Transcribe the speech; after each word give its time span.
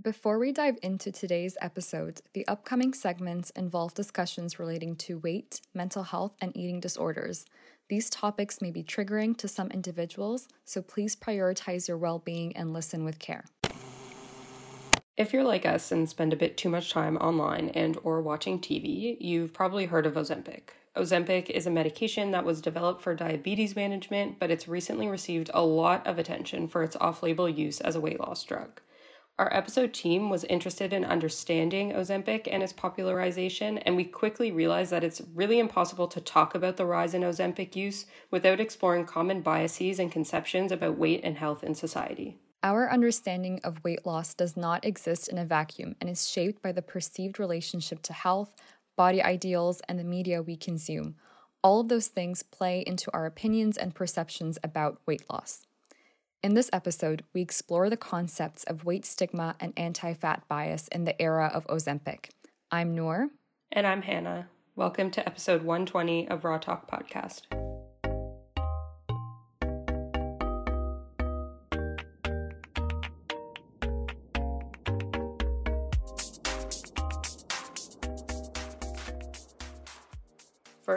Before 0.00 0.38
we 0.38 0.52
dive 0.52 0.78
into 0.82 1.12
today's 1.12 1.58
episode, 1.60 2.22
the 2.32 2.46
upcoming 2.48 2.94
segments 2.94 3.50
involve 3.50 3.92
discussions 3.92 4.58
relating 4.58 4.96
to 4.96 5.18
weight, 5.18 5.60
mental 5.74 6.04
health, 6.04 6.32
and 6.40 6.56
eating 6.56 6.80
disorders. 6.80 7.44
These 7.88 8.08
topics 8.08 8.62
may 8.62 8.70
be 8.70 8.82
triggering 8.82 9.36
to 9.36 9.48
some 9.48 9.68
individuals, 9.72 10.48
so 10.64 10.80
please 10.80 11.16
prioritize 11.16 11.86
your 11.88 11.98
well 11.98 12.18
being 12.18 12.56
and 12.56 12.72
listen 12.72 13.04
with 13.04 13.18
care. 13.18 13.44
If 15.18 15.34
you're 15.34 15.44
like 15.44 15.66
us 15.66 15.92
and 15.92 16.08
spend 16.08 16.32
a 16.32 16.36
bit 16.36 16.56
too 16.56 16.70
much 16.70 16.92
time 16.92 17.18
online 17.18 17.68
and 17.70 17.98
or 18.02 18.22
watching 18.22 18.58
TV, 18.58 19.18
you've 19.20 19.52
probably 19.52 19.84
heard 19.84 20.06
of 20.06 20.14
Ozempic. 20.14 20.70
Ozempic 20.96 21.50
is 21.50 21.66
a 21.66 21.70
medication 21.70 22.30
that 22.30 22.46
was 22.46 22.62
developed 22.62 23.02
for 23.02 23.14
diabetes 23.14 23.76
management, 23.76 24.38
but 24.38 24.50
it's 24.50 24.66
recently 24.66 25.08
received 25.08 25.50
a 25.52 25.62
lot 25.62 26.06
of 26.06 26.18
attention 26.18 26.68
for 26.68 26.82
its 26.82 26.96
off-label 26.96 27.50
use 27.50 27.80
as 27.82 27.96
a 27.96 28.00
weight 28.00 28.18
loss 28.18 28.42
drug. 28.44 28.80
Our 29.40 29.48
episode 29.56 29.94
team 29.94 30.28
was 30.28 30.44
interested 30.44 30.92
in 30.92 31.02
understanding 31.02 31.92
Ozempic 31.94 32.46
and 32.52 32.62
its 32.62 32.74
popularization, 32.74 33.78
and 33.78 33.96
we 33.96 34.04
quickly 34.04 34.52
realized 34.52 34.92
that 34.92 35.02
it's 35.02 35.22
really 35.34 35.58
impossible 35.58 36.08
to 36.08 36.20
talk 36.20 36.54
about 36.54 36.76
the 36.76 36.84
rise 36.84 37.14
in 37.14 37.22
Ozempic 37.22 37.74
use 37.74 38.04
without 38.30 38.60
exploring 38.60 39.06
common 39.06 39.40
biases 39.40 39.98
and 39.98 40.12
conceptions 40.12 40.70
about 40.70 40.98
weight 40.98 41.22
and 41.24 41.38
health 41.38 41.64
in 41.64 41.74
society. 41.74 42.36
Our 42.62 42.90
understanding 42.90 43.62
of 43.64 43.82
weight 43.82 44.04
loss 44.04 44.34
does 44.34 44.58
not 44.58 44.84
exist 44.84 45.28
in 45.28 45.38
a 45.38 45.46
vacuum 45.46 45.96
and 46.02 46.10
is 46.10 46.28
shaped 46.28 46.60
by 46.60 46.72
the 46.72 46.82
perceived 46.82 47.40
relationship 47.40 48.02
to 48.02 48.12
health, 48.12 48.54
body 48.94 49.22
ideals, 49.22 49.80
and 49.88 49.98
the 49.98 50.04
media 50.04 50.42
we 50.42 50.58
consume. 50.58 51.14
All 51.64 51.80
of 51.80 51.88
those 51.88 52.08
things 52.08 52.42
play 52.42 52.84
into 52.86 53.10
our 53.14 53.24
opinions 53.24 53.78
and 53.78 53.94
perceptions 53.94 54.58
about 54.62 55.00
weight 55.06 55.22
loss. 55.30 55.66
In 56.42 56.54
this 56.54 56.70
episode, 56.72 57.24
we 57.34 57.42
explore 57.42 57.90
the 57.90 57.98
concepts 57.98 58.64
of 58.64 58.86
weight 58.86 59.04
stigma 59.04 59.56
and 59.60 59.74
anti 59.76 60.14
fat 60.14 60.42
bias 60.48 60.88
in 60.88 61.04
the 61.04 61.20
era 61.20 61.50
of 61.52 61.66
Ozempic. 61.66 62.30
I'm 62.70 62.94
Noor. 62.94 63.28
And 63.70 63.86
I'm 63.86 64.00
Hannah. 64.00 64.48
Welcome 64.74 65.10
to 65.10 65.26
episode 65.28 65.62
120 65.62 66.28
of 66.28 66.42
Raw 66.46 66.56
Talk 66.56 66.90
Podcast. 66.90 67.42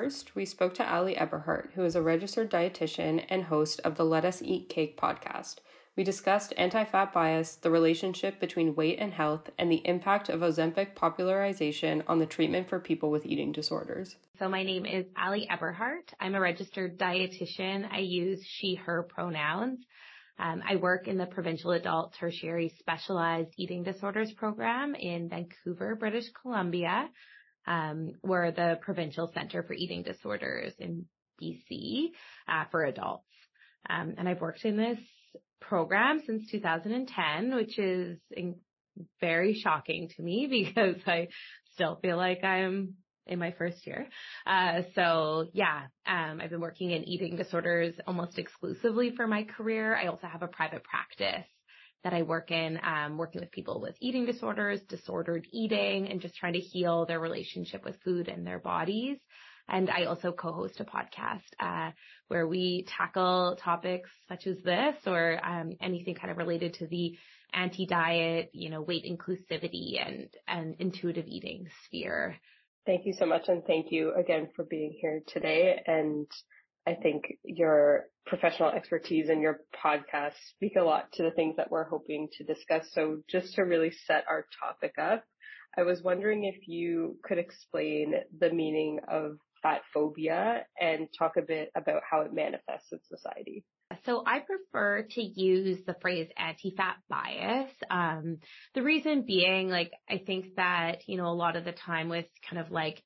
First, 0.03 0.35
we 0.35 0.43
spoke 0.43 0.73
to 0.73 0.93
Ali 0.93 1.15
Eberhardt, 1.15 1.71
who 1.75 1.85
is 1.85 1.95
a 1.95 2.01
registered 2.01 2.51
dietitian 2.51 3.25
and 3.29 3.45
host 3.45 3.79
of 3.85 3.95
the 3.95 4.03
Let 4.03 4.25
Us 4.25 4.41
Eat 4.41 4.67
Cake 4.67 4.99
podcast. 4.99 5.59
We 5.95 6.03
discussed 6.03 6.53
anti 6.57 6.83
fat 6.83 7.13
bias, 7.13 7.55
the 7.55 7.71
relationship 7.71 8.37
between 8.37 8.75
weight 8.75 8.99
and 8.99 9.13
health, 9.13 9.49
and 9.57 9.71
the 9.71 9.81
impact 9.87 10.27
of 10.27 10.41
Ozempic 10.41 10.93
popularization 10.93 12.03
on 12.05 12.19
the 12.19 12.25
treatment 12.25 12.67
for 12.67 12.81
people 12.81 13.11
with 13.11 13.25
eating 13.25 13.53
disorders. 13.53 14.17
So, 14.39 14.49
my 14.49 14.61
name 14.61 14.85
is 14.85 15.05
Ali 15.17 15.47
Eberhardt. 15.49 16.13
I'm 16.19 16.35
a 16.35 16.41
registered 16.41 16.99
dietitian. 16.99 17.89
I 17.89 17.99
use 17.99 18.43
she, 18.45 18.75
her 18.75 19.03
pronouns. 19.03 19.79
Um, 20.37 20.61
I 20.67 20.75
work 20.75 21.07
in 21.07 21.17
the 21.17 21.27
Provincial 21.27 21.71
Adult 21.71 22.13
Tertiary 22.19 22.73
Specialized 22.77 23.53
Eating 23.55 23.83
Disorders 23.83 24.33
Program 24.33 24.95
in 24.95 25.29
Vancouver, 25.29 25.95
British 25.95 26.29
Columbia 26.41 27.07
um, 27.67 28.13
we're 28.23 28.51
the 28.51 28.79
Provincial 28.81 29.31
Center 29.33 29.63
for 29.63 29.73
Eating 29.73 30.03
Disorders 30.03 30.73
in 30.79 31.05
BC 31.41 32.11
uh, 32.47 32.65
for 32.71 32.83
adults. 32.83 33.25
Um, 33.89 34.15
and 34.17 34.27
I've 34.29 34.41
worked 34.41 34.65
in 34.65 34.77
this 34.77 34.99
program 35.61 36.21
since 36.25 36.49
2010, 36.51 37.55
which 37.55 37.77
is 37.79 38.19
in- 38.31 38.59
very 39.19 39.53
shocking 39.53 40.09
to 40.15 40.21
me 40.21 40.47
because 40.49 41.01
I 41.07 41.29
still 41.73 41.97
feel 42.01 42.17
like 42.17 42.43
I'm 42.43 42.95
in 43.25 43.39
my 43.39 43.51
first 43.51 43.87
year. 43.87 44.07
Uh, 44.45 44.81
so 44.95 45.47
yeah, 45.53 45.83
um, 46.05 46.41
I've 46.41 46.49
been 46.49 46.59
working 46.59 46.91
in 46.91 47.07
eating 47.07 47.37
disorders 47.37 47.93
almost 48.05 48.37
exclusively 48.37 49.13
for 49.15 49.27
my 49.27 49.43
career. 49.43 49.95
I 49.95 50.07
also 50.07 50.27
have 50.27 50.43
a 50.43 50.47
private 50.47 50.83
practice 50.83 51.47
that 52.03 52.13
I 52.13 52.23
work 52.23 52.51
in, 52.51 52.79
um, 52.83 53.17
working 53.17 53.41
with 53.41 53.51
people 53.51 53.79
with 53.79 53.95
eating 53.99 54.25
disorders, 54.25 54.81
disordered 54.89 55.47
eating, 55.51 56.09
and 56.09 56.21
just 56.21 56.35
trying 56.35 56.53
to 56.53 56.59
heal 56.59 57.05
their 57.05 57.19
relationship 57.19 57.85
with 57.85 58.01
food 58.03 58.27
and 58.27 58.45
their 58.45 58.59
bodies. 58.59 59.17
And 59.69 59.89
I 59.89 60.05
also 60.05 60.33
co-host 60.33 60.81
a 60.81 60.85
podcast 60.85 61.41
uh, 61.59 61.91
where 62.27 62.45
we 62.47 62.85
tackle 62.97 63.57
topics 63.63 64.09
such 64.27 64.45
as 64.45 64.57
this 64.63 64.95
or 65.05 65.39
um, 65.43 65.73
anything 65.81 66.15
kind 66.15 66.31
of 66.31 66.37
related 66.37 66.73
to 66.75 66.87
the 66.87 67.17
anti-diet, 67.53 68.49
you 68.53 68.69
know, 68.69 68.81
weight 68.81 69.05
inclusivity 69.05 70.05
and 70.05 70.27
and 70.47 70.75
intuitive 70.79 71.27
eating 71.27 71.67
sphere. 71.85 72.35
Thank 72.85 73.05
you 73.05 73.13
so 73.13 73.25
much, 73.25 73.43
and 73.47 73.63
thank 73.65 73.91
you 73.91 74.13
again 74.13 74.49
for 74.55 74.65
being 74.65 74.97
here 74.99 75.21
today. 75.27 75.81
And 75.87 76.27
I 76.85 76.95
think 76.95 77.37
your 77.43 78.05
professional 78.25 78.69
expertise 78.69 79.29
and 79.29 79.41
your 79.41 79.61
podcast 79.83 80.33
speak 80.55 80.75
a 80.75 80.83
lot 80.83 81.11
to 81.13 81.23
the 81.23 81.31
things 81.31 81.55
that 81.57 81.71
we're 81.71 81.83
hoping 81.85 82.27
to 82.37 82.43
discuss. 82.43 82.85
So 82.93 83.19
just 83.29 83.55
to 83.55 83.61
really 83.63 83.91
set 84.05 84.25
our 84.29 84.45
topic 84.61 84.93
up, 84.97 85.23
I 85.77 85.83
was 85.83 86.03
wondering 86.03 86.43
if 86.43 86.67
you 86.67 87.17
could 87.23 87.37
explain 87.37 88.15
the 88.37 88.51
meaning 88.51 88.99
of 89.07 89.37
fat 89.61 89.81
phobia 89.93 90.65
and 90.79 91.07
talk 91.17 91.37
a 91.37 91.41
bit 91.41 91.71
about 91.75 92.01
how 92.09 92.21
it 92.21 92.33
manifests 92.33 92.91
in 92.91 92.99
society. 93.07 93.63
So 94.05 94.23
I 94.25 94.39
prefer 94.39 95.03
to 95.11 95.21
use 95.21 95.79
the 95.85 95.95
phrase 96.01 96.27
anti-fat 96.35 96.97
bias. 97.09 97.71
Um, 97.89 98.39
the 98.73 98.81
reason 98.81 99.23
being, 99.25 99.69
like, 99.69 99.91
I 100.09 100.21
think 100.25 100.55
that, 100.57 101.07
you 101.07 101.17
know, 101.17 101.27
a 101.27 101.33
lot 101.33 101.55
of 101.55 101.63
the 101.63 101.71
time 101.71 102.09
with 102.09 102.25
kind 102.49 102.59
of 102.59 102.71
like 102.71 103.01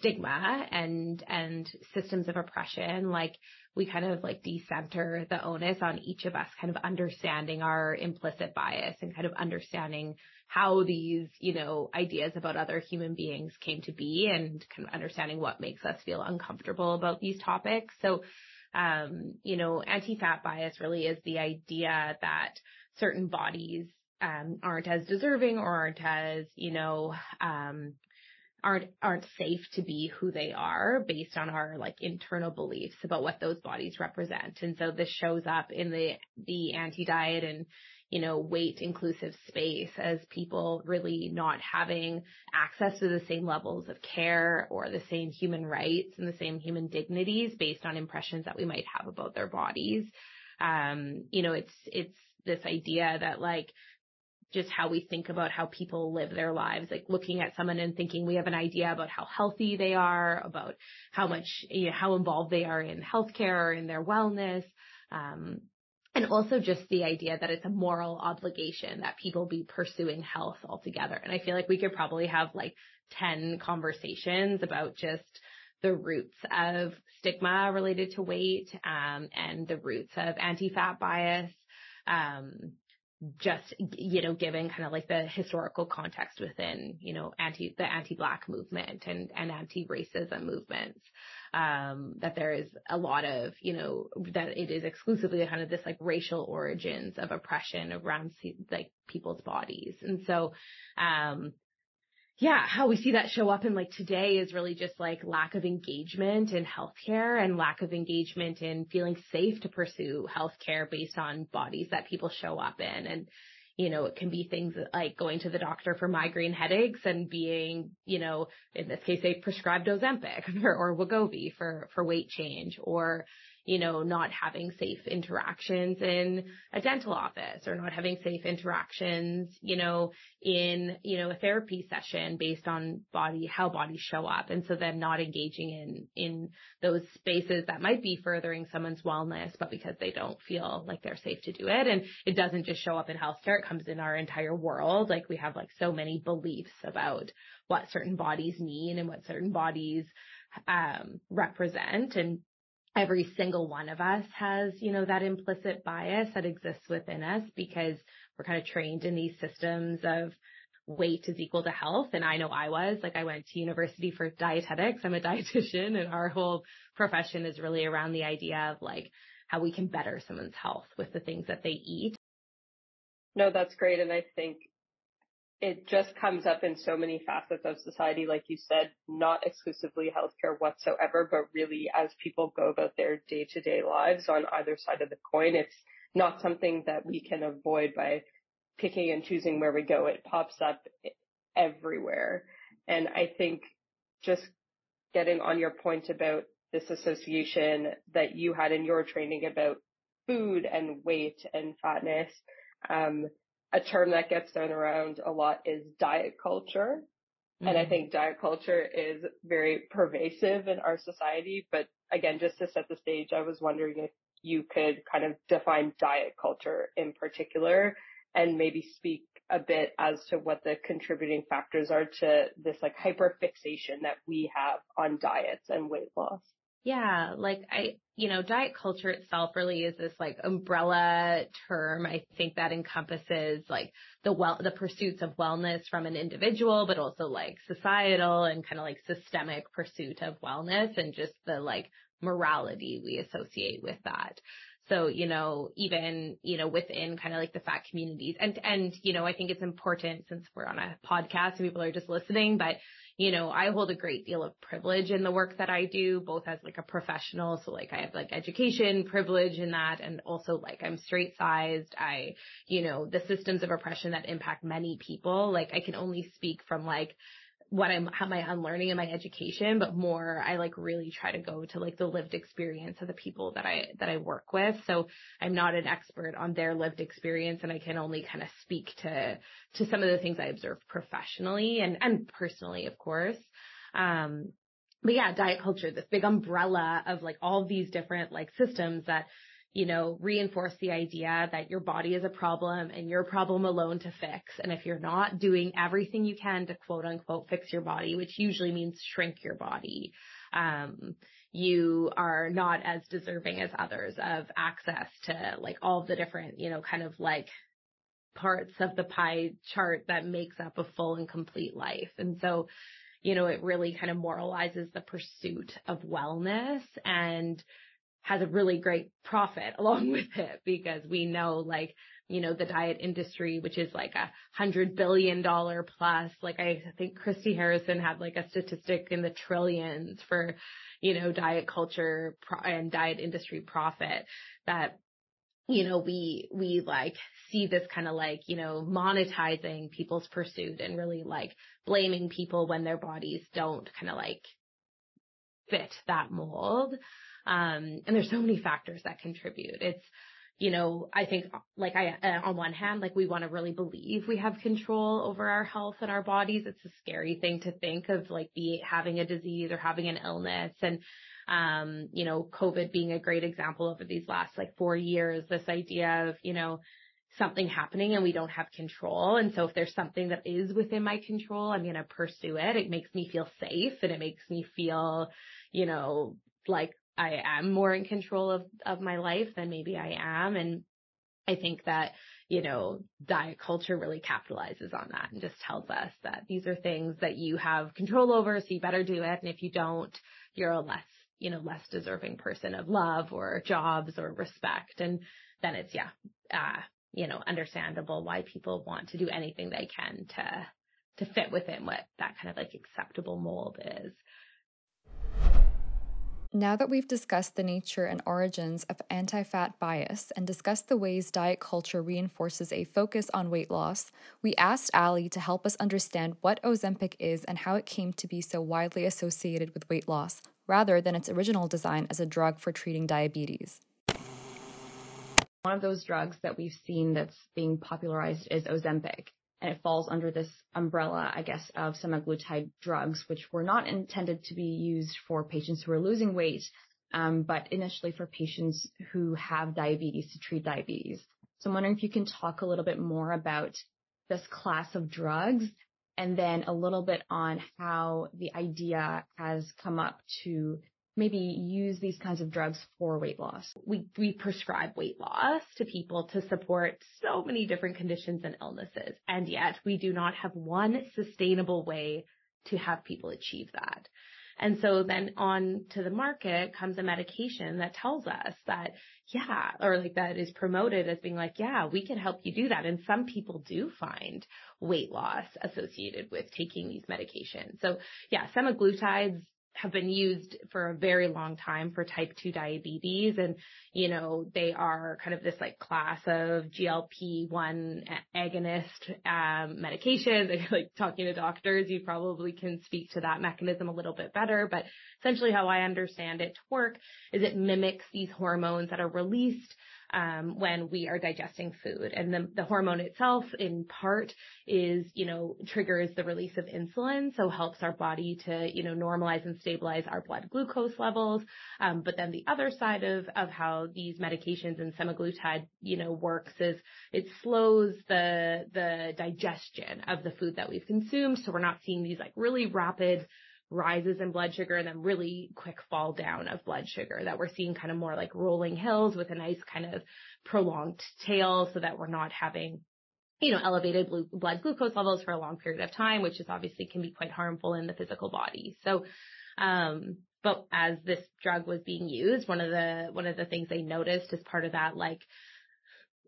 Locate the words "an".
58.46-58.54, 236.06-236.16, 275.76-275.86, 360.08-360.18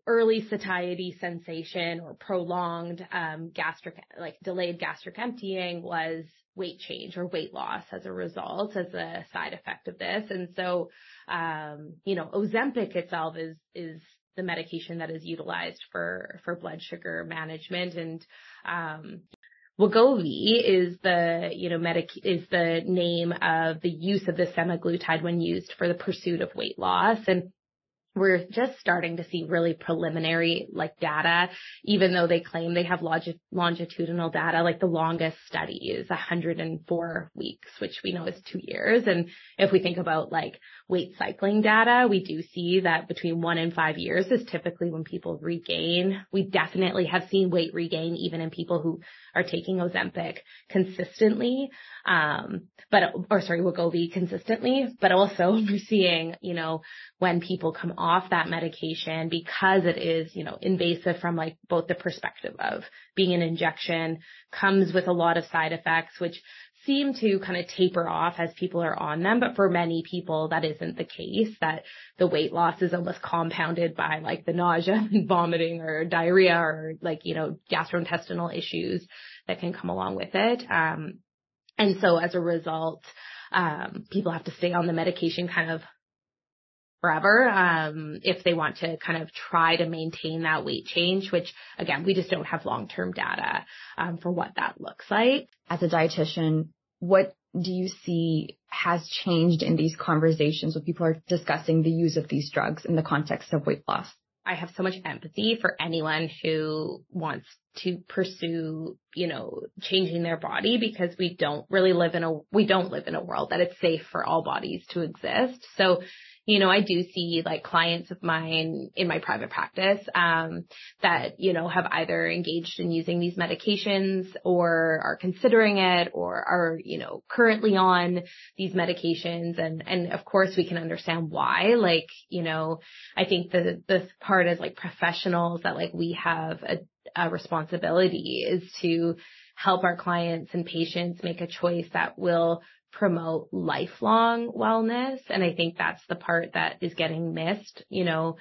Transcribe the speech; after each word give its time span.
early 0.05 0.47
satiety 0.49 1.15
sensation 1.19 1.99
or 1.99 2.15
prolonged, 2.15 3.05
um, 3.11 3.51
gastric, 3.53 3.95
like 4.19 4.35
delayed 4.43 4.79
gastric 4.79 5.17
emptying 5.17 5.81
was 5.81 6.25
weight 6.55 6.79
change 6.79 7.17
or 7.17 7.27
weight 7.27 7.53
loss 7.53 7.83
as 7.91 8.05
a 8.05 8.11
result 8.11 8.75
as 8.75 8.93
a 8.93 9.25
side 9.33 9.53
effect 9.53 9.87
of 9.87 9.97
this. 9.97 10.29
And 10.29 10.49
so, 10.55 10.89
um, 11.27 11.93
you 12.05 12.15
know, 12.15 12.29
Ozempic 12.33 12.95
itself 12.95 13.35
is, 13.37 13.57
is 13.73 14.01
the 14.35 14.43
medication 14.43 14.99
that 14.99 15.09
is 15.09 15.23
utilized 15.23 15.81
for, 15.91 16.39
for 16.43 16.55
blood 16.55 16.81
sugar 16.81 17.25
management 17.27 17.95
and, 17.95 18.25
um, 18.65 19.21
Wegovy 19.79 20.61
is 20.63 20.97
the, 21.01 21.49
you 21.51 21.69
know, 21.69 21.79
medic, 21.79 22.09
is 22.23 22.47
the 22.51 22.81
name 22.85 23.31
of 23.31 23.81
the 23.81 23.89
use 23.89 24.27
of 24.27 24.37
the 24.37 24.45
semaglutide 24.45 25.23
when 25.23 25.41
used 25.41 25.73
for 25.79 25.87
the 25.87 25.95
pursuit 25.95 26.41
of 26.41 26.53
weight 26.53 26.77
loss. 26.77 27.17
And 27.25 27.51
we're 28.15 28.45
just 28.51 28.79
starting 28.79 29.17
to 29.17 29.27
see 29.29 29.45
really 29.47 29.73
preliminary 29.73 30.67
like 30.71 30.99
data, 30.99 31.49
even 31.83 32.13
though 32.13 32.27
they 32.27 32.41
claim 32.41 32.73
they 32.73 32.83
have 32.83 32.99
longi- 32.99 33.39
longitudinal 33.51 34.29
data, 34.29 34.61
like 34.61 34.79
the 34.79 34.85
longest 34.85 35.37
study 35.47 35.89
is 35.89 36.09
104 36.09 37.31
weeks, 37.33 37.69
which 37.79 37.99
we 38.03 38.13
know 38.13 38.25
is 38.25 38.39
two 38.51 38.59
years. 38.61 39.07
And 39.07 39.29
if 39.57 39.71
we 39.71 39.81
think 39.81 39.97
about 39.97 40.31
like 40.31 40.59
weight 40.93 41.15
cycling 41.17 41.63
data, 41.63 42.05
we 42.07 42.23
do 42.23 42.43
see 42.53 42.81
that 42.81 43.07
between 43.07 43.41
one 43.41 43.57
and 43.57 43.73
five 43.73 43.97
years 43.97 44.27
is 44.27 44.45
typically 44.45 44.91
when 44.91 45.03
people 45.03 45.39
regain. 45.41 46.23
We 46.31 46.43
definitely 46.43 47.05
have 47.05 47.23
seen 47.31 47.49
weight 47.49 47.73
regain 47.73 48.15
even 48.15 48.41
in 48.41 48.51
people 48.51 48.79
who 48.79 49.01
are 49.33 49.41
taking 49.41 49.77
Ozempic 49.77 50.37
consistently, 50.69 51.71
um, 52.05 52.67
but, 52.91 53.11
or 53.31 53.41
sorry, 53.41 53.61
Wegovy 53.61 54.13
consistently, 54.13 54.87
but 55.01 55.11
also 55.11 55.53
we're 55.67 55.79
seeing, 55.79 56.35
you 56.41 56.53
know, 56.53 56.83
when 57.17 57.41
people 57.41 57.73
come 57.73 57.95
off 57.97 58.29
that 58.29 58.47
medication 58.47 59.29
because 59.29 59.85
it 59.85 59.97
is, 59.97 60.35
you 60.35 60.43
know, 60.43 60.59
invasive 60.61 61.17
from 61.19 61.35
like 61.35 61.57
both 61.67 61.87
the 61.87 61.95
perspective 61.95 62.53
of 62.59 62.83
being 63.15 63.33
an 63.33 63.41
injection 63.41 64.19
comes 64.51 64.93
with 64.93 65.07
a 65.07 65.11
lot 65.11 65.37
of 65.37 65.45
side 65.45 65.71
effects, 65.71 66.19
which 66.19 66.39
seem 66.85 67.13
to 67.15 67.39
kind 67.39 67.57
of 67.57 67.67
taper 67.67 68.07
off 68.07 68.35
as 68.37 68.51
people 68.53 68.81
are 68.81 68.97
on 68.97 69.23
them. 69.23 69.39
But 69.39 69.55
for 69.55 69.69
many 69.69 70.03
people, 70.09 70.49
that 70.49 70.65
isn't 70.65 70.97
the 70.97 71.05
case, 71.05 71.55
that 71.61 71.83
the 72.17 72.27
weight 72.27 72.53
loss 72.53 72.81
is 72.81 72.93
almost 72.93 73.21
compounded 73.21 73.95
by 73.95 74.19
like 74.19 74.45
the 74.45 74.53
nausea 74.53 74.93
and 75.11 75.27
vomiting 75.27 75.81
or 75.81 76.05
diarrhea 76.05 76.55
or 76.55 76.93
like, 77.01 77.21
you 77.23 77.35
know, 77.35 77.57
gastrointestinal 77.71 78.55
issues 78.55 79.05
that 79.47 79.59
can 79.59 79.73
come 79.73 79.89
along 79.89 80.15
with 80.15 80.33
it. 80.33 80.63
Um, 80.69 81.19
and 81.77 81.99
so 81.99 82.17
as 82.17 82.35
a 82.35 82.39
result, 82.39 83.03
um, 83.51 84.05
people 84.11 84.31
have 84.31 84.45
to 84.45 84.55
stay 84.55 84.73
on 84.73 84.87
the 84.87 84.93
medication 84.93 85.47
kind 85.47 85.71
of 85.71 85.81
forever 87.03 87.49
um, 87.49 88.19
if 88.23 88.45
they 88.45 88.53
want 88.53 88.77
to 88.77 88.95
kind 88.97 89.21
of 89.21 89.29
try 89.33 89.75
to 89.75 89.85
maintain 89.85 90.43
that 90.43 90.63
weight 90.63 90.85
change, 90.85 91.33
which 91.33 91.53
again, 91.77 92.05
we 92.05 92.13
just 92.13 92.29
don't 92.29 92.45
have 92.45 92.65
long-term 92.65 93.11
data 93.11 93.65
um, 93.97 94.17
for 94.17 94.31
what 94.31 94.53
that 94.55 94.79
looks 94.79 95.05
like. 95.11 95.49
As 95.69 95.83
a 95.83 95.89
dietitian, 95.89 96.69
what 96.99 97.35
do 97.53 97.71
you 97.71 97.89
see 97.89 98.57
has 98.67 99.05
changed 99.25 99.63
in 99.63 99.75
these 99.75 99.97
conversations 99.99 100.75
when 100.75 100.85
people 100.85 101.05
are 101.05 101.21
discussing 101.27 101.83
the 101.83 101.91
use 101.91 102.15
of 102.15 102.29
these 102.29 102.49
drugs 102.53 102.85
in 102.85 102.95
the 102.95 103.03
context 103.03 103.51
of 103.51 103.65
weight 103.65 103.83
loss? 103.85 104.07
I 104.45 104.55
have 104.55 104.71
so 104.75 104.83
much 104.83 104.95
empathy 105.05 105.57
for 105.59 105.75
anyone 105.81 106.29
who 106.41 107.03
wants 107.09 107.47
to 107.77 107.97
pursue, 108.07 108.97
you 109.13 109.27
know, 109.27 109.61
changing 109.81 110.23
their 110.23 110.37
body 110.37 110.77
because 110.77 111.15
we 111.17 111.35
don't 111.35 111.65
really 111.69 111.93
live 111.93 112.15
in 112.15 112.23
a, 112.23 112.39
we 112.51 112.65
don't 112.65 112.91
live 112.91 113.07
in 113.07 113.15
a 113.15 113.23
world 113.23 113.49
that 113.49 113.61
it's 113.61 113.79
safe 113.79 114.01
for 114.11 114.25
all 114.25 114.43
bodies 114.43 114.85
to 114.89 115.01
exist. 115.01 115.65
So 115.77 116.01
you 116.45 116.59
know, 116.59 116.69
I 116.69 116.81
do 116.81 117.03
see 117.03 117.41
like 117.45 117.63
clients 117.63 118.11
of 118.11 118.21
mine 118.21 118.89
in 118.95 119.07
my 119.07 119.19
private 119.19 119.49
practice, 119.49 120.05
um, 120.13 120.65
that, 121.01 121.39
you 121.39 121.53
know, 121.53 121.69
have 121.69 121.87
either 121.89 122.29
engaged 122.29 122.79
in 122.79 122.91
using 122.91 123.19
these 123.19 123.37
medications 123.37 124.27
or 124.43 124.99
are 125.03 125.17
considering 125.17 125.77
it 125.77 126.09
or 126.13 126.35
are, 126.35 126.77
you 126.83 126.97
know, 126.97 127.23
currently 127.29 127.77
on 127.77 128.23
these 128.57 128.73
medications. 128.73 129.57
And, 129.57 129.83
and 129.87 130.11
of 130.11 130.25
course 130.25 130.55
we 130.57 130.67
can 130.67 130.77
understand 130.77 131.29
why, 131.29 131.75
like, 131.77 132.07
you 132.27 132.43
know, 132.43 132.79
I 133.15 133.23
think 133.23 133.51
the, 133.51 133.81
the 133.87 134.09
part 134.19 134.47
as 134.47 134.59
like 134.59 134.75
professionals 134.75 135.61
that 135.63 135.75
like 135.75 135.93
we 135.93 136.17
have 136.21 136.61
a, 136.63 136.79
a 137.15 137.29
responsibility 137.29 138.45
is 138.45 138.69
to 138.81 139.15
help 139.55 139.83
our 139.83 139.95
clients 139.95 140.53
and 140.53 140.65
patients 140.65 141.23
make 141.23 141.39
a 141.39 141.47
choice 141.47 141.85
that 141.93 142.17
will 142.17 142.61
promote 142.93 143.49
lifelong 143.51 144.51
wellness. 144.51 145.19
And 145.29 145.43
I 145.43 145.53
think 145.53 145.77
that's 145.77 146.05
the 146.07 146.15
part 146.15 146.53
that 146.53 146.77
is 146.81 146.93
getting 146.93 147.33
missed. 147.33 147.83
You 147.89 148.05
know, 148.05 148.37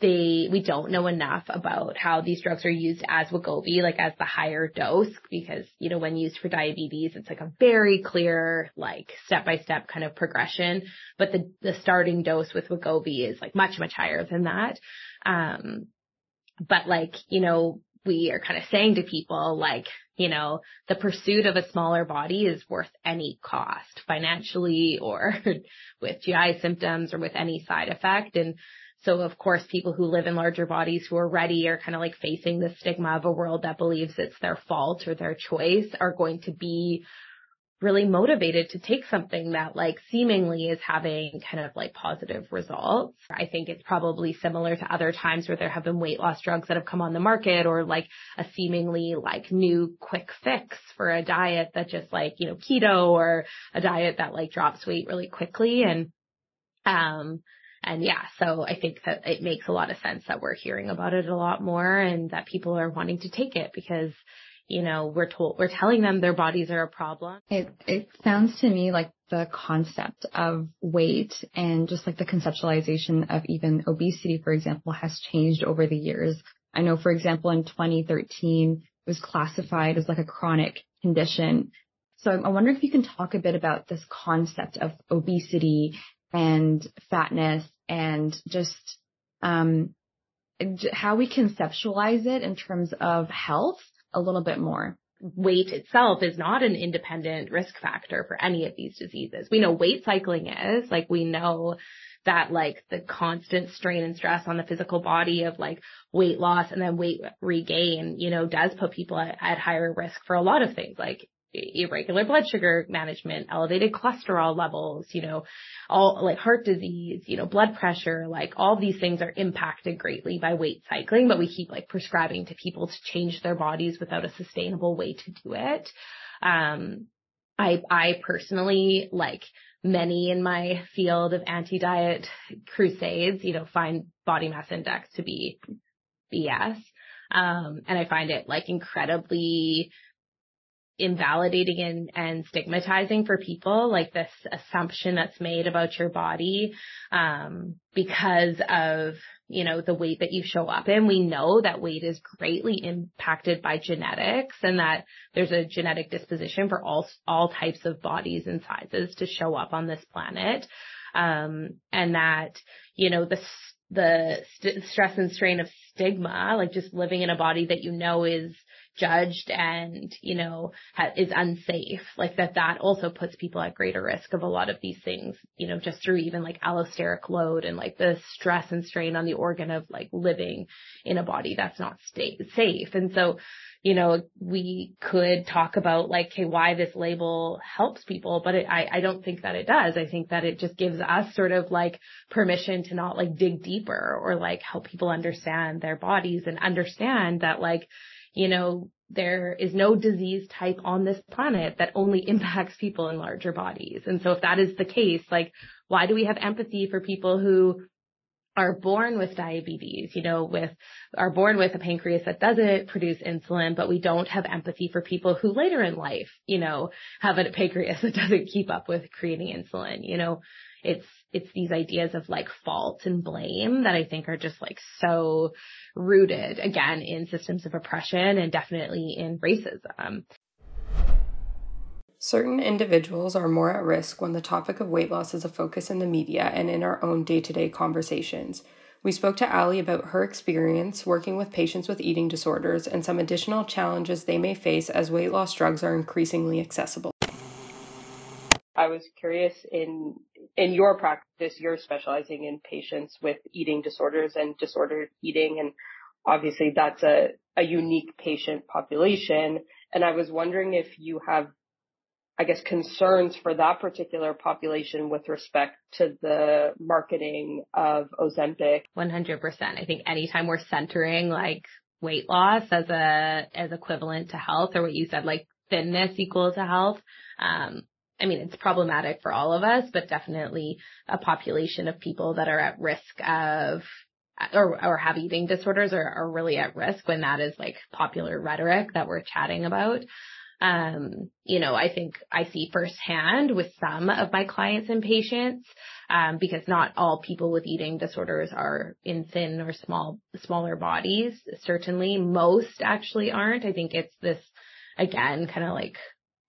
they 0.00 0.48
we 0.50 0.62
don't 0.62 0.90
know 0.90 1.06
enough 1.06 1.44
about 1.48 1.96
how 1.96 2.20
these 2.20 2.42
drugs 2.42 2.64
are 2.64 2.70
used 2.70 3.04
as 3.08 3.28
Wegovy, 3.28 3.82
like 3.82 3.98
as 3.98 4.12
the 4.18 4.24
higher 4.24 4.66
dose, 4.68 5.12
because 5.30 5.66
you 5.78 5.90
know 5.90 5.98
when 5.98 6.16
used 6.16 6.38
for 6.38 6.48
diabetes, 6.48 7.12
it's 7.14 7.28
like 7.28 7.40
a 7.40 7.52
very 7.60 8.02
clear 8.02 8.70
like 8.76 9.12
step 9.26 9.44
by 9.44 9.58
step 9.58 9.88
kind 9.88 10.04
of 10.04 10.16
progression. 10.16 10.82
But 11.18 11.32
the 11.32 11.52
the 11.60 11.74
starting 11.82 12.22
dose 12.22 12.52
with 12.54 12.68
Wegovy 12.68 13.28
is 13.28 13.40
like 13.40 13.54
much 13.54 13.78
much 13.78 13.92
higher 13.92 14.24
than 14.24 14.44
that. 14.44 14.80
Um, 15.24 15.88
but 16.66 16.88
like 16.88 17.14
you 17.28 17.40
know 17.40 17.80
we 18.04 18.30
are 18.32 18.40
kind 18.40 18.58
of 18.58 18.68
saying 18.70 18.94
to 18.94 19.02
people 19.02 19.58
like 19.58 19.86
you 20.20 20.28
know 20.28 20.60
the 20.86 20.94
pursuit 20.94 21.46
of 21.46 21.56
a 21.56 21.68
smaller 21.70 22.04
body 22.04 22.44
is 22.44 22.62
worth 22.68 22.90
any 23.06 23.38
cost 23.42 24.02
financially 24.06 24.98
or 25.00 25.34
with 26.02 26.20
GI 26.20 26.58
symptoms 26.60 27.14
or 27.14 27.18
with 27.18 27.32
any 27.34 27.64
side 27.66 27.88
effect. 27.88 28.36
And 28.36 28.56
so 29.02 29.20
of 29.20 29.38
course, 29.38 29.62
people 29.70 29.94
who 29.94 30.04
live 30.04 30.26
in 30.26 30.34
larger 30.34 30.66
bodies 30.66 31.06
who 31.08 31.16
are 31.16 31.28
ready 31.28 31.66
are 31.68 31.78
kind 31.78 31.94
of 31.94 32.02
like 32.02 32.16
facing 32.16 32.60
the 32.60 32.74
stigma 32.78 33.16
of 33.16 33.24
a 33.24 33.32
world 33.32 33.62
that 33.62 33.78
believes 33.78 34.12
it's 34.18 34.38
their 34.42 34.58
fault 34.68 35.08
or 35.08 35.14
their 35.14 35.34
choice 35.34 35.86
are 35.98 36.12
going 36.12 36.42
to 36.42 36.52
be 36.52 37.06
really 37.80 38.04
motivated 38.04 38.68
to 38.70 38.78
take 38.78 39.06
something 39.06 39.52
that 39.52 39.74
like 39.74 39.96
seemingly 40.10 40.66
is 40.66 40.78
having 40.86 41.40
kind 41.50 41.64
of 41.64 41.70
like 41.74 41.94
positive 41.94 42.46
results. 42.50 43.16
I 43.30 43.46
think 43.46 43.68
it's 43.68 43.82
probably 43.82 44.34
similar 44.34 44.76
to 44.76 44.94
other 44.94 45.12
times 45.12 45.48
where 45.48 45.56
there 45.56 45.70
have 45.70 45.84
been 45.84 45.98
weight 45.98 46.20
loss 46.20 46.42
drugs 46.42 46.68
that 46.68 46.76
have 46.76 46.84
come 46.84 47.00
on 47.00 47.14
the 47.14 47.20
market 47.20 47.64
or 47.64 47.84
like 47.84 48.06
a 48.36 48.44
seemingly 48.54 49.14
like 49.20 49.50
new 49.50 49.96
quick 49.98 50.28
fix 50.44 50.76
for 50.96 51.10
a 51.10 51.24
diet 51.24 51.70
that 51.74 51.88
just 51.88 52.12
like, 52.12 52.34
you 52.38 52.48
know, 52.48 52.56
keto 52.56 53.08
or 53.08 53.46
a 53.72 53.80
diet 53.80 54.16
that 54.18 54.34
like 54.34 54.50
drops 54.50 54.86
weight 54.86 55.06
really 55.08 55.28
quickly. 55.28 55.82
And, 55.82 56.12
um, 56.84 57.42
and 57.82 58.04
yeah, 58.04 58.22
so 58.38 58.62
I 58.62 58.78
think 58.78 58.98
that 59.06 59.26
it 59.26 59.42
makes 59.42 59.68
a 59.68 59.72
lot 59.72 59.90
of 59.90 59.96
sense 59.98 60.24
that 60.28 60.42
we're 60.42 60.54
hearing 60.54 60.90
about 60.90 61.14
it 61.14 61.26
a 61.26 61.36
lot 61.36 61.62
more 61.62 61.98
and 61.98 62.30
that 62.30 62.46
people 62.46 62.78
are 62.78 62.90
wanting 62.90 63.20
to 63.20 63.30
take 63.30 63.56
it 63.56 63.70
because, 63.74 64.12
you 64.70 64.82
know, 64.82 65.06
we're 65.06 65.28
told, 65.28 65.56
we're 65.58 65.68
telling 65.68 66.00
them 66.00 66.20
their 66.20 66.32
bodies 66.32 66.70
are 66.70 66.82
a 66.82 66.88
problem. 66.88 67.40
It, 67.50 67.74
it 67.88 68.08
sounds 68.22 68.60
to 68.60 68.70
me 68.70 68.92
like 68.92 69.10
the 69.28 69.48
concept 69.52 70.26
of 70.32 70.68
weight 70.80 71.34
and 71.54 71.88
just 71.88 72.06
like 72.06 72.18
the 72.18 72.24
conceptualization 72.24 73.34
of 73.34 73.42
even 73.46 73.82
obesity, 73.88 74.40
for 74.42 74.52
example, 74.52 74.92
has 74.92 75.20
changed 75.32 75.64
over 75.64 75.88
the 75.88 75.96
years. 75.96 76.40
I 76.72 76.82
know, 76.82 76.96
for 76.96 77.10
example, 77.10 77.50
in 77.50 77.64
2013, 77.64 78.82
it 79.06 79.10
was 79.10 79.18
classified 79.18 79.98
as 79.98 80.08
like 80.08 80.18
a 80.18 80.24
chronic 80.24 80.78
condition. 81.02 81.72
So 82.18 82.30
I'm 82.30 82.54
wondering 82.54 82.76
if 82.76 82.84
you 82.84 82.92
can 82.92 83.02
talk 83.02 83.34
a 83.34 83.40
bit 83.40 83.56
about 83.56 83.88
this 83.88 84.04
concept 84.08 84.76
of 84.76 84.92
obesity 85.10 85.98
and 86.32 86.86
fatness 87.10 87.64
and 87.88 88.36
just 88.46 88.98
um, 89.42 89.94
how 90.92 91.16
we 91.16 91.28
conceptualize 91.28 92.26
it 92.26 92.42
in 92.42 92.54
terms 92.54 92.94
of 93.00 93.28
health 93.28 93.80
a 94.12 94.20
little 94.20 94.42
bit 94.42 94.58
more. 94.58 94.96
Weight 95.20 95.68
itself 95.68 96.22
is 96.22 96.38
not 96.38 96.62
an 96.62 96.74
independent 96.74 97.50
risk 97.50 97.78
factor 97.80 98.24
for 98.26 98.42
any 98.42 98.66
of 98.66 98.74
these 98.76 98.96
diseases. 98.96 99.48
We 99.50 99.60
know 99.60 99.72
weight 99.72 100.04
cycling 100.04 100.46
is, 100.46 100.90
like 100.90 101.08
we 101.10 101.24
know 101.24 101.76
that 102.24 102.52
like 102.52 102.84
the 102.90 103.00
constant 103.00 103.70
strain 103.70 104.02
and 104.02 104.16
stress 104.16 104.46
on 104.46 104.56
the 104.56 104.62
physical 104.62 105.00
body 105.00 105.44
of 105.44 105.58
like 105.58 105.80
weight 106.12 106.38
loss 106.38 106.70
and 106.70 106.80
then 106.80 106.96
weight 106.96 107.20
regain, 107.40 108.16
you 108.18 108.30
know, 108.30 108.46
does 108.46 108.72
put 108.78 108.92
people 108.92 109.18
at, 109.18 109.36
at 109.40 109.58
higher 109.58 109.92
risk 109.94 110.20
for 110.26 110.36
a 110.36 110.42
lot 110.42 110.62
of 110.62 110.74
things 110.74 110.98
like 110.98 111.28
irregular 111.52 112.24
blood 112.24 112.44
sugar 112.50 112.86
management, 112.88 113.48
elevated 113.50 113.92
cholesterol 113.92 114.56
levels, 114.56 115.06
you 115.12 115.22
know, 115.22 115.44
all 115.88 116.20
like 116.22 116.38
heart 116.38 116.64
disease, 116.64 117.22
you 117.26 117.36
know, 117.36 117.46
blood 117.46 117.76
pressure, 117.78 118.26
like 118.28 118.54
all 118.56 118.78
these 118.78 119.00
things 119.00 119.20
are 119.20 119.32
impacted 119.36 119.98
greatly 119.98 120.38
by 120.38 120.54
weight 120.54 120.82
cycling, 120.88 121.28
but 121.28 121.38
we 121.38 121.48
keep 121.48 121.70
like 121.70 121.88
prescribing 121.88 122.46
to 122.46 122.54
people 122.54 122.86
to 122.86 122.94
change 123.04 123.42
their 123.42 123.54
bodies 123.54 123.98
without 123.98 124.24
a 124.24 124.32
sustainable 124.34 124.96
way 124.96 125.14
to 125.14 125.30
do 125.44 125.52
it. 125.54 125.88
Um, 126.42 127.06
I, 127.58 127.82
I 127.90 128.20
personally 128.24 129.08
like 129.12 129.42
many 129.82 130.30
in 130.30 130.42
my 130.42 130.84
field 130.94 131.34
of 131.34 131.42
anti-diet 131.46 132.26
crusades, 132.74 133.42
you 133.44 133.54
know, 133.54 133.66
find 133.72 134.06
body 134.24 134.48
mass 134.48 134.66
index 134.70 135.12
to 135.14 135.22
be 135.22 135.58
BS. 136.32 136.76
Um, 137.32 137.82
and 137.86 137.98
I 137.98 138.06
find 138.08 138.30
it 138.30 138.48
like 138.48 138.68
incredibly 138.68 139.92
invalidating 141.00 141.80
and, 141.80 142.10
and 142.14 142.46
stigmatizing 142.46 143.24
for 143.24 143.38
people, 143.38 143.90
like 143.90 144.12
this 144.12 144.30
assumption 144.52 145.14
that's 145.14 145.40
made 145.40 145.66
about 145.66 145.98
your 145.98 146.08
body, 146.08 146.72
um, 147.10 147.76
because 147.94 148.60
of, 148.68 149.14
you 149.48 149.64
know, 149.64 149.80
the 149.80 149.94
weight 149.94 150.20
that 150.20 150.32
you 150.32 150.42
show 150.44 150.66
up 150.66 150.88
in. 150.88 151.06
We 151.06 151.20
know 151.20 151.60
that 151.60 151.80
weight 151.80 152.04
is 152.04 152.20
greatly 152.38 152.82
impacted 152.84 153.62
by 153.62 153.78
genetics 153.82 154.56
and 154.62 154.78
that 154.78 155.04
there's 155.34 155.52
a 155.52 155.64
genetic 155.64 156.10
disposition 156.10 156.68
for 156.68 156.82
all, 156.82 157.08
all 157.26 157.48
types 157.48 157.84
of 157.84 158.02
bodies 158.02 158.46
and 158.46 158.62
sizes 158.62 159.14
to 159.16 159.26
show 159.26 159.54
up 159.54 159.72
on 159.72 159.86
this 159.86 160.04
planet. 160.12 160.66
Um, 161.14 161.80
and 161.92 162.14
that, 162.14 162.56
you 162.94 163.10
know, 163.10 163.24
the, 163.24 163.40
the 163.90 164.36
st- 164.60 164.84
stress 164.84 165.18
and 165.18 165.32
strain 165.32 165.58
of 165.58 165.68
stigma, 165.88 166.54
like 166.56 166.72
just 166.72 166.94
living 166.94 167.22
in 167.22 167.30
a 167.30 167.36
body 167.36 167.66
that 167.66 167.82
you 167.82 167.92
know 167.92 168.24
is 168.24 168.54
judged 168.96 169.50
and, 169.50 170.14
you 170.20 170.34
know, 170.34 170.72
ha- 170.94 171.12
is 171.16 171.32
unsafe, 171.34 172.02
like 172.16 172.36
that 172.36 172.54
that 172.54 172.78
also 172.80 173.10
puts 173.10 173.36
people 173.36 173.60
at 173.60 173.74
greater 173.74 174.02
risk 174.02 174.32
of 174.32 174.42
a 174.42 174.46
lot 174.46 174.68
of 174.68 174.76
these 174.82 174.98
things, 175.04 175.36
you 175.56 175.68
know, 175.68 175.78
just 175.78 176.02
through 176.02 176.16
even 176.16 176.42
like 176.42 176.60
allosteric 176.60 177.28
load 177.28 177.64
and 177.64 177.76
like 177.76 177.96
the 177.96 178.18
stress 178.34 178.70
and 178.70 178.84
strain 178.84 179.16
on 179.16 179.24
the 179.24 179.34
organ 179.34 179.70
of 179.70 179.84
like 179.88 180.08
living 180.12 180.66
in 181.04 181.18
a 181.18 181.22
body 181.22 181.54
that's 181.56 181.80
not 181.80 181.96
safe. 182.14 182.94
And 182.94 183.12
so, 183.14 183.38
you 183.82 183.94
know, 183.94 184.22
we 184.38 184.92
could 185.00 185.46
talk 185.46 185.76
about 185.76 186.10
like, 186.10 186.26
okay, 186.32 186.44
why 186.44 186.74
this 186.74 186.94
label 186.94 187.60
helps 187.64 188.04
people, 188.04 188.42
but 188.44 188.54
it, 188.54 188.66
I, 188.68 188.88
I 188.92 189.00
don't 189.00 189.24
think 189.24 189.42
that 189.42 189.54
it 189.54 189.66
does. 189.66 189.96
I 189.96 190.06
think 190.06 190.28
that 190.28 190.44
it 190.44 190.58
just 190.58 190.76
gives 190.76 191.00
us 191.00 191.34
sort 191.34 191.52
of 191.52 191.70
like 191.70 191.98
permission 192.30 192.84
to 192.84 192.94
not 192.94 193.16
like 193.16 193.36
dig 193.36 193.62
deeper 193.62 194.18
or 194.22 194.36
like 194.36 194.60
help 194.60 194.86
people 194.86 195.08
understand 195.08 195.80
their 195.80 195.96
bodies 195.96 196.42
and 196.46 196.58
understand 196.58 197.40
that 197.40 197.60
like, 197.60 197.88
you 198.34 198.48
know, 198.48 198.90
there 199.10 199.52
is 199.58 199.74
no 199.74 199.96
disease 199.96 200.48
type 200.48 200.78
on 200.84 201.04
this 201.04 201.20
planet 201.30 201.76
that 201.78 201.92
only 201.94 202.20
impacts 202.28 202.76
people 202.78 203.08
in 203.08 203.18
larger 203.18 203.52
bodies. 203.52 204.02
And 204.06 204.22
so 204.22 204.32
if 204.32 204.42
that 204.42 204.58
is 204.58 204.76
the 204.76 204.84
case, 204.84 205.22
like, 205.30 205.52
why 205.88 206.06
do 206.06 206.14
we 206.14 206.24
have 206.24 206.36
empathy 206.40 206.88
for 206.88 207.00
people 207.00 207.38
who 207.38 207.82
are 208.56 208.74
born 208.74 209.18
with 209.18 209.36
diabetes, 209.36 210.10
you 210.14 210.22
know, 210.22 210.44
with, 210.44 210.70
are 211.16 211.30
born 211.30 211.56
with 211.56 211.74
a 211.74 211.78
pancreas 211.78 212.22
that 212.26 212.40
doesn't 212.40 212.88
produce 212.88 213.18
insulin, 213.22 213.76
but 213.76 213.88
we 213.88 214.00
don't 214.00 214.28
have 214.28 214.44
empathy 214.44 214.88
for 214.92 215.00
people 215.00 215.34
who 215.34 215.52
later 215.52 215.82
in 215.82 215.96
life, 215.96 216.30
you 216.46 216.58
know, 216.58 216.90
have 217.20 217.38
a 217.38 217.50
pancreas 217.50 217.98
that 218.02 218.14
doesn't 218.14 218.48
keep 218.48 218.70
up 218.70 218.88
with 218.88 219.10
creating 219.12 219.56
insulin, 219.56 219.98
you 220.02 220.16
know, 220.16 220.40
it's, 220.82 221.06
it's 221.32 221.50
these 221.54 221.70
ideas 221.70 222.14
of 222.14 222.28
like 222.28 222.48
fault 222.64 223.02
and 223.04 223.22
blame 223.22 223.84
that 223.84 223.94
I 223.94 224.04
think 224.04 224.28
are 224.28 224.36
just 224.36 224.60
like 224.60 224.78
so 224.98 225.52
rooted 225.94 226.58
again 226.58 227.02
in 227.02 227.26
systems 227.26 227.66
of 227.66 227.74
oppression 227.74 228.38
and 228.38 228.50
definitely 228.50 229.14
in 229.16 229.38
racism. 229.38 230.24
Certain 232.22 232.60
individuals 232.60 233.34
are 233.34 233.48
more 233.48 233.74
at 233.74 233.82
risk 233.82 234.20
when 234.20 234.34
the 234.34 234.42
topic 234.42 234.78
of 234.78 234.90
weight 234.90 235.10
loss 235.10 235.32
is 235.32 235.42
a 235.42 235.48
focus 235.48 235.88
in 235.88 236.00
the 236.00 236.06
media 236.06 236.50
and 236.52 236.68
in 236.68 236.82
our 236.82 237.02
own 237.02 237.24
day 237.24 237.40
to 237.40 237.50
day 237.50 237.66
conversations. 237.70 238.62
We 239.02 239.10
spoke 239.10 239.38
to 239.38 239.56
Ali 239.56 239.78
about 239.78 240.08
her 240.08 240.22
experience 240.22 241.06
working 241.06 241.38
with 241.38 241.50
patients 241.50 241.88
with 241.88 241.98
eating 241.98 242.28
disorders 242.28 242.86
and 242.86 243.02
some 243.02 243.18
additional 243.18 243.64
challenges 243.64 244.24
they 244.24 244.36
may 244.36 244.52
face 244.52 244.90
as 244.90 245.10
weight 245.10 245.32
loss 245.32 245.54
drugs 245.54 245.82
are 245.82 245.94
increasingly 245.94 246.60
accessible. 246.60 247.10
I 248.76 248.88
was 248.88 249.02
curious 249.18 249.54
in 249.72 250.16
in 250.58 250.74
your 250.74 250.98
practice, 250.98 251.58
you're 251.58 251.78
specializing 251.78 252.44
in 252.44 252.60
patients 252.60 253.16
with 253.22 253.38
eating 253.54 253.80
disorders 253.80 254.36
and 254.36 254.58
disordered 254.58 255.08
eating, 255.22 255.58
and 255.58 255.72
obviously 256.26 256.74
that's 256.76 257.02
a, 257.02 257.28
a 257.56 257.62
unique 257.62 258.14
patient 258.18 258.66
population. 258.66 259.60
And 259.94 260.04
I 260.04 260.10
was 260.10 260.30
wondering 260.30 260.74
if 260.74 260.98
you 260.98 261.20
have 261.26 261.46
I 262.40 262.44
guess, 262.44 262.62
concerns 262.62 263.36
for 263.42 263.52
that 263.52 263.80
particular 263.80 264.32
population 264.32 265.10
with 265.10 265.28
respect 265.28 265.76
to 265.98 266.16
the 266.22 266.70
marketing 266.80 267.64
of 267.74 268.08
Ozempic. 268.18 268.84
100%. 268.96 269.42
I 269.60 269.84
think 269.84 270.04
anytime 270.06 270.46
we're 270.46 270.64
centering 270.70 271.28
like 271.28 271.66
weight 272.00 272.30
loss 272.30 272.62
as 272.70 272.88
a, 272.88 273.46
as 273.54 273.72
equivalent 273.72 274.30
to 274.30 274.38
health 274.38 274.70
or 274.74 274.80
what 274.80 274.94
you 274.94 275.06
said, 275.10 275.26
like 275.26 275.48
thinness 275.68 276.12
equal 276.16 276.50
to 276.50 276.64
health, 276.64 276.98
um, 277.38 277.82
I 278.18 278.24
mean, 278.24 278.40
it's 278.40 278.56
problematic 278.56 279.20
for 279.20 279.34
all 279.34 279.52
of 279.52 279.62
us, 279.62 279.90
but 279.92 280.08
definitely 280.08 280.78
a 281.06 281.18
population 281.18 281.88
of 281.88 282.00
people 282.00 282.36
that 282.36 282.48
are 282.48 282.58
at 282.58 282.80
risk 282.80 283.20
of 283.20 283.82
or, 284.54 284.82
or 284.82 284.96
have 284.96 285.18
eating 285.18 285.46
disorders 285.46 285.92
are, 285.92 286.08
are 286.08 286.30
really 286.30 286.56
at 286.56 286.74
risk 286.74 287.06
when 287.06 287.20
that 287.20 287.40
is 287.40 287.52
like 287.58 287.76
popular 287.92 288.40
rhetoric 288.40 288.94
that 288.94 289.08
we're 289.08 289.20
chatting 289.20 289.66
about. 289.66 290.00
Um, 290.60 291.30
you 291.44 291.58
know, 291.58 291.74
I 291.74 291.92
think 291.92 292.18
I 292.30 292.44
see 292.44 292.70
firsthand 292.72 293.54
with 293.54 293.72
some 293.80 294.10
of 294.10 294.30
my 294.30 294.44
clients 294.44 294.90
and 294.90 295.02
patients, 295.02 295.66
um, 296.10 296.38
because 296.38 296.62
not 296.68 296.92
all 296.96 297.22
people 297.24 297.50
with 297.50 297.66
eating 297.66 297.96
disorders 297.96 298.50
are 298.52 298.94
in 299.04 299.24
thin 299.24 299.60
or 299.60 299.72
small, 299.72 300.18
smaller 300.42 300.76
bodies. 300.76 301.40
Certainly 301.62 302.18
most 302.18 302.82
actually 302.82 303.30
aren't. 303.30 303.64
I 303.64 303.72
think 303.72 303.94
it's 303.94 304.14
this, 304.20 304.42
again, 304.98 305.46
kind 305.46 305.66
of 305.66 305.72
like 305.72 305.96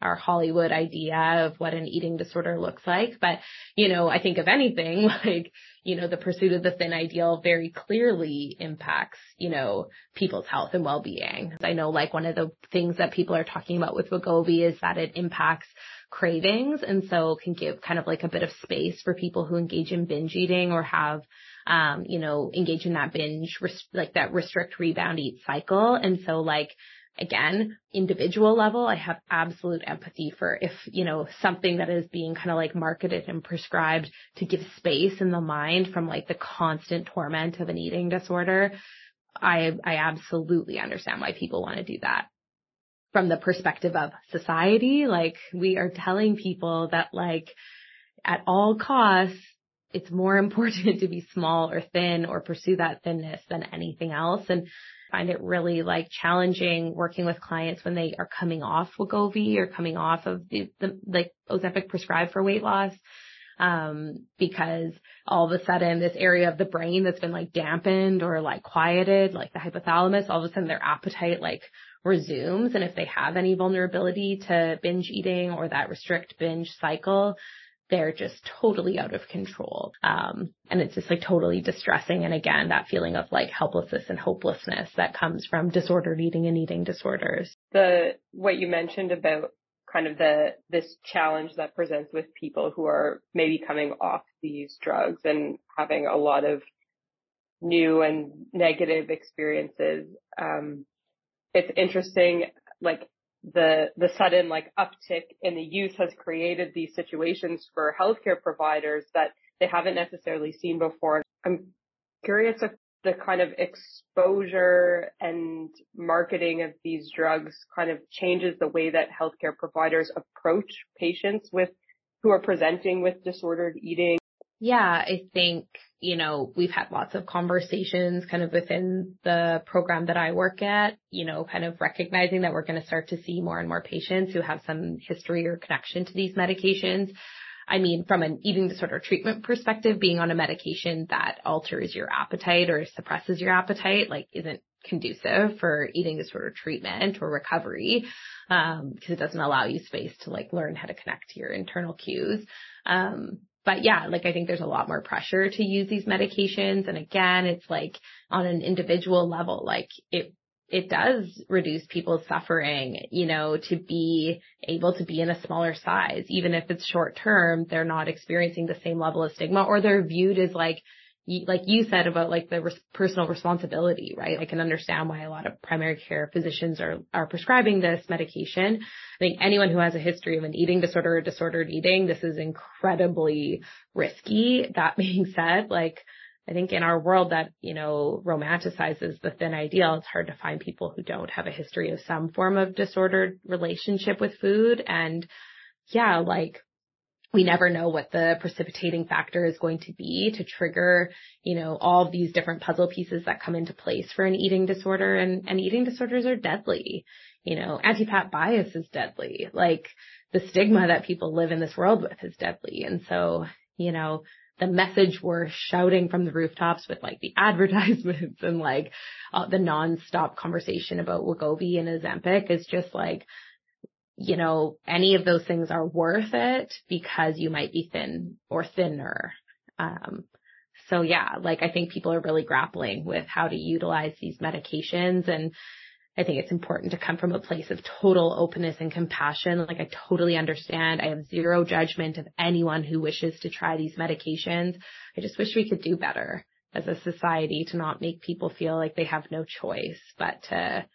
our 0.01 0.15
Hollywood 0.15 0.71
idea 0.71 1.45
of 1.45 1.59
what 1.59 1.73
an 1.73 1.87
eating 1.87 2.17
disorder 2.17 2.59
looks 2.59 2.81
like. 2.85 3.19
But, 3.19 3.39
you 3.75 3.87
know, 3.87 4.07
I 4.07 4.21
think 4.21 4.37
of 4.37 4.47
anything 4.47 5.03
like, 5.25 5.51
you 5.83 5.95
know, 5.95 6.07
the 6.07 6.17
pursuit 6.17 6.53
of 6.53 6.63
the 6.63 6.71
thin 6.71 6.93
ideal 6.93 7.41
very 7.43 7.69
clearly 7.69 8.55
impacts, 8.59 9.19
you 9.37 9.49
know, 9.49 9.87
people's 10.15 10.47
health 10.47 10.71
and 10.73 10.85
well-being. 10.85 11.53
I 11.63 11.73
know 11.73 11.89
like 11.89 12.13
one 12.13 12.25
of 12.25 12.35
the 12.35 12.51
things 12.71 12.97
that 12.97 13.13
people 13.13 13.35
are 13.35 13.43
talking 13.43 13.77
about 13.77 13.95
with 13.95 14.09
Wegovy 14.09 14.67
is 14.67 14.79
that 14.81 14.97
it 14.97 15.13
impacts 15.15 15.67
cravings 16.09 16.83
and 16.83 17.05
so 17.09 17.37
can 17.41 17.53
give 17.53 17.81
kind 17.81 17.97
of 17.97 18.05
like 18.05 18.23
a 18.23 18.27
bit 18.27 18.43
of 18.43 18.49
space 18.63 19.01
for 19.01 19.13
people 19.13 19.45
who 19.45 19.55
engage 19.55 19.91
in 19.91 20.05
binge 20.05 20.35
eating 20.35 20.71
or 20.71 20.83
have 20.83 21.21
um, 21.67 22.05
you 22.07 22.19
know, 22.19 22.51
engage 22.55 22.85
in 22.85 22.93
that 22.93 23.13
binge, 23.13 23.59
like 23.93 24.13
that 24.13 24.33
restrict, 24.33 24.79
rebound, 24.79 25.19
eat 25.19 25.41
cycle. 25.45 25.95
And 25.95 26.19
so 26.25 26.41
like, 26.41 26.71
again, 27.19 27.77
individual 27.93 28.55
level, 28.55 28.87
I 28.87 28.95
have 28.95 29.17
absolute 29.29 29.81
empathy 29.85 30.33
for 30.37 30.57
if, 30.61 30.71
you 30.85 31.05
know, 31.05 31.27
something 31.41 31.77
that 31.77 31.89
is 31.89 32.07
being 32.07 32.35
kind 32.35 32.49
of 32.49 32.55
like 32.55 32.75
marketed 32.75 33.25
and 33.27 33.43
prescribed 33.43 34.09
to 34.37 34.45
give 34.45 34.61
space 34.77 35.19
in 35.21 35.31
the 35.31 35.41
mind 35.41 35.93
from 35.93 36.07
like 36.07 36.27
the 36.27 36.35
constant 36.35 37.07
torment 37.07 37.59
of 37.59 37.69
an 37.69 37.77
eating 37.77 38.09
disorder. 38.09 38.73
I, 39.35 39.71
I 39.83 39.97
absolutely 39.97 40.79
understand 40.79 41.21
why 41.21 41.33
people 41.33 41.61
want 41.61 41.77
to 41.77 41.83
do 41.83 41.99
that. 42.01 42.27
From 43.13 43.27
the 43.27 43.37
perspective 43.37 43.95
of 43.95 44.11
society, 44.31 45.05
like 45.05 45.35
we 45.53 45.77
are 45.77 45.91
telling 45.93 46.37
people 46.37 46.89
that 46.91 47.09
like 47.13 47.49
at 48.23 48.41
all 48.47 48.75
costs, 48.75 49.37
it's 49.93 50.09
more 50.09 50.37
important 50.45 51.01
to 51.01 51.07
be 51.07 51.27
small 51.33 51.69
or 51.69 51.81
thin 51.81 52.25
or 52.25 52.41
pursue 52.41 52.77
that 52.77 53.03
thinness 53.03 53.41
than 53.49 53.63
anything 53.63 54.11
else. 54.11 54.45
And 54.47 54.67
find 55.11 55.29
it 55.29 55.41
really 55.41 55.83
like 55.83 56.09
challenging 56.09 56.95
working 56.95 57.25
with 57.25 57.39
clients 57.39 57.83
when 57.83 57.95
they 57.95 58.15
are 58.17 58.27
coming 58.39 58.63
off 58.63 58.89
Wegovy 58.99 59.57
or 59.57 59.67
coming 59.67 59.97
off 59.97 60.25
of 60.25 60.47
the, 60.49 60.71
the 60.79 60.99
like 61.05 61.31
Ozempic 61.49 61.89
prescribed 61.89 62.31
for 62.31 62.43
weight 62.43 62.63
loss. 62.63 62.93
Um, 63.59 64.25
because 64.39 64.91
all 65.27 65.45
of 65.45 65.51
a 65.51 65.63
sudden 65.63 65.99
this 65.99 66.15
area 66.15 66.49
of 66.49 66.57
the 66.57 66.65
brain 66.65 67.03
that's 67.03 67.19
been 67.19 67.31
like 67.31 67.53
dampened 67.53 68.23
or 68.23 68.41
like 68.41 68.63
quieted, 68.63 69.35
like 69.35 69.53
the 69.53 69.59
hypothalamus, 69.59 70.29
all 70.31 70.43
of 70.43 70.49
a 70.49 70.53
sudden 70.53 70.67
their 70.67 70.81
appetite 70.81 71.41
like 71.41 71.61
resumes. 72.03 72.73
And 72.73 72.83
if 72.83 72.95
they 72.95 73.05
have 73.05 73.37
any 73.37 73.53
vulnerability 73.53 74.41
to 74.47 74.79
binge 74.81 75.09
eating 75.11 75.51
or 75.51 75.67
that 75.67 75.89
restrict 75.89 76.39
binge 76.39 76.71
cycle, 76.79 77.35
they're 77.91 78.13
just 78.13 78.49
totally 78.61 78.97
out 78.97 79.13
of 79.13 79.27
control. 79.27 79.91
Um, 80.01 80.53
and 80.69 80.81
it's 80.81 80.95
just 80.95 81.09
like 81.09 81.21
totally 81.21 81.61
distressing. 81.61 82.23
And 82.23 82.33
again, 82.33 82.69
that 82.69 82.87
feeling 82.87 83.17
of 83.17 83.25
like 83.31 83.49
helplessness 83.49 84.05
and 84.07 84.17
hopelessness 84.17 84.89
that 84.95 85.13
comes 85.13 85.45
from 85.45 85.69
disordered 85.69 86.21
eating 86.21 86.47
and 86.47 86.57
eating 86.57 86.85
disorders. 86.85 87.55
The, 87.73 88.15
what 88.31 88.55
you 88.55 88.67
mentioned 88.67 89.11
about 89.11 89.51
kind 89.91 90.07
of 90.07 90.17
the, 90.17 90.55
this 90.69 90.95
challenge 91.03 91.51
that 91.57 91.75
presents 91.75 92.11
with 92.13 92.33
people 92.33 92.71
who 92.73 92.85
are 92.85 93.21
maybe 93.33 93.61
coming 93.65 93.93
off 93.99 94.21
these 94.41 94.77
drugs 94.81 95.21
and 95.25 95.57
having 95.77 96.07
a 96.07 96.15
lot 96.15 96.45
of 96.45 96.63
new 97.61 98.01
and 98.01 98.31
negative 98.53 99.09
experiences. 99.09 100.07
Um, 100.41 100.85
it's 101.53 101.71
interesting, 101.75 102.45
like 102.79 103.09
the 103.43 103.87
the 103.97 104.09
sudden 104.17 104.49
like 104.49 104.71
uptick 104.77 105.23
in 105.41 105.55
the 105.55 105.63
use 105.63 105.95
has 105.97 106.09
created 106.17 106.71
these 106.73 106.93
situations 106.95 107.67
for 107.73 107.95
healthcare 107.99 108.41
providers 108.41 109.05
that 109.13 109.29
they 109.59 109.67
haven't 109.67 109.95
necessarily 109.95 110.51
seen 110.51 110.79
before. 110.79 111.23
I'm 111.45 111.67
curious 112.23 112.61
if 112.61 112.71
the 113.03 113.13
kind 113.13 113.41
of 113.41 113.49
exposure 113.57 115.11
and 115.19 115.69
marketing 115.95 116.61
of 116.61 116.71
these 116.83 117.09
drugs 117.15 117.57
kind 117.75 117.89
of 117.89 117.97
changes 118.11 118.55
the 118.59 118.67
way 118.67 118.91
that 118.91 119.07
healthcare 119.09 119.55
providers 119.57 120.11
approach 120.15 120.71
patients 120.99 121.49
with 121.51 121.69
who 122.21 122.29
are 122.29 122.39
presenting 122.39 123.01
with 123.01 123.23
disordered 123.23 123.77
eating. 123.81 124.19
Yeah, 124.61 124.79
I 124.79 125.23
think 125.33 125.65
you 126.01 126.17
know, 126.17 126.51
we've 126.55 126.71
had 126.71 126.87
lots 126.91 127.13
of 127.13 127.27
conversations 127.27 128.25
kind 128.25 128.41
of 128.41 128.51
within 128.51 129.15
the 129.23 129.61
program 129.67 130.07
that 130.07 130.17
I 130.17 130.31
work 130.31 130.63
at, 130.63 130.97
you 131.11 131.25
know, 131.25 131.45
kind 131.49 131.63
of 131.63 131.79
recognizing 131.79 132.41
that 132.41 132.53
we're 132.53 132.65
going 132.65 132.81
to 132.81 132.85
start 132.85 133.09
to 133.09 133.21
see 133.21 133.39
more 133.39 133.59
and 133.59 133.69
more 133.69 133.83
patients 133.83 134.33
who 134.33 134.41
have 134.41 134.61
some 134.65 134.97
history 135.07 135.45
or 135.45 135.57
connection 135.57 136.05
to 136.05 136.13
these 136.13 136.35
medications. 136.35 137.11
I 137.67 137.77
mean, 137.77 138.03
from 138.07 138.23
an 138.23 138.39
eating 138.41 138.67
disorder 138.67 138.99
treatment 138.99 139.43
perspective, 139.43 139.99
being 139.99 140.17
on 140.17 140.31
a 140.31 140.35
medication 140.35 141.05
that 141.11 141.39
alters 141.45 141.93
your 141.93 142.09
appetite 142.11 142.71
or 142.71 142.85
suppresses 142.95 143.39
your 143.39 143.51
appetite, 143.51 144.09
like 144.09 144.27
isn't 144.33 144.61
conducive 144.83 145.59
for 145.59 145.87
eating 145.93 146.17
disorder 146.17 146.51
treatment 146.51 147.19
or 147.21 147.29
recovery, 147.29 148.05
um, 148.49 148.93
because 148.95 149.11
it 149.11 149.19
doesn't 149.19 149.39
allow 149.39 149.65
you 149.65 149.79
space 149.85 150.17
to 150.21 150.31
like 150.31 150.51
learn 150.51 150.75
how 150.75 150.87
to 150.87 150.95
connect 150.95 151.29
to 151.29 151.39
your 151.39 151.51
internal 151.51 151.93
cues. 151.93 152.43
Um, 152.87 153.41
but 153.65 153.83
yeah, 153.83 154.07
like 154.07 154.25
I 154.25 154.33
think 154.33 154.47
there's 154.47 154.61
a 154.61 154.65
lot 154.65 154.87
more 154.87 155.01
pressure 155.01 155.49
to 155.49 155.63
use 155.63 155.89
these 155.89 156.05
medications. 156.05 156.87
And 156.87 156.97
again, 156.97 157.45
it's 157.45 157.69
like 157.69 157.97
on 158.29 158.45
an 158.45 158.61
individual 158.61 159.29
level, 159.29 159.63
like 159.65 159.89
it, 160.11 160.33
it 160.67 160.89
does 160.89 161.43
reduce 161.49 161.85
people's 161.87 162.25
suffering, 162.27 163.07
you 163.11 163.25
know, 163.25 163.57
to 163.69 163.75
be 163.75 164.41
able 164.63 164.93
to 164.93 165.03
be 165.03 165.19
in 165.19 165.29
a 165.29 165.41
smaller 165.45 165.75
size, 165.75 166.25
even 166.29 166.53
if 166.53 166.71
it's 166.71 166.85
short 166.85 167.17
term, 167.17 167.65
they're 167.69 167.83
not 167.85 168.07
experiencing 168.07 168.65
the 168.65 168.79
same 168.83 168.97
level 168.97 169.23
of 169.23 169.33
stigma 169.33 169.63
or 169.63 169.81
they're 169.81 170.03
viewed 170.03 170.39
as 170.39 170.53
like 170.53 170.81
like 171.27 171.61
you 171.65 171.85
said 171.85 172.07
about 172.07 172.29
like 172.29 172.49
the 172.49 172.61
res- 172.61 172.79
personal 172.93 173.27
responsibility, 173.27 174.15
right? 174.17 174.39
I 174.39 174.45
can 174.45 174.59
understand 174.59 175.07
why 175.07 175.23
a 175.23 175.29
lot 175.29 175.45
of 175.45 175.61
primary 175.61 176.01
care 176.07 176.29
physicians 176.33 176.81
are, 176.81 176.99
are 177.13 177.27
prescribing 177.27 177.79
this 177.79 178.03
medication. 178.09 178.79
I 178.81 179.17
think 179.19 179.39
anyone 179.39 179.69
who 179.69 179.77
has 179.77 179.95
a 179.95 179.99
history 179.99 180.37
of 180.37 180.43
an 180.43 180.55
eating 180.55 180.81
disorder 180.81 181.17
or 181.17 181.21
disordered 181.21 181.69
eating, 181.69 182.07
this 182.07 182.23
is 182.23 182.37
incredibly 182.37 183.61
risky. 183.93 184.65
That 184.75 184.95
being 184.97 185.31
said, 185.35 185.69
like, 185.69 185.99
I 186.49 186.53
think 186.53 186.71
in 186.71 186.81
our 186.81 186.99
world 186.99 187.31
that, 187.31 187.51
you 187.61 187.75
know, 187.75 188.21
romanticizes 188.25 189.21
the 189.21 189.31
thin 189.31 189.53
ideal, 189.53 189.95
it's 189.95 190.07
hard 190.07 190.27
to 190.27 190.37
find 190.41 190.59
people 190.59 190.91
who 190.95 191.03
don't 191.03 191.29
have 191.29 191.45
a 191.45 191.51
history 191.51 191.91
of 191.91 191.99
some 192.01 192.29
form 192.29 192.57
of 192.57 192.75
disordered 192.75 193.39
relationship 193.45 194.19
with 194.19 194.39
food. 194.39 194.83
And 194.85 195.27
yeah, 195.87 196.17
like 196.17 196.59
we 197.33 197.43
never 197.43 197.69
know 197.69 197.89
what 197.89 198.11
the 198.11 198.35
precipitating 198.41 199.05
factor 199.05 199.45
is 199.45 199.57
going 199.57 199.79
to 199.79 199.93
be 199.93 200.33
to 200.35 200.43
trigger, 200.43 201.11
you 201.43 201.55
know, 201.55 201.77
all 201.79 202.05
of 202.05 202.11
these 202.11 202.33
different 202.33 202.61
puzzle 202.61 202.89
pieces 202.89 203.23
that 203.25 203.41
come 203.41 203.55
into 203.55 203.73
place 203.73 204.11
for 204.13 204.25
an 204.25 204.35
eating 204.35 204.65
disorder 204.65 205.15
and, 205.15 205.45
and 205.47 205.59
eating 205.59 205.85
disorders 205.85 206.25
are 206.25 206.35
deadly. 206.35 207.05
You 207.43 207.55
know, 207.55 207.79
anti-fat 207.81 208.31
bias 208.31 208.75
is 208.75 208.87
deadly. 208.91 209.47
Like 209.53 209.87
the 210.33 210.45
stigma 210.49 210.87
that 210.87 211.05
people 211.05 211.33
live 211.33 211.51
in 211.51 211.59
this 211.59 211.77
world 211.77 212.01
with 212.01 212.21
is 212.21 212.35
deadly. 212.35 212.83
And 212.83 213.01
so, 213.07 213.45
you 213.77 213.93
know, 213.93 214.23
the 214.59 214.67
message 214.67 215.19
we're 215.23 215.47
shouting 215.49 216.09
from 216.09 216.25
the 216.25 216.31
rooftops 216.31 216.87
with 216.87 217.01
like 217.01 217.19
the 217.21 217.33
advertisements 217.37 218.43
and 218.43 218.59
like 218.59 218.91
uh, 219.33 219.47
the 219.47 219.57
non-stop 219.57 220.35
conversation 220.35 220.99
about 220.99 221.23
Wegovy 221.23 221.79
and 221.79 221.87
Ozempic 221.87 222.51
is 222.51 222.67
just 222.69 222.93
like, 222.93 223.25
you 224.23 224.37
know, 224.37 224.77
any 224.87 225.15
of 225.15 225.25
those 225.25 225.45
things 225.45 225.71
are 225.71 225.85
worth 225.85 226.33
it 226.33 226.73
because 226.87 227.37
you 227.37 227.49
might 227.49 227.71
be 227.71 227.89
thin 227.91 228.37
or 228.49 228.63
thinner. 228.63 229.33
Um, 229.79 230.25
so 230.89 231.01
yeah, 231.01 231.35
like 231.39 231.61
I 231.61 231.71
think 231.71 231.91
people 231.91 232.13
are 232.13 232.21
really 232.21 232.43
grappling 232.43 233.05
with 233.05 233.25
how 233.27 233.47
to 233.47 233.55
utilize 233.55 234.13
these 234.19 234.39
medications 234.39 235.27
and 235.27 235.53
I 236.17 236.23
think 236.23 236.39
it's 236.39 236.51
important 236.51 236.91
to 236.91 236.97
come 236.97 237.17
from 237.17 237.31
a 237.31 237.39
place 237.39 237.71
of 237.71 237.79
total 238.01 238.35
openness 238.37 238.75
and 238.79 238.91
compassion. 238.91 239.59
Like 239.59 239.79
I 239.79 239.89
totally 240.09 240.35
understand. 240.35 241.01
I 241.01 241.07
have 241.07 241.25
zero 241.27 241.63
judgment 241.63 242.17
of 242.17 242.27
anyone 242.37 242.83
who 242.83 242.99
wishes 242.99 243.39
to 243.39 243.49
try 243.49 243.77
these 243.77 243.95
medications. 243.97 244.75
I 245.17 245.21
just 245.21 245.37
wish 245.37 245.55
we 245.55 245.69
could 245.69 245.81
do 245.81 245.95
better 245.95 246.45
as 246.73 246.87
a 246.87 246.99
society 247.01 247.65
to 247.69 247.77
not 247.77 248.01
make 248.01 248.21
people 248.21 248.49
feel 248.49 248.75
like 248.75 248.95
they 248.95 249.05
have 249.05 249.31
no 249.31 249.45
choice, 249.45 249.99
but 250.17 250.43
to 250.49 250.85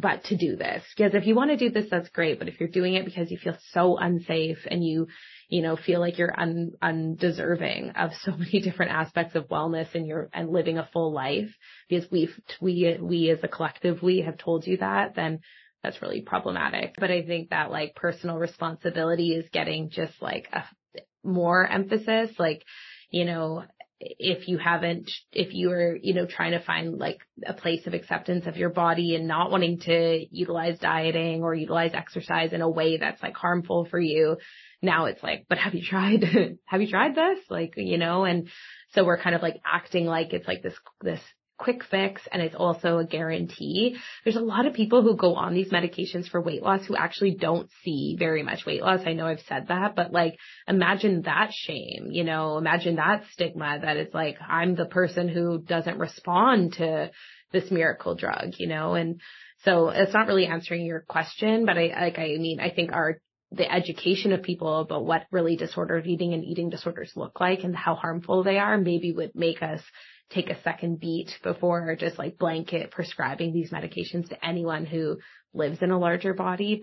but 0.00 0.22
to 0.24 0.36
do 0.36 0.54
this. 0.54 0.84
Because 0.96 1.14
if 1.14 1.26
you 1.26 1.34
want 1.34 1.50
to 1.50 1.56
do 1.56 1.70
this, 1.70 1.90
that's 1.90 2.08
great. 2.10 2.38
But 2.38 2.46
if 2.46 2.60
you're 2.60 2.68
doing 2.68 2.94
it 2.94 3.04
because 3.04 3.30
you 3.30 3.38
feel 3.38 3.56
so 3.72 3.98
unsafe 3.98 4.58
and 4.70 4.84
you, 4.84 5.08
you 5.48 5.60
know, 5.60 5.76
feel 5.76 5.98
like 5.98 6.18
you're 6.18 6.38
un, 6.38 6.70
undeserving 6.80 7.90
of 7.96 8.12
so 8.22 8.32
many 8.36 8.60
different 8.60 8.92
aspects 8.92 9.34
of 9.34 9.48
wellness 9.48 9.92
and 9.94 10.06
you're, 10.06 10.30
and 10.32 10.50
living 10.50 10.78
a 10.78 10.88
full 10.92 11.12
life 11.12 11.50
because 11.88 12.08
we've, 12.12 12.34
we, 12.60 12.96
we 13.00 13.30
as 13.30 13.40
a 13.42 13.48
collective, 13.48 14.00
we 14.00 14.20
have 14.20 14.38
told 14.38 14.66
you 14.66 14.76
that, 14.76 15.16
then 15.16 15.40
that's 15.82 16.00
really 16.00 16.20
problematic. 16.22 16.94
But 16.98 17.10
I 17.10 17.22
think 17.22 17.50
that 17.50 17.70
like 17.70 17.96
personal 17.96 18.36
responsibility 18.36 19.30
is 19.30 19.48
getting 19.52 19.90
just 19.90 20.14
like 20.22 20.48
a 20.52 20.62
more 21.24 21.66
emphasis. 21.66 22.30
Like, 22.38 22.62
you 23.10 23.24
know, 23.24 23.64
if 24.00 24.46
you 24.46 24.58
haven't, 24.58 25.10
if 25.32 25.52
you 25.52 25.70
are, 25.72 25.96
you 26.00 26.14
know, 26.14 26.26
trying 26.26 26.52
to 26.52 26.60
find 26.60 26.98
like 26.98 27.18
a 27.44 27.52
place 27.52 27.86
of 27.86 27.94
acceptance 27.94 28.46
of 28.46 28.56
your 28.56 28.70
body 28.70 29.14
and 29.14 29.26
not 29.26 29.50
wanting 29.50 29.80
to 29.80 30.24
utilize 30.30 30.78
dieting 30.78 31.42
or 31.42 31.54
utilize 31.54 31.92
exercise 31.94 32.52
in 32.52 32.62
a 32.62 32.70
way 32.70 32.96
that's 32.96 33.22
like 33.22 33.34
harmful 33.34 33.86
for 33.90 33.98
you, 33.98 34.36
now 34.82 35.06
it's 35.06 35.22
like, 35.22 35.46
but 35.48 35.58
have 35.58 35.74
you 35.74 35.82
tried, 35.84 36.24
have 36.66 36.80
you 36.80 36.88
tried 36.88 37.14
this? 37.14 37.40
Like, 37.50 37.74
you 37.76 37.98
know, 37.98 38.24
and 38.24 38.48
so 38.90 39.04
we're 39.04 39.20
kind 39.20 39.34
of 39.34 39.42
like 39.42 39.60
acting 39.66 40.06
like 40.06 40.32
it's 40.32 40.46
like 40.46 40.62
this, 40.62 40.74
this 41.00 41.20
quick 41.58 41.82
fix 41.84 42.22
and 42.32 42.40
it's 42.40 42.54
also 42.54 42.98
a 42.98 43.04
guarantee. 43.04 43.96
There's 44.24 44.36
a 44.36 44.40
lot 44.40 44.66
of 44.66 44.74
people 44.74 45.02
who 45.02 45.16
go 45.16 45.34
on 45.34 45.52
these 45.52 45.70
medications 45.70 46.28
for 46.28 46.40
weight 46.40 46.62
loss 46.62 46.86
who 46.86 46.96
actually 46.96 47.34
don't 47.34 47.68
see 47.84 48.16
very 48.18 48.42
much 48.42 48.64
weight 48.64 48.80
loss. 48.80 49.00
I 49.04 49.12
know 49.12 49.26
I've 49.26 49.40
said 49.48 49.68
that, 49.68 49.96
but 49.96 50.12
like 50.12 50.36
imagine 50.66 51.22
that 51.22 51.50
shame, 51.52 52.08
you 52.10 52.24
know, 52.24 52.56
imagine 52.58 52.96
that 52.96 53.24
stigma 53.32 53.78
that 53.82 53.96
it's 53.96 54.14
like 54.14 54.38
I'm 54.46 54.76
the 54.76 54.86
person 54.86 55.28
who 55.28 55.58
doesn't 55.60 55.98
respond 55.98 56.74
to 56.74 57.10
this 57.52 57.70
miracle 57.70 58.14
drug, 58.14 58.52
you 58.58 58.68
know, 58.68 58.94
and 58.94 59.20
so 59.64 59.88
it's 59.88 60.14
not 60.14 60.28
really 60.28 60.46
answering 60.46 60.86
your 60.86 61.00
question, 61.00 61.66
but 61.66 61.76
I 61.76 61.88
like 62.00 62.18
I 62.18 62.36
mean 62.38 62.60
I 62.60 62.70
think 62.70 62.92
our 62.92 63.18
the 63.50 63.70
education 63.70 64.32
of 64.32 64.42
people 64.42 64.80
about 64.80 65.06
what 65.06 65.22
really 65.30 65.56
disordered 65.56 66.06
eating 66.06 66.34
and 66.34 66.44
eating 66.44 66.68
disorders 66.68 67.12
look 67.16 67.40
like 67.40 67.64
and 67.64 67.74
how 67.74 67.94
harmful 67.94 68.42
they 68.42 68.58
are 68.58 68.76
maybe 68.76 69.12
would 69.12 69.34
make 69.34 69.62
us 69.62 69.80
take 70.30 70.50
a 70.50 70.62
second 70.62 71.00
beat 71.00 71.30
before 71.42 71.96
just 71.96 72.18
like 72.18 72.38
blanket 72.38 72.90
prescribing 72.90 73.52
these 73.52 73.70
medications 73.70 74.28
to 74.28 74.44
anyone 74.44 74.84
who 74.84 75.18
lives 75.54 75.78
in 75.80 75.90
a 75.90 75.98
larger 75.98 76.34
body. 76.34 76.82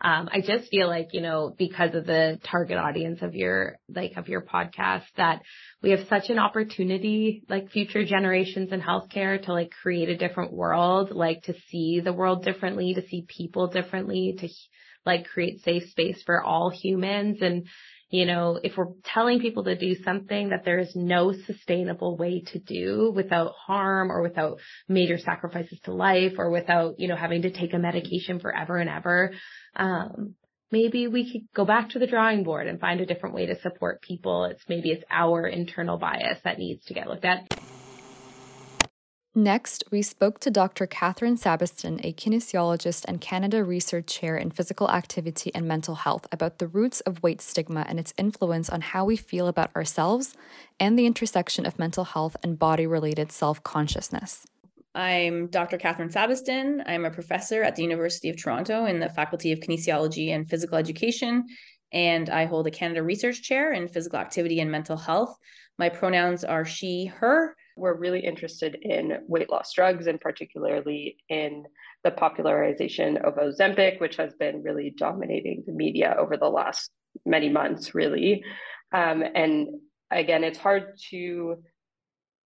Um, 0.00 0.28
I 0.32 0.40
just 0.40 0.70
feel 0.70 0.86
like, 0.86 1.08
you 1.12 1.20
know, 1.20 1.52
because 1.58 1.92
of 1.94 2.06
the 2.06 2.38
target 2.44 2.78
audience 2.78 3.20
of 3.20 3.34
your, 3.34 3.78
like, 3.88 4.12
of 4.16 4.28
your 4.28 4.42
podcast 4.42 5.02
that 5.16 5.42
we 5.82 5.90
have 5.90 6.06
such 6.08 6.30
an 6.30 6.38
opportunity, 6.38 7.42
like 7.48 7.72
future 7.72 8.04
generations 8.04 8.70
in 8.70 8.80
healthcare 8.80 9.44
to 9.44 9.52
like 9.52 9.72
create 9.82 10.08
a 10.08 10.16
different 10.16 10.52
world, 10.52 11.10
like 11.10 11.42
to 11.42 11.54
see 11.68 11.98
the 11.98 12.12
world 12.12 12.44
differently, 12.44 12.94
to 12.94 13.06
see 13.08 13.26
people 13.26 13.66
differently, 13.66 14.36
to 14.38 14.48
like 15.04 15.26
create 15.26 15.62
safe 15.62 15.90
space 15.90 16.22
for 16.24 16.44
all 16.44 16.70
humans. 16.70 17.38
And, 17.40 17.66
you 18.10 18.24
know, 18.24 18.58
if 18.62 18.76
we're 18.76 18.92
telling 19.04 19.40
people 19.40 19.64
to 19.64 19.76
do 19.76 19.94
something 20.02 20.48
that 20.48 20.64
there 20.64 20.78
is 20.78 20.92
no 20.94 21.34
sustainable 21.46 22.16
way 22.16 22.42
to 22.52 22.58
do 22.58 23.12
without 23.14 23.52
harm 23.66 24.10
or 24.10 24.22
without 24.22 24.58
major 24.88 25.18
sacrifices 25.18 25.78
to 25.84 25.92
life 25.92 26.32
or 26.38 26.50
without, 26.50 26.98
you 26.98 27.08
know, 27.08 27.16
having 27.16 27.42
to 27.42 27.50
take 27.50 27.74
a 27.74 27.78
medication 27.78 28.40
forever 28.40 28.78
and 28.78 28.88
ever, 28.88 29.32
um, 29.76 30.34
maybe 30.70 31.06
we 31.06 31.30
could 31.30 31.42
go 31.54 31.66
back 31.66 31.90
to 31.90 31.98
the 31.98 32.06
drawing 32.06 32.44
board 32.44 32.66
and 32.66 32.80
find 32.80 33.00
a 33.00 33.06
different 33.06 33.34
way 33.34 33.46
to 33.46 33.60
support 33.60 34.00
people. 34.00 34.44
It's 34.44 34.62
maybe 34.68 34.90
it's 34.90 35.04
our 35.10 35.46
internal 35.46 35.98
bias 35.98 36.38
that 36.44 36.58
needs 36.58 36.84
to 36.86 36.94
get 36.94 37.08
looked 37.08 37.26
at. 37.26 37.46
Next, 39.38 39.84
we 39.92 40.02
spoke 40.02 40.40
to 40.40 40.50
Dr. 40.50 40.84
Catherine 40.88 41.36
Sabiston, 41.36 42.04
a 42.04 42.12
kinesiologist 42.12 43.04
and 43.04 43.20
Canada 43.20 43.62
Research 43.62 44.08
Chair 44.08 44.36
in 44.36 44.50
Physical 44.50 44.90
Activity 44.90 45.54
and 45.54 45.64
Mental 45.64 45.94
Health, 45.94 46.26
about 46.32 46.58
the 46.58 46.66
roots 46.66 46.98
of 47.02 47.22
weight 47.22 47.40
stigma 47.40 47.86
and 47.88 48.00
its 48.00 48.12
influence 48.18 48.68
on 48.68 48.80
how 48.80 49.04
we 49.04 49.14
feel 49.14 49.46
about 49.46 49.70
ourselves 49.76 50.34
and 50.80 50.98
the 50.98 51.06
intersection 51.06 51.66
of 51.66 51.78
mental 51.78 52.02
health 52.02 52.36
and 52.42 52.58
body 52.58 52.84
related 52.84 53.30
self 53.30 53.62
consciousness. 53.62 54.44
I'm 54.96 55.46
Dr. 55.46 55.78
Catherine 55.78 56.08
Sabiston. 56.08 56.82
I'm 56.86 57.04
a 57.04 57.10
professor 57.12 57.62
at 57.62 57.76
the 57.76 57.84
University 57.84 58.30
of 58.30 58.42
Toronto 58.42 58.86
in 58.86 58.98
the 58.98 59.08
Faculty 59.08 59.52
of 59.52 59.60
Kinesiology 59.60 60.34
and 60.34 60.50
Physical 60.50 60.78
Education, 60.78 61.46
and 61.92 62.28
I 62.28 62.46
hold 62.46 62.66
a 62.66 62.72
Canada 62.72 63.04
Research 63.04 63.42
Chair 63.42 63.72
in 63.72 63.86
Physical 63.86 64.18
Activity 64.18 64.58
and 64.58 64.72
Mental 64.72 64.96
Health. 64.96 65.38
My 65.78 65.88
pronouns 65.88 66.42
are 66.42 66.64
she, 66.64 67.06
her, 67.06 67.54
we're 67.78 67.96
really 67.96 68.20
interested 68.20 68.76
in 68.82 69.18
weight 69.28 69.50
loss 69.50 69.72
drugs 69.72 70.06
and 70.06 70.20
particularly 70.20 71.16
in 71.28 71.64
the 72.04 72.10
popularization 72.10 73.16
of 73.18 73.34
Ozempic, 73.34 74.00
which 74.00 74.16
has 74.16 74.34
been 74.34 74.62
really 74.62 74.94
dominating 74.96 75.64
the 75.66 75.72
media 75.72 76.14
over 76.18 76.36
the 76.36 76.48
last 76.48 76.90
many 77.24 77.48
months, 77.48 77.94
really. 77.94 78.44
Um, 78.92 79.22
and 79.34 79.68
again, 80.10 80.44
it's 80.44 80.58
hard 80.58 80.98
to 81.10 81.62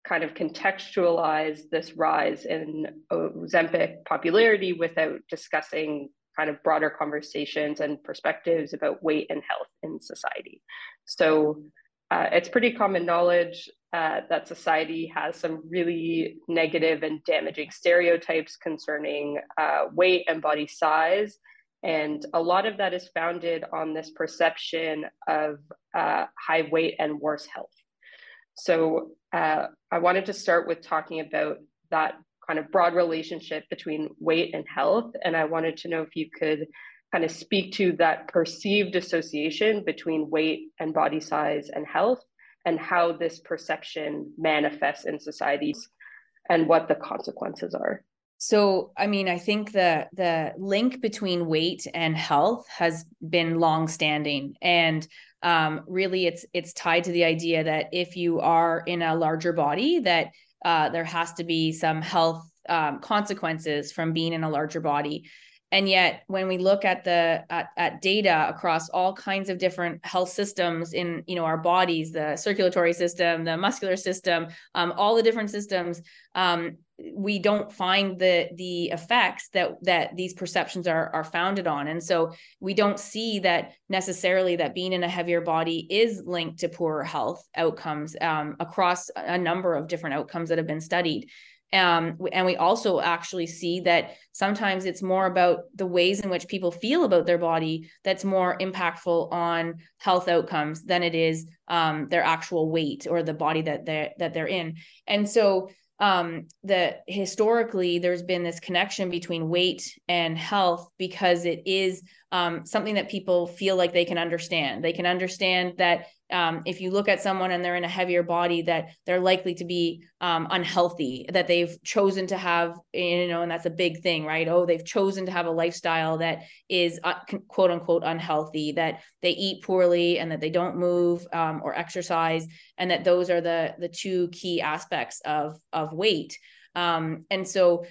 kind 0.07 0.23
of 0.23 0.33
contextualize 0.33 1.69
this 1.71 1.93
rise 1.95 2.45
in 2.45 2.87
Ozempic 3.11 4.03
popularity 4.05 4.73
without 4.73 5.19
discussing 5.29 6.09
kind 6.37 6.49
of 6.49 6.61
broader 6.63 6.89
conversations 6.89 7.79
and 7.79 8.03
perspectives 8.03 8.73
about 8.73 9.03
weight 9.03 9.27
and 9.29 9.41
health 9.47 9.67
in 9.83 10.01
society. 10.01 10.61
So 11.05 11.63
uh, 12.11 12.27
it's 12.31 12.49
pretty 12.49 12.73
common 12.73 13.05
knowledge 13.05 13.69
uh, 13.93 14.21
that 14.27 14.47
society 14.47 15.11
has 15.15 15.35
some 15.35 15.61
really 15.69 16.37
negative 16.47 17.03
and 17.03 17.23
damaging 17.25 17.69
stereotypes 17.69 18.55
concerning 18.55 19.39
uh, 19.61 19.85
weight 19.93 20.25
and 20.27 20.41
body 20.41 20.65
size. 20.65 21.37
And 21.83 22.25
a 22.33 22.41
lot 22.41 22.65
of 22.65 22.77
that 22.77 22.93
is 22.93 23.09
founded 23.13 23.63
on 23.71 23.93
this 23.93 24.09
perception 24.15 25.05
of 25.27 25.59
uh, 25.93 26.25
high 26.47 26.67
weight 26.71 26.95
and 26.97 27.19
worse 27.19 27.45
health. 27.45 27.69
So 28.55 29.11
uh, 29.31 29.67
I 29.91 29.99
wanted 29.99 30.25
to 30.25 30.33
start 30.33 30.67
with 30.67 30.81
talking 30.81 31.19
about 31.19 31.57
that 31.91 32.15
kind 32.47 32.57
of 32.57 32.71
broad 32.71 32.95
relationship 32.95 33.65
between 33.69 34.09
weight 34.19 34.55
and 34.55 34.65
health. 34.67 35.11
And 35.23 35.35
I 35.35 35.45
wanted 35.45 35.77
to 35.77 35.87
know 35.87 36.01
if 36.01 36.15
you 36.15 36.29
could 36.35 36.65
kind 37.11 37.23
of 37.23 37.31
speak 37.31 37.73
to 37.73 37.91
that 37.97 38.27
perceived 38.27 38.95
association 38.95 39.83
between 39.85 40.31
weight 40.31 40.69
and 40.79 40.95
body 40.95 41.19
size 41.19 41.69
and 41.71 41.85
health 41.85 42.23
and 42.65 42.79
how 42.79 43.11
this 43.11 43.39
perception 43.39 44.33
manifests 44.37 45.05
in 45.05 45.19
societies 45.19 45.89
and 46.49 46.67
what 46.67 46.87
the 46.87 46.95
consequences 46.95 47.73
are. 47.73 48.03
So, 48.37 48.91
I 48.97 49.07
mean, 49.07 49.29
I 49.29 49.37
think 49.37 49.71
the 49.71 50.07
the 50.11 50.53
link 50.57 50.99
between 50.99 51.45
weight 51.45 51.87
and 51.93 52.17
health 52.17 52.67
has 52.67 53.05
been 53.27 53.59
long-standing, 53.59 54.55
and 54.61 55.07
um, 55.41 55.81
really, 55.87 56.25
it's 56.25 56.45
it's 56.53 56.73
tied 56.73 57.05
to 57.05 57.13
the 57.13 57.23
idea 57.23 57.63
that 57.63 57.87
if 57.93 58.17
you 58.17 58.41
are 58.41 58.83
in 58.85 59.01
a 59.01 59.15
larger 59.15 59.53
body, 59.53 59.99
that 59.99 60.31
uh, 60.65 60.89
there 60.89 61.05
has 61.05 61.31
to 61.35 61.45
be 61.45 61.71
some 61.71 62.01
health 62.01 62.45
um, 62.67 62.99
consequences 62.99 63.93
from 63.93 64.11
being 64.11 64.33
in 64.33 64.43
a 64.43 64.49
larger 64.49 64.81
body 64.81 65.23
and 65.73 65.89
yet 65.89 66.23
when 66.27 66.47
we 66.47 66.57
look 66.59 66.85
at 66.85 67.03
the 67.03 67.43
at, 67.49 67.69
at, 67.75 68.01
data 68.01 68.47
across 68.47 68.89
all 68.89 69.13
kinds 69.13 69.49
of 69.49 69.57
different 69.57 70.05
health 70.05 70.29
systems 70.29 70.93
in 70.93 71.23
you 71.25 71.35
know 71.35 71.45
our 71.45 71.57
bodies 71.57 72.11
the 72.11 72.37
circulatory 72.37 72.93
system 72.93 73.43
the 73.43 73.57
muscular 73.57 73.97
system 73.97 74.47
um, 74.75 74.93
all 74.95 75.15
the 75.15 75.23
different 75.23 75.49
systems 75.49 76.01
um, 76.35 76.77
we 77.15 77.39
don't 77.39 77.71
find 77.71 78.19
the 78.19 78.49
the 78.55 78.85
effects 78.91 79.49
that 79.49 79.71
that 79.83 80.15
these 80.15 80.33
perceptions 80.33 80.87
are 80.87 81.09
are 81.13 81.23
founded 81.23 81.67
on. 81.67 81.87
And 81.87 82.01
so 82.01 82.33
we 82.59 82.73
don't 82.73 82.99
see 82.99 83.39
that 83.39 83.73
necessarily 83.89 84.55
that 84.57 84.75
being 84.75 84.93
in 84.93 85.03
a 85.03 85.09
heavier 85.09 85.41
body 85.41 85.87
is 85.89 86.21
linked 86.25 86.59
to 86.59 86.69
poorer 86.69 87.03
health 87.03 87.43
outcomes 87.55 88.15
um, 88.21 88.55
across 88.59 89.09
a 89.15 89.37
number 89.37 89.75
of 89.75 89.87
different 89.87 90.15
outcomes 90.15 90.49
that 90.49 90.59
have 90.59 90.67
been 90.67 90.81
studied 90.81 91.29
um, 91.73 92.17
and 92.31 92.45
we 92.45 92.55
also 92.55 93.01
actually 93.01 93.47
see 93.47 93.79
that 93.81 94.15
sometimes 94.31 94.85
it's 94.85 95.01
more 95.01 95.25
about 95.25 95.61
the 95.75 95.87
ways 95.87 96.19
in 96.19 96.29
which 96.29 96.47
people 96.47 96.71
feel 96.71 97.03
about 97.03 97.25
their 97.25 97.39
body 97.39 97.89
that's 98.03 98.23
more 98.23 98.57
impactful 98.59 99.31
on 99.33 99.75
health 99.97 100.27
outcomes 100.27 100.83
than 100.83 101.01
it 101.01 101.15
is 101.15 101.47
um, 101.67 102.07
their 102.07 102.23
actual 102.23 102.69
weight 102.69 103.07
or 103.09 103.23
the 103.23 103.33
body 103.33 103.63
that 103.63 103.85
they're 103.85 104.11
that 104.19 104.33
they're 104.33 104.47
in. 104.47 104.75
And 105.07 105.27
so 105.27 105.69
um, 105.99 106.47
that 106.63 107.01
historically 107.07 107.97
there's 107.97 108.23
been 108.23 108.43
this 108.43 108.59
connection 108.59 109.09
between 109.09 109.49
weight 109.49 109.97
and 110.07 110.37
health 110.37 110.91
because 110.97 111.45
it 111.45 111.63
is 111.65 112.03
um, 112.33 112.65
something 112.65 112.95
that 112.95 113.09
people 113.09 113.45
feel 113.45 113.75
like 113.75 113.93
they 113.93 114.05
can 114.05 114.17
understand. 114.17 114.83
They 114.83 114.91
can 114.91 115.05
understand 115.05 115.75
that 115.77 116.07
um, 116.31 116.63
if 116.65 116.81
you 116.81 116.89
look 116.89 117.07
at 117.07 117.21
someone 117.21 117.51
and 117.51 117.63
they're 117.63 117.75
in 117.75 117.83
a 117.83 117.87
heavier 117.87 118.23
body, 118.23 118.63
that 118.63 118.87
they're 119.05 119.19
likely 119.19 119.53
to 119.53 119.65
be 119.65 120.03
um, 120.19 120.47
unhealthy, 120.49 121.27
that 121.31 121.47
they've 121.47 121.77
chosen 121.83 122.25
to 122.27 122.37
have, 122.37 122.75
you 122.91 123.27
know, 123.27 123.43
and 123.43 123.51
that's 123.51 123.67
a 123.67 123.69
big 123.69 124.01
thing, 124.01 124.25
right? 124.25 124.47
Oh, 124.47 124.65
they've 124.65 124.83
chosen 124.83 125.27
to 125.27 125.31
have 125.31 125.45
a 125.45 125.51
lifestyle 125.51 126.17
that 126.17 126.45
is 126.67 126.99
uh, 127.03 127.13
quote 127.47 127.69
unquote 127.69 128.01
unhealthy, 128.03 128.71
that 128.71 129.01
they 129.21 129.31
eat 129.31 129.63
poorly 129.63 130.17
and 130.17 130.31
that 130.31 130.41
they 130.41 130.49
don't 130.49 130.75
move 130.75 131.27
um, 131.33 131.61
or 131.63 131.77
exercise, 131.77 132.47
and 132.79 132.89
that 132.89 133.03
those 133.03 133.29
are 133.29 133.41
the 133.41 133.75
the 133.77 133.89
two 133.89 134.27
key 134.29 134.59
aspects 134.59 135.21
of 135.23 135.59
of 135.71 135.93
weight. 135.93 136.35
Um, 136.73 137.25
and 137.29 137.47
so 137.47 137.85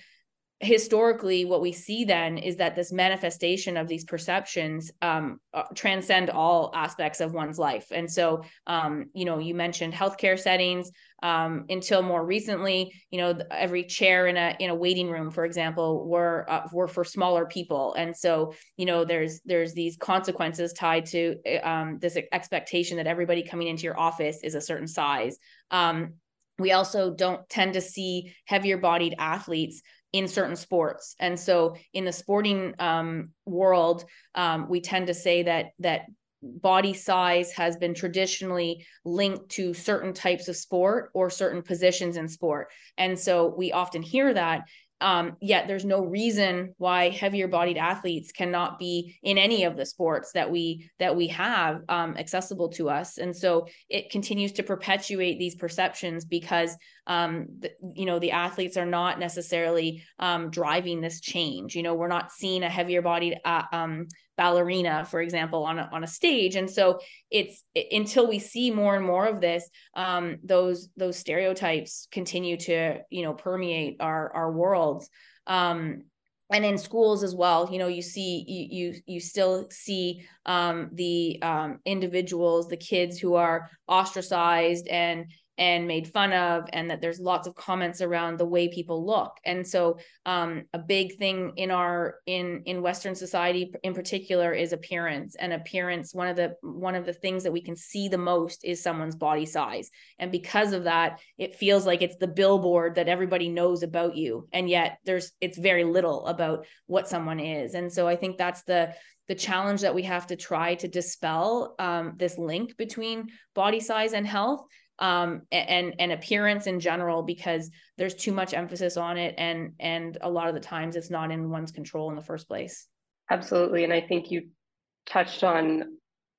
historically 0.63 1.45
what 1.45 1.61
we 1.61 1.73
see 1.73 2.05
then 2.05 2.39
is 2.39 2.57
that 2.57 2.77
this 2.77 2.93
manifestation 2.93 3.77
of 3.77 3.89
these 3.89 4.05
perceptions 4.05 4.93
um, 5.03 5.41
uh, 5.53 5.65
transcend 5.75 6.31
all 6.31 6.71
aspects 6.75 7.21
of 7.21 7.33
one's 7.33 7.59
life. 7.59 7.87
And 7.91 8.11
so 8.11 8.45
um, 8.69 9.07
you 9.13 9.25
know 9.25 9.39
you 9.39 9.55
mentioned 9.55 9.93
healthcare 9.93 10.39
settings 10.39 10.91
um, 11.23 11.65
until 11.69 12.03
more 12.03 12.25
recently 12.25 12.93
you 13.11 13.19
know 13.19 13.39
every 13.51 13.85
chair 13.85 14.29
in 14.29 14.37
a 14.37 14.57
in 14.61 14.71
a 14.71 14.75
waiting 14.75 15.11
room 15.11 15.31
for 15.31 15.45
example 15.45 16.07
were 16.07 16.47
uh, 16.49 16.69
were 16.73 16.89
for 16.89 17.05
smaller 17.05 17.45
people. 17.45 17.95
And 17.95 18.17
so 18.17 18.55
you 18.77 18.87
know 18.87 19.05
there's 19.05 19.41
there's 19.45 19.75
these 19.75 19.97
consequences 19.97 20.73
tied 20.73 21.07
to 21.07 21.43
um, 21.63 21.99
this 21.99 22.17
expectation 22.31 22.99
that 22.99 23.09
everybody 23.09 23.43
coming 23.43 23.67
into 23.67 23.83
your 23.83 23.99
office 23.99 24.39
is 24.45 24.55
a 24.55 24.61
certain 24.61 24.89
size. 24.89 25.39
Um, 25.73 26.15
we 26.59 26.73
also 26.73 27.13
don't 27.13 27.49
tend 27.49 27.75
to 27.75 27.81
see 27.81 28.33
heavier 28.45 28.77
bodied 28.77 29.15
athletes 29.19 29.83
in 30.13 30.29
certain 30.29 30.57
sports. 30.57 31.15
And 31.19 31.39
so 31.39 31.77
in 31.93 32.05
the 32.05 32.13
sporting 32.13 32.75
um, 32.79 33.33
world, 33.47 34.05
um, 34.35 34.69
we 34.69 34.81
tend 34.81 35.07
to 35.07 35.15
say 35.15 35.45
that 35.45 35.71
that 35.79 36.03
body 36.43 36.93
size 36.93 37.53
has 37.53 37.77
been 37.77 37.95
traditionally 37.95 38.85
linked 39.05 39.49
to 39.51 39.73
certain 39.73 40.13
types 40.13 40.49
of 40.49 40.57
sport 40.57 41.11
or 41.15 41.31
certain 41.31 41.63
positions 41.63 42.17
in 42.17 42.29
sport. 42.29 42.69
And 42.99 43.19
so 43.19 43.55
we 43.57 43.73
often 43.73 44.03
hear 44.03 44.35
that 44.35 44.63
um, 45.03 45.37
yet 45.41 45.67
there's 45.67 45.85
no 45.85 46.05
reason 46.05 46.75
why 46.79 47.11
heavier 47.11 47.49
bodied 47.49 47.77
athletes 47.77 48.31
cannot 48.31 48.79
be 48.79 49.19
in 49.23 49.37
any 49.37 49.65
of 49.65 49.77
the 49.77 49.85
sports 49.85 50.33
that 50.33 50.51
we 50.51 50.89
that 50.99 51.17
we 51.17 51.27
have 51.29 51.83
um, 51.89 52.17
accessible 52.17 52.69
to 52.71 52.89
us 52.89 53.19
and 53.19 53.37
so 53.37 53.67
it 53.89 54.11
continues 54.11 54.53
to 54.53 54.63
perpetuate 54.63 55.39
these 55.39 55.57
perceptions 55.57 56.25
because 56.25 56.77
um, 57.07 57.47
the, 57.59 57.71
you 57.95 58.07
know 58.07 58.19
the 58.19 58.31
athletes 58.31 58.77
are 58.77 58.87
not 58.87 59.19
necessarily 59.19 60.05
um, 60.19 60.51
driving 60.51 61.01
this 61.01 61.21
change. 61.21 61.75
You 61.75 61.83
know 61.83 61.95
we're 61.95 62.09
not 62.09 62.33
seeing 62.33 62.63
a 62.63 62.69
heavier 62.69 63.03
bodied 63.03 63.39
uh, 63.45 63.65
um, 63.73 64.07
ballerina 64.37 65.05
for 65.05 65.21
example 65.21 65.65
on 65.65 65.79
a, 65.79 65.89
on 65.93 66.05
a 66.05 66.07
stage. 66.07 66.57
And 66.57 66.71
so 66.71 67.01
it's 67.31 67.65
it, 67.75 67.89
until 67.93 68.29
we 68.29 68.39
see 68.39 68.71
more 68.71 68.97
and 68.97 69.05
more 69.05 69.27
of 69.27 69.41
this 69.41 69.69
um, 69.95 70.39
those 70.43 70.89
those 70.97 71.17
stereotypes 71.17 72.09
continue 72.11 72.57
to 72.59 72.99
you 73.11 73.23
know 73.23 73.35
permeate 73.35 73.97
our 74.01 74.33
our 74.35 74.53
worlds 74.53 75.09
um, 75.47 76.03
and 76.51 76.65
in 76.65 76.79
schools 76.79 77.23
as 77.23 77.35
well 77.35 77.69
you 77.71 77.79
know 77.79 77.89
you 77.89 78.03
see 78.03 78.45
you 78.47 78.67
you, 78.71 79.01
you 79.07 79.21
still 79.21 79.69
see 79.71 80.25
um, 80.47 80.91
the 80.93 81.41
um, 81.43 81.79
individuals 81.85 82.69
the 82.69 82.77
kids 82.77 83.19
who 83.19 83.35
are 83.35 83.71
ostracized 83.87 84.89
and 84.89 85.27
and 85.63 85.87
made 85.87 86.09
fun 86.09 86.33
of 86.33 86.69
and 86.73 86.91
that 86.91 87.01
there's 87.01 87.21
lots 87.21 87.47
of 87.47 87.55
comments 87.55 88.01
around 88.01 88.37
the 88.37 88.45
way 88.45 88.67
people 88.67 89.07
look. 89.07 89.37
And 89.45 89.65
so 89.65 89.99
um, 90.27 90.65
a 90.73 90.79
big 90.81 91.19
thing 91.19 91.53
in 91.57 91.71
our 91.71 92.17
in 92.27 92.63
in 92.65 92.83
western 92.83 93.15
society 93.15 93.73
in 93.85 93.95
particular 93.95 94.53
is 94.53 94.73
appearance 94.73 95.37
and 95.37 95.53
appearance 95.53 96.13
one 96.13 96.27
of 96.27 96.35
the 96.35 96.57
one 96.63 96.97
of 96.97 97.07
the 97.07 97.13
things 97.13 97.45
that 97.45 97.53
we 97.53 97.63
can 97.63 97.77
see 97.77 98.09
the 98.09 98.19
most 98.19 98.65
is 98.65 98.83
someone's 98.83 99.15
body 99.15 99.47
size. 99.47 99.89
And 100.19 100.33
because 100.33 100.73
of 100.73 100.83
that 100.85 101.21
it 101.39 101.55
feels 101.55 101.87
like 101.87 102.03
it's 102.03 102.17
the 102.17 102.27
billboard 102.27 102.97
that 102.97 103.09
everybody 103.09 103.49
knows 103.49 103.85
about 103.85 104.17
you 104.17 104.49
and 104.53 104.69
yet 104.69 104.99
there's 105.05 105.31
it's 105.41 105.59
very 105.59 105.85
little 105.85 106.27
about 106.27 106.67
what 106.87 107.09
someone 107.09 107.39
is. 107.39 107.75
And 107.75 107.93
so 107.93 108.09
i 108.09 108.17
think 108.17 108.37
that's 108.37 108.65
the 108.65 108.93
the 109.29 109.35
challenge 109.37 109.83
that 109.83 109.95
we 109.95 110.03
have 110.03 110.27
to 110.27 110.37
try 110.37 110.75
to 110.75 110.89
dispel 110.89 111.75
um, 111.79 112.15
this 112.17 112.37
link 112.37 112.77
between 112.77 113.29
body 113.55 113.81
size 113.81 114.13
and 114.13 114.27
health 114.27 114.67
um, 115.03 115.43
and 115.51 115.97
and 115.99 116.13
appearance 116.13 116.67
in 116.67 116.79
general 116.79 117.23
because 117.23 117.71
there's 117.99 118.15
too 118.15 118.33
much 118.33 118.55
emphasis 118.55 118.97
on 118.97 119.19
it 119.19 119.35
and 119.37 119.73
and 119.81 120.17
a 120.23 120.31
lot 120.31 120.49
of 120.49 120.55
the 120.55 120.61
times 120.61 120.97
it's 120.97 121.11
not 121.11 121.31
in 121.31 121.51
one's 121.51 121.73
control 121.73 122.09
in 122.09 122.17
the 122.17 122.23
first 122.23 122.49
place. 122.49 122.87
Absolutely 123.31 123.85
and 123.85 123.93
i 123.93 124.01
think 124.01 124.31
you 124.31 124.49
touched 125.07 125.43
on 125.43 125.85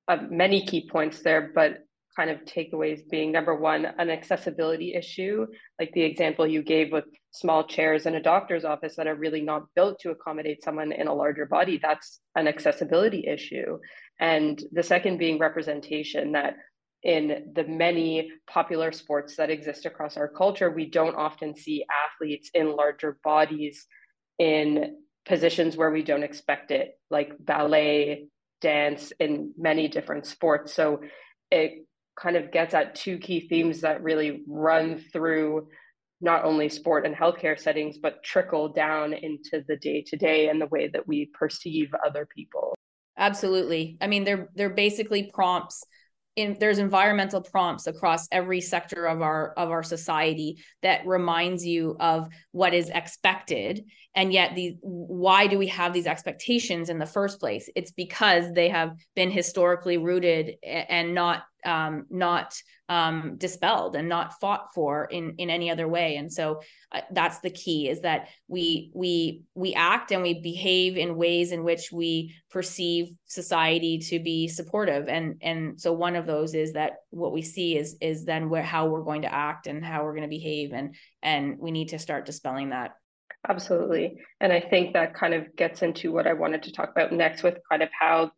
uh, 0.07 0.17
many 0.29 0.65
key 0.65 0.87
points 0.89 1.21
there 1.21 1.51
but 1.53 1.79
kind 2.15 2.29
of 2.29 2.37
takeaways 2.45 3.01
being 3.09 3.31
number 3.31 3.55
one 3.55 3.85
an 3.97 4.09
accessibility 4.09 4.93
issue 4.93 5.45
like 5.79 5.91
the 5.93 6.03
example 6.03 6.45
you 6.45 6.61
gave 6.61 6.91
with 6.91 7.05
small 7.33 7.65
chairs 7.65 8.05
in 8.05 8.15
a 8.15 8.21
doctor's 8.21 8.63
office 8.63 8.95
that 8.95 9.07
are 9.07 9.15
really 9.15 9.41
not 9.41 9.63
built 9.75 9.99
to 9.99 10.11
accommodate 10.11 10.63
someone 10.63 10.91
in 10.91 11.07
a 11.07 11.13
larger 11.13 11.47
body 11.47 11.79
that's 11.81 12.19
an 12.35 12.47
accessibility 12.47 13.25
issue. 13.27 13.79
And 14.19 14.61
the 14.71 14.83
second 14.83 15.17
being 15.17 15.39
representation 15.39 16.33
that 16.33 16.55
in 17.03 17.51
the 17.53 17.65
many 17.65 18.31
popular 18.47 18.91
sports 18.91 19.35
that 19.35 19.49
exist 19.49 19.85
across 19.85 20.15
our 20.15 20.27
culture, 20.27 20.71
we 20.71 20.89
don't 20.89 21.15
often 21.15 21.55
see 21.55 21.85
athletes 22.05 22.49
in 22.53 22.75
larger 22.75 23.17
bodies 23.23 23.85
in 24.39 24.95
positions 25.25 25.75
where 25.75 25.91
we 25.91 26.03
don't 26.03 26.23
expect 26.23 26.71
it, 26.71 26.99
like 27.09 27.33
ballet, 27.39 28.27
dance, 28.61 29.11
in 29.19 29.53
many 29.57 29.87
different 29.87 30.25
sports. 30.25 30.73
So 30.73 31.01
it 31.51 31.85
kind 32.19 32.37
of 32.37 32.51
gets 32.51 32.73
at 32.73 32.95
two 32.95 33.17
key 33.17 33.47
themes 33.47 33.81
that 33.81 34.03
really 34.03 34.43
run 34.47 35.03
through 35.11 35.67
not 36.21 36.45
only 36.45 36.69
sport 36.69 37.05
and 37.05 37.13
healthcare 37.13 37.59
settings, 37.59 37.97
but 37.97 38.23
trickle 38.23 38.69
down 38.69 39.11
into 39.11 39.61
the 39.67 39.75
day 39.75 40.01
to 40.07 40.15
day 40.15 40.47
and 40.47 40.61
the 40.61 40.67
way 40.67 40.87
that 40.87 41.05
we 41.05 41.29
perceive 41.37 41.93
other 42.05 42.25
people. 42.33 42.73
Absolutely. 43.17 43.97
I 43.99 44.07
mean, 44.07 44.23
they're 44.23 44.49
they're 44.55 44.69
basically 44.69 45.29
prompts 45.33 45.83
in, 46.35 46.57
there's 46.59 46.79
environmental 46.79 47.41
prompts 47.41 47.87
across 47.87 48.27
every 48.31 48.61
sector 48.61 49.05
of 49.05 49.21
our 49.21 49.53
of 49.53 49.69
our 49.69 49.83
society 49.83 50.57
that 50.81 51.05
reminds 51.05 51.65
you 51.65 51.95
of 51.99 52.27
what 52.51 52.73
is 52.73 52.89
expected. 52.89 53.85
And 54.15 54.33
yet 54.33 54.55
these 54.55 54.75
why 54.81 55.47
do 55.47 55.57
we 55.57 55.67
have 55.67 55.93
these 55.93 56.07
expectations 56.07 56.89
in 56.89 56.97
the 56.97 57.05
first 57.05 57.39
place? 57.39 57.69
It's 57.75 57.91
because 57.91 58.53
they 58.53 58.69
have 58.69 58.95
been 59.15 59.31
historically 59.31 59.97
rooted 59.97 60.55
and 60.63 61.13
not 61.13 61.43
um, 61.65 62.05
not 62.09 62.55
um, 62.89 63.35
dispelled 63.37 63.95
and 63.95 64.09
not 64.09 64.39
fought 64.39 64.73
for 64.73 65.05
in 65.05 65.35
in 65.37 65.49
any 65.49 65.71
other 65.71 65.87
way. 65.87 66.17
And 66.17 66.31
so 66.31 66.61
uh, 66.91 67.01
that's 67.11 67.39
the 67.39 67.49
key 67.49 67.89
is 67.89 68.01
that 68.01 68.29
we 68.47 68.91
we 68.93 69.43
we 69.55 69.73
act 69.73 70.11
and 70.11 70.21
we 70.21 70.41
behave 70.41 70.97
in 70.97 71.15
ways 71.15 71.51
in 71.51 71.63
which 71.63 71.91
we 71.91 72.35
perceive 72.51 73.09
society 73.25 73.99
to 73.99 74.19
be 74.19 74.47
supportive. 74.47 75.07
And 75.07 75.35
and 75.41 75.79
so 75.79 75.93
one 75.93 76.15
of 76.15 76.25
those 76.25 76.53
is 76.53 76.73
that 76.73 76.93
what 77.09 77.33
we 77.33 77.41
see 77.41 77.77
is 77.77 77.97
is 78.01 78.25
then 78.25 78.49
where 78.49 78.63
how 78.63 78.87
we're 78.87 79.03
going 79.03 79.23
to 79.23 79.33
act 79.33 79.67
and 79.67 79.83
how 79.83 80.03
we're 80.03 80.15
going 80.15 80.23
to 80.23 80.27
behave. 80.27 80.73
And 80.73 80.95
and 81.21 81.57
we 81.59 81.71
need 81.71 81.89
to 81.89 81.99
start 81.99 82.25
dispelling 82.25 82.69
that. 82.69 82.95
Absolutely. 83.47 84.19
And 84.39 84.53
i 84.53 84.59
think 84.59 84.93
that 84.93 85.13
kind 85.13 85.33
of 85.33 85.53
gets 85.57 85.81
into 85.81 86.13
what 86.13 86.27
i 86.27 86.33
wanted 86.33 86.63
to 86.63 86.71
talk 86.71 86.91
about 86.91 87.11
next 87.11 87.43
with 87.43 87.57
kind 87.69 87.83
of 87.83 87.89
how 87.97 88.31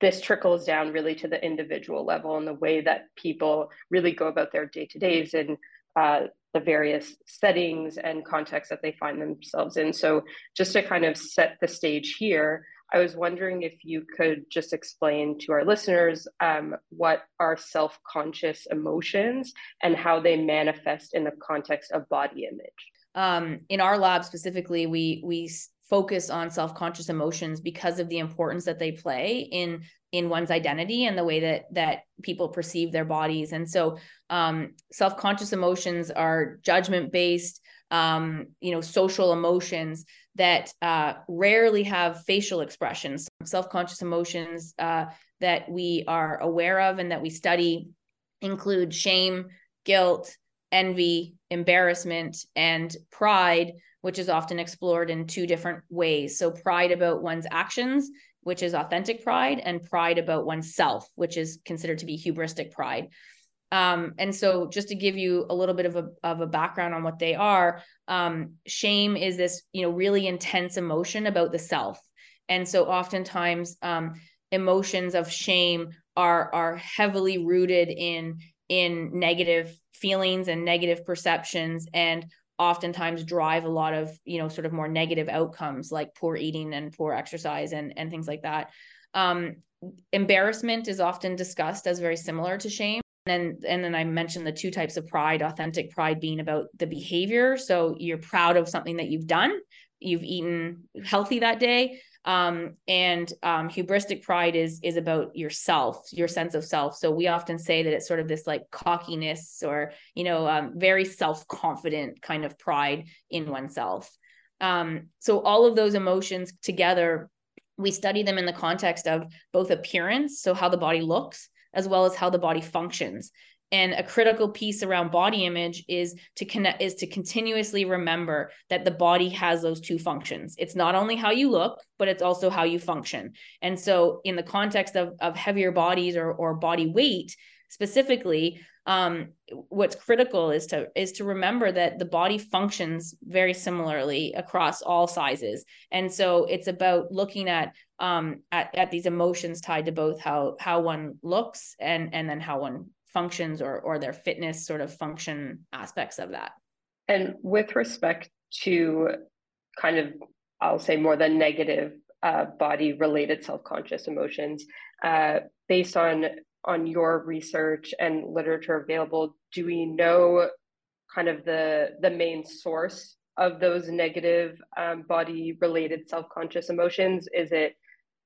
this 0.00 0.20
trickles 0.20 0.64
down 0.64 0.92
really 0.92 1.14
to 1.16 1.28
the 1.28 1.44
individual 1.44 2.04
level 2.04 2.36
and 2.36 2.46
the 2.46 2.54
way 2.54 2.80
that 2.80 3.06
people 3.16 3.70
really 3.90 4.12
go 4.12 4.28
about 4.28 4.52
their 4.52 4.66
day 4.66 4.86
to 4.86 4.98
days 4.98 5.34
and 5.34 5.56
uh, 5.96 6.26
the 6.54 6.60
various 6.60 7.16
settings 7.26 7.98
and 7.98 8.24
contexts 8.24 8.70
that 8.70 8.80
they 8.82 8.92
find 8.92 9.20
themselves 9.20 9.76
in. 9.76 9.92
So, 9.92 10.22
just 10.56 10.72
to 10.72 10.82
kind 10.82 11.04
of 11.04 11.16
set 11.16 11.58
the 11.60 11.68
stage 11.68 12.16
here, 12.18 12.64
I 12.92 12.98
was 12.98 13.14
wondering 13.14 13.62
if 13.62 13.84
you 13.84 14.06
could 14.16 14.44
just 14.50 14.72
explain 14.72 15.38
to 15.40 15.52
our 15.52 15.64
listeners 15.64 16.26
um, 16.40 16.74
what 16.88 17.24
are 17.38 17.56
self 17.56 17.98
conscious 18.10 18.66
emotions 18.70 19.52
and 19.82 19.94
how 19.94 20.20
they 20.20 20.36
manifest 20.36 21.14
in 21.14 21.24
the 21.24 21.32
context 21.42 21.92
of 21.92 22.08
body 22.08 22.44
image. 22.44 22.92
Um, 23.14 23.60
in 23.68 23.80
our 23.80 23.98
lab 23.98 24.24
specifically, 24.24 24.86
we 24.86 25.22
we 25.24 25.50
focus 25.88 26.30
on 26.30 26.50
self-conscious 26.50 27.08
emotions 27.08 27.60
because 27.60 27.98
of 27.98 28.08
the 28.08 28.18
importance 28.18 28.64
that 28.64 28.78
they 28.78 28.92
play 28.92 29.48
in 29.50 29.82
in 30.12 30.30
one's 30.30 30.50
identity 30.50 31.04
and 31.04 31.18
the 31.18 31.24
way 31.24 31.40
that 31.40 31.64
that 31.72 32.00
people 32.22 32.48
perceive 32.48 32.92
their 32.92 33.04
bodies. 33.04 33.52
And 33.52 33.68
so 33.68 33.98
um, 34.30 34.74
self-conscious 34.92 35.52
emotions 35.52 36.10
are 36.10 36.58
judgment 36.62 37.12
based 37.12 37.60
um, 37.90 38.48
you 38.60 38.70
know 38.70 38.80
social 38.80 39.32
emotions 39.32 40.04
that 40.34 40.72
uh, 40.82 41.14
rarely 41.28 41.82
have 41.84 42.24
facial 42.24 42.60
expressions. 42.60 43.28
Self-conscious 43.44 44.02
emotions 44.02 44.74
uh, 44.78 45.06
that 45.40 45.70
we 45.70 46.04
are 46.06 46.38
aware 46.38 46.80
of 46.80 46.98
and 46.98 47.10
that 47.10 47.22
we 47.22 47.30
study 47.30 47.88
include 48.40 48.94
shame 48.94 49.46
guilt 49.84 50.36
envy 50.70 51.34
embarrassment 51.50 52.44
and 52.54 52.94
pride 53.10 53.72
which 54.08 54.18
is 54.18 54.30
often 54.30 54.58
explored 54.58 55.10
in 55.10 55.26
two 55.26 55.46
different 55.46 55.84
ways. 55.90 56.38
So, 56.38 56.50
pride 56.50 56.92
about 56.92 57.22
one's 57.22 57.46
actions, 57.50 58.10
which 58.40 58.62
is 58.62 58.72
authentic 58.72 59.22
pride, 59.22 59.60
and 59.62 59.82
pride 59.82 60.16
about 60.16 60.46
oneself, 60.46 61.06
which 61.14 61.36
is 61.36 61.58
considered 61.66 61.98
to 61.98 62.06
be 62.06 62.16
hubristic 62.16 62.70
pride. 62.70 63.08
Um, 63.70 64.14
and 64.16 64.34
so, 64.34 64.66
just 64.66 64.88
to 64.88 64.94
give 64.94 65.18
you 65.18 65.44
a 65.50 65.54
little 65.54 65.74
bit 65.74 65.84
of 65.84 65.96
a 65.96 66.08
of 66.22 66.40
a 66.40 66.46
background 66.46 66.94
on 66.94 67.02
what 67.02 67.18
they 67.18 67.34
are, 67.34 67.82
um, 68.08 68.54
shame 68.66 69.14
is 69.14 69.36
this 69.36 69.60
you 69.74 69.82
know 69.82 69.90
really 69.90 70.26
intense 70.26 70.78
emotion 70.78 71.26
about 71.26 71.52
the 71.52 71.58
self, 71.58 72.00
and 72.48 72.66
so 72.66 72.86
oftentimes 72.86 73.76
um, 73.82 74.14
emotions 74.50 75.14
of 75.14 75.30
shame 75.30 75.90
are 76.16 76.50
are 76.54 76.76
heavily 76.76 77.44
rooted 77.44 77.90
in 77.90 78.38
in 78.70 79.18
negative 79.18 79.78
feelings 79.92 80.48
and 80.48 80.64
negative 80.64 81.04
perceptions 81.04 81.86
and 81.92 82.24
oftentimes 82.58 83.24
drive 83.24 83.64
a 83.64 83.68
lot 83.68 83.94
of 83.94 84.10
you 84.24 84.38
know 84.38 84.48
sort 84.48 84.66
of 84.66 84.72
more 84.72 84.88
negative 84.88 85.28
outcomes 85.28 85.92
like 85.92 86.14
poor 86.14 86.36
eating 86.36 86.74
and 86.74 86.92
poor 86.92 87.12
exercise 87.12 87.72
and 87.72 87.94
and 87.96 88.10
things 88.10 88.26
like 88.26 88.42
that 88.42 88.70
um, 89.14 89.56
embarrassment 90.12 90.88
is 90.88 91.00
often 91.00 91.36
discussed 91.36 91.86
as 91.86 91.98
very 91.98 92.16
similar 92.16 92.58
to 92.58 92.68
shame 92.68 93.00
and 93.28 93.56
then 93.62 93.70
and 93.70 93.84
then 93.84 93.94
I 93.94 94.04
mentioned 94.04 94.46
the 94.46 94.52
two 94.52 94.70
types 94.70 94.96
of 94.96 95.06
pride, 95.06 95.42
authentic 95.42 95.90
pride 95.90 96.20
being 96.20 96.40
about 96.40 96.66
the 96.76 96.86
behavior. 96.86 97.56
So 97.56 97.94
you're 97.98 98.18
proud 98.18 98.56
of 98.56 98.68
something 98.68 98.96
that 98.96 99.08
you've 99.08 99.26
done, 99.26 99.52
you've 100.00 100.24
eaten 100.24 100.88
healthy 101.04 101.40
that 101.40 101.60
day. 101.60 102.00
Um, 102.24 102.74
and 102.86 103.32
um, 103.42 103.68
hubristic 103.68 104.22
pride 104.22 104.54
is 104.54 104.80
is 104.82 104.96
about 104.96 105.34
yourself, 105.34 106.08
your 106.12 106.28
sense 106.28 106.54
of 106.54 106.64
self. 106.64 106.96
So 106.96 107.10
we 107.10 107.28
often 107.28 107.58
say 107.58 107.82
that 107.82 107.92
it's 107.92 108.08
sort 108.08 108.20
of 108.20 108.28
this 108.28 108.46
like 108.46 108.70
cockiness 108.70 109.62
or 109.64 109.92
you 110.14 110.24
know 110.24 110.46
um, 110.46 110.72
very 110.76 111.04
self 111.04 111.46
confident 111.48 112.20
kind 112.20 112.44
of 112.44 112.58
pride 112.58 113.06
in 113.30 113.50
oneself. 113.50 114.10
Um, 114.60 115.08
so 115.20 115.40
all 115.40 115.66
of 115.66 115.76
those 115.76 115.94
emotions 115.94 116.52
together, 116.62 117.30
we 117.76 117.92
study 117.92 118.24
them 118.24 118.38
in 118.38 118.46
the 118.46 118.52
context 118.52 119.06
of 119.06 119.32
both 119.52 119.70
appearance, 119.70 120.40
so 120.42 120.52
how 120.52 120.68
the 120.68 120.76
body 120.76 121.00
looks, 121.00 121.48
as 121.72 121.88
well 121.88 122.04
as 122.04 122.14
how 122.14 122.28
the 122.28 122.38
body 122.38 122.60
functions 122.60 123.30
and 123.70 123.92
a 123.92 124.02
critical 124.02 124.48
piece 124.48 124.82
around 124.82 125.10
body 125.10 125.44
image 125.44 125.84
is 125.88 126.14
to 126.36 126.44
connect 126.44 126.80
is 126.80 126.94
to 126.96 127.06
continuously 127.06 127.84
remember 127.84 128.50
that 128.70 128.84
the 128.84 128.90
body 128.90 129.28
has 129.30 129.62
those 129.62 129.80
two 129.80 129.98
functions. 129.98 130.54
It's 130.58 130.76
not 130.76 130.94
only 130.94 131.16
how 131.16 131.30
you 131.30 131.50
look 131.50 131.80
but 131.98 132.08
it's 132.08 132.22
also 132.22 132.48
how 132.48 132.64
you 132.64 132.78
function. 132.78 133.32
And 133.60 133.78
so 133.78 134.20
in 134.24 134.36
the 134.36 134.42
context 134.42 134.96
of, 134.96 135.14
of 135.20 135.36
heavier 135.36 135.72
bodies 135.72 136.16
or, 136.16 136.32
or 136.32 136.54
body 136.54 136.86
weight 136.86 137.36
specifically 137.68 138.60
um, 138.86 139.28
what's 139.68 139.94
critical 139.94 140.50
is 140.50 140.66
to 140.68 140.88
is 140.96 141.12
to 141.12 141.24
remember 141.24 141.70
that 141.70 141.98
the 141.98 142.06
body 142.06 142.38
functions 142.38 143.14
very 143.22 143.52
similarly 143.52 144.32
across 144.32 144.80
all 144.80 145.06
sizes. 145.06 145.66
And 145.92 146.10
so 146.10 146.46
it's 146.46 146.68
about 146.68 147.12
looking 147.12 147.50
at 147.50 147.74
um 147.98 148.40
at, 148.50 148.74
at 148.74 148.90
these 148.90 149.04
emotions 149.04 149.60
tied 149.60 149.86
to 149.86 149.92
both 149.92 150.18
how 150.20 150.56
how 150.58 150.80
one 150.80 151.18
looks 151.22 151.76
and 151.78 152.14
and 152.14 152.30
then 152.30 152.40
how 152.40 152.60
one 152.60 152.86
functions 153.18 153.60
or 153.60 153.74
or 153.80 153.98
their 153.98 154.12
fitness 154.26 154.66
sort 154.70 154.80
of 154.80 154.90
function 155.04 155.38
aspects 155.72 156.18
of 156.18 156.28
that. 156.30 156.52
And 157.08 157.34
with 157.42 157.74
respect 157.74 158.30
to 158.64 159.08
kind 159.82 159.98
of 160.02 160.06
i'll 160.60 160.84
say 160.88 160.96
more 160.96 161.16
than 161.22 161.38
negative 161.38 161.92
uh, 162.28 162.44
body 162.58 162.90
related 163.06 163.38
self-conscious 163.44 164.08
emotions 164.12 164.58
uh, 165.04 165.36
based 165.68 165.96
on 165.96 166.14
on 166.64 166.86
your 166.86 167.10
research 167.34 167.86
and 168.04 168.14
literature 168.38 168.76
available 168.84 169.36
do 169.54 169.64
we 169.72 169.80
know 170.00 170.48
kind 171.14 171.28
of 171.28 171.44
the 171.44 171.90
the 172.04 172.10
main 172.10 172.44
source 172.44 173.16
of 173.38 173.60
those 173.60 173.88
negative 173.88 174.50
um, 174.76 175.02
body 175.02 175.56
related 175.60 176.08
self-conscious 176.08 176.70
emotions? 176.70 177.28
Is 177.32 177.52
it 177.52 177.76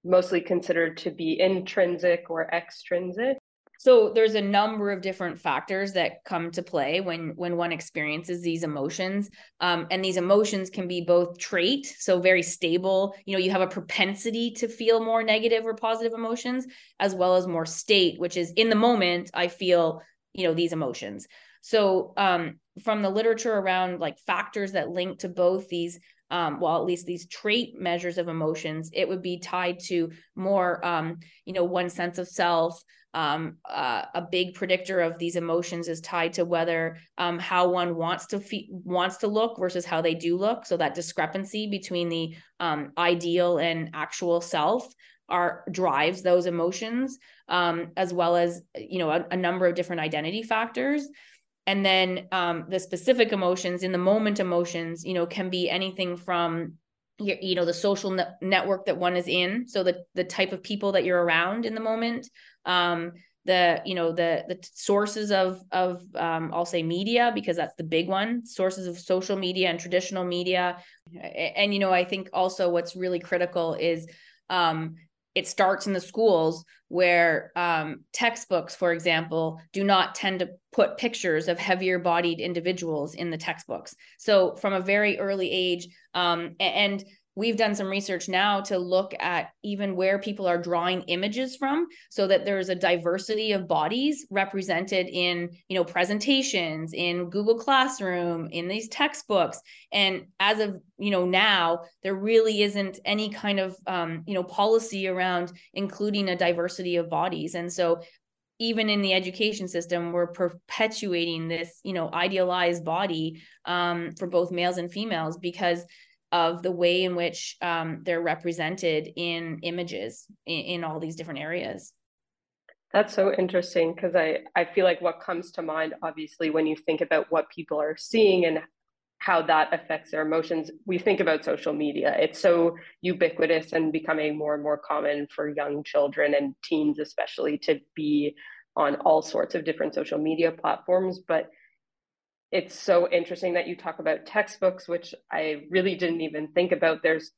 mostly 0.05 0.41
considered 0.41 0.97
to 0.97 1.11
be 1.11 1.39
intrinsic 1.39 2.25
or 2.31 2.49
extrinsic 2.51 3.37
so 3.83 4.13
there's 4.15 4.37
a 4.37 4.41
number 4.41 4.93
of 4.93 5.03
different 5.03 5.41
factors 5.41 5.95
that 5.95 6.23
come 6.25 6.53
to 6.53 6.63
play 6.63 7.01
when 7.01 7.33
when 7.35 7.57
one 7.57 7.73
experiences 7.73 8.41
these 8.41 8.63
emotions. 8.63 9.29
Um, 9.59 9.89
and 9.91 10.05
these 10.05 10.17
emotions 10.17 10.71
can 10.71 10.87
be 10.87 11.01
both 11.01 11.37
trait 11.37 11.93
so 11.99 12.21
very 12.21 12.45
stable 12.45 13.15
you 13.27 13.33
know 13.33 13.43
you 13.43 13.51
have 13.51 13.61
a 13.61 13.67
propensity 13.67 14.53
to 14.53 14.69
feel 14.69 15.05
more 15.05 15.25
negative 15.25 15.65
or 15.65 15.75
positive 15.75 16.13
emotions 16.13 16.67
as 17.01 17.13
well 17.13 17.35
as 17.35 17.47
more 17.47 17.67
state 17.67 18.21
which 18.21 18.37
is 18.37 18.53
in 18.53 18.69
the 18.69 18.77
moment 18.77 19.31
i 19.35 19.49
feel 19.49 20.01
you 20.33 20.47
know 20.47 20.55
these 20.55 20.73
emotions. 20.73 21.27
So 21.61 22.13
um, 22.17 22.59
from 22.83 23.03
the 23.03 23.11
literature 23.11 23.53
around 23.53 24.01
like 24.01 24.19
factors 24.19 24.73
that 24.73 24.89
link 24.89 25.21
to 25.21 25.29
both 25.29 25.69
these 25.69 26.01
um, 26.33 26.59
well, 26.59 26.77
at 26.77 26.87
least 26.87 27.07
these 27.07 27.29
trait 27.29 27.79
measures 27.79 28.19
of 28.19 28.27
emotions, 28.27 28.91
it 28.95 29.07
would 29.07 29.23
be 29.23 29.39
tied 29.39 29.79
to 29.81 30.11
more, 30.35 30.85
um, 30.85 31.19
you 31.45 31.53
know, 31.53 31.63
one 31.63 31.91
sense 31.91 32.19
of 32.19 32.27
self, 32.27 32.83
um, 33.15 33.59
uh, 33.69 34.07
a 34.15 34.23
big 34.23 34.55
predictor 34.55 35.01
of 35.01 35.19
these 35.19 35.37
emotions 35.37 35.87
is 35.89 36.01
tied 36.01 36.33
to 36.33 36.47
whether 36.47 36.97
um, 37.19 37.39
how 37.39 37.69
one 37.69 37.95
wants 37.95 38.27
to 38.29 38.41
fe- 38.41 38.71
wants 38.71 39.19
to 39.19 39.27
look 39.27 39.59
versus 39.59 39.85
how 39.85 40.01
they 40.01 40.15
do 40.15 40.39
look. 40.39 40.65
So 40.65 40.79
that 40.79 40.95
discrepancy 40.95 41.69
between 41.69 42.09
the 42.09 42.35
um, 42.59 42.93
ideal 42.97 43.59
and 43.59 43.91
actual 43.93 44.41
self 44.41 44.91
are 45.29 45.65
drives 45.71 46.23
those 46.23 46.47
emotions, 46.47 47.19
um, 47.49 47.93
as 47.97 48.15
well 48.15 48.37
as 48.37 48.63
you 48.77 48.99
know 48.99 49.11
a, 49.11 49.27
a, 49.31 49.37
number 49.37 49.67
of 49.67 49.75
different 49.75 50.01
identity 50.01 50.43
factors. 50.43 51.07
And 51.67 51.85
then 51.87 52.29
um, 52.33 52.65
the 52.69 52.81
specific 52.81 53.33
emotions 53.33 53.83
in 53.83 53.93
the 53.93 53.99
moment 53.99 54.41
emotions, 54.41 55.05
you 55.05 55.15
know, 55.15 55.27
can 55.27 55.49
be 55.49 55.71
anything 55.71 56.17
from 56.17 56.75
your, 57.19 57.37
you 57.41 57.55
know 57.55 57.65
the 57.65 57.75
social 57.75 58.11
ne- 58.11 58.25
network 58.41 58.87
that 58.87 58.97
one 58.97 59.17
is 59.17 59.29
in 59.29 59.69
so 59.69 59.83
the 59.83 60.03
the 60.15 60.25
type 60.25 60.51
of 60.51 60.63
people 60.63 60.93
that 60.93 61.05
you're 61.05 61.23
around 61.23 61.67
in 61.67 61.75
the 61.75 61.81
moment 61.81 62.29
um, 62.65 63.13
the 63.45 63.81
you 63.85 63.95
know 63.95 64.13
the 64.13 64.45
the 64.49 64.59
sources 64.75 65.31
of 65.33 65.61
of 65.73 66.03
um, 66.15 66.51
I'll 66.55 66.65
say 66.65 66.83
media 66.83 67.33
because 67.35 67.57
that's 67.57 67.75
the 67.77 67.85
big 67.85 68.09
one 68.09 68.47
sources 68.47 68.87
of 68.87 68.99
social 68.99 69.37
media 69.37 69.69
and 69.69 69.81
traditional 69.81 70.25
media. 70.25 70.79
And, 71.13 71.57
and 71.57 71.75
you 71.75 71.81
know 71.81 71.93
I 71.93 72.05
think 72.05 72.31
also 72.33 72.71
what's 72.71 72.95
really 72.95 73.19
critical 73.19 73.75
is 73.75 74.07
um, 74.49 74.97
it 75.35 75.47
starts 75.47 75.87
in 75.87 75.93
the 75.93 76.01
schools 76.01 76.65
where 76.89 77.53
um, 77.57 78.01
textbooks 78.13 78.77
for 78.77 78.93
example 78.93 79.59
do 79.73 79.83
not 79.83 80.15
tend 80.15 80.41
to 80.41 80.49
put 80.73 80.99
pictures 80.99 81.49
of 81.49 81.59
heavier 81.59 81.99
bodied 81.99 82.41
individuals 82.41 83.15
in 83.15 83.31
the 83.31 83.39
textbooks. 83.39 83.95
So 84.19 84.57
from 84.57 84.73
a 84.73 84.81
very 84.81 85.19
early 85.19 85.51
age 85.51 85.89
um, 86.15 86.57
and 86.61 87.03
we've 87.35 87.57
done 87.57 87.75
some 87.75 87.89
research 87.89 88.29
now 88.29 88.61
to 88.61 88.79
look 88.79 89.15
at 89.19 89.51
even 89.63 89.97
where 89.97 90.19
people 90.19 90.47
are 90.47 90.61
drawing 90.61 91.03
images 91.03 91.57
from 91.57 91.87
so 92.11 92.27
that 92.27 92.45
there's 92.45 92.69
a 92.69 92.75
diversity 92.75 93.53
of 93.53 93.67
bodies 93.67 94.27
represented 94.31 95.07
in 95.09 95.51
you 95.69 95.77
know 95.77 95.85
presentations 95.85 96.93
in 96.93 97.31
google 97.31 97.59
classroom 97.59 98.49
in 98.51 98.69
these 98.69 98.89
textbooks. 98.89 99.61
And 99.93 100.27
as 100.41 100.61
of 100.61 100.81
you 100.99 101.11
know 101.11 101.25
now 101.25 101.81
there 102.03 102.15
really 102.15 102.63
isn't 102.63 103.01
any 103.05 103.31
kind 103.31 103.59
of 103.59 103.77
um, 103.87 104.25
you 104.27 104.35
know 104.35 104.45
policy 104.45 105.09
around 105.09 105.53
including 105.75 106.29
a 106.29 106.37
diversity 106.37 106.97
of 106.97 107.09
bodies. 107.09 107.55
And 107.55 107.73
so 107.73 108.03
even 108.59 108.91
in 108.91 109.01
the 109.01 109.15
education 109.15 109.67
system 109.67 110.13
we're 110.13 110.27
perpetuating 110.27 111.49
this 111.49 111.81
you 111.83 111.95
know 111.95 112.11
idealized 112.13 112.85
body 112.85 113.43
um, 113.65 114.11
for 114.19 114.27
both 114.27 114.53
males 114.53 114.77
and 114.77 114.93
females 114.93 115.39
because 115.39 115.85
of 116.33 116.63
the 116.63 116.73
way 116.73 117.05
in 117.05 117.15
which 117.15 117.57
um, 117.61 118.01
they're 118.05 118.23
represented 118.23 119.09
in 119.17 119.61
images 119.63 120.27
in, 120.47 120.61
in 120.61 120.85
all 120.85 120.99
these 120.99 121.15
different 121.15 121.41
areas. 121.41 121.93
That's 122.93 123.15
so 123.15 123.33
interesting 123.33 123.95
because 123.95 124.17
I, 124.17 124.41
I 124.57 124.67
feel 124.67 124.85
like 124.85 125.01
what 125.01 125.21
comes 125.21 125.53
to 125.53 125.63
mind, 125.63 125.95
obviously, 126.03 126.51
when 126.51 126.67
you 126.67 126.77
think 126.77 127.01
about 127.01 127.27
what 127.31 127.51
people 127.51 127.81
are 127.81 127.97
seeing 127.97 128.45
and 128.45 128.61
how 129.19 129.41
that 129.41 129.73
affects 129.73 130.11
their 130.11 130.23
emotions, 130.23 130.71
we 130.85 130.99
think 130.99 131.21
about 131.21 131.45
social 131.45 131.73
media. 131.73 132.15
It's 132.19 132.41
so 132.41 132.77
ubiquitous 133.03 133.73
and 133.73 133.93
becoming 133.93 134.37
more 134.37 134.55
and 134.55 134.63
more 134.63 134.79
common 134.79 135.29
for 135.35 135.49
young 135.49 135.85
children 135.85 136.35
and 136.35 136.55
teens, 136.65 136.99
especially, 136.99 137.57
to 137.59 137.81
be 137.95 138.35
on 138.77 138.97
all 138.97 139.23
sorts 139.23 139.55
of 139.55 139.65
different 139.65 139.95
social 139.95 140.19
media 140.19 140.51
platforms. 140.51 141.21
But 141.21 141.51
it's 142.53 142.79
so 142.79 143.09
interesting 143.11 143.55
that 143.55 143.67
you 143.67 143.75
talk 143.75 143.99
about 143.99 144.27
textbooks, 144.27 144.87
which 144.87 145.15
I 145.33 145.63
really 145.71 145.95
didn't 145.95 146.21
even 146.21 146.49
think 146.49 146.71
about. 146.71 147.03
There's 147.03 147.33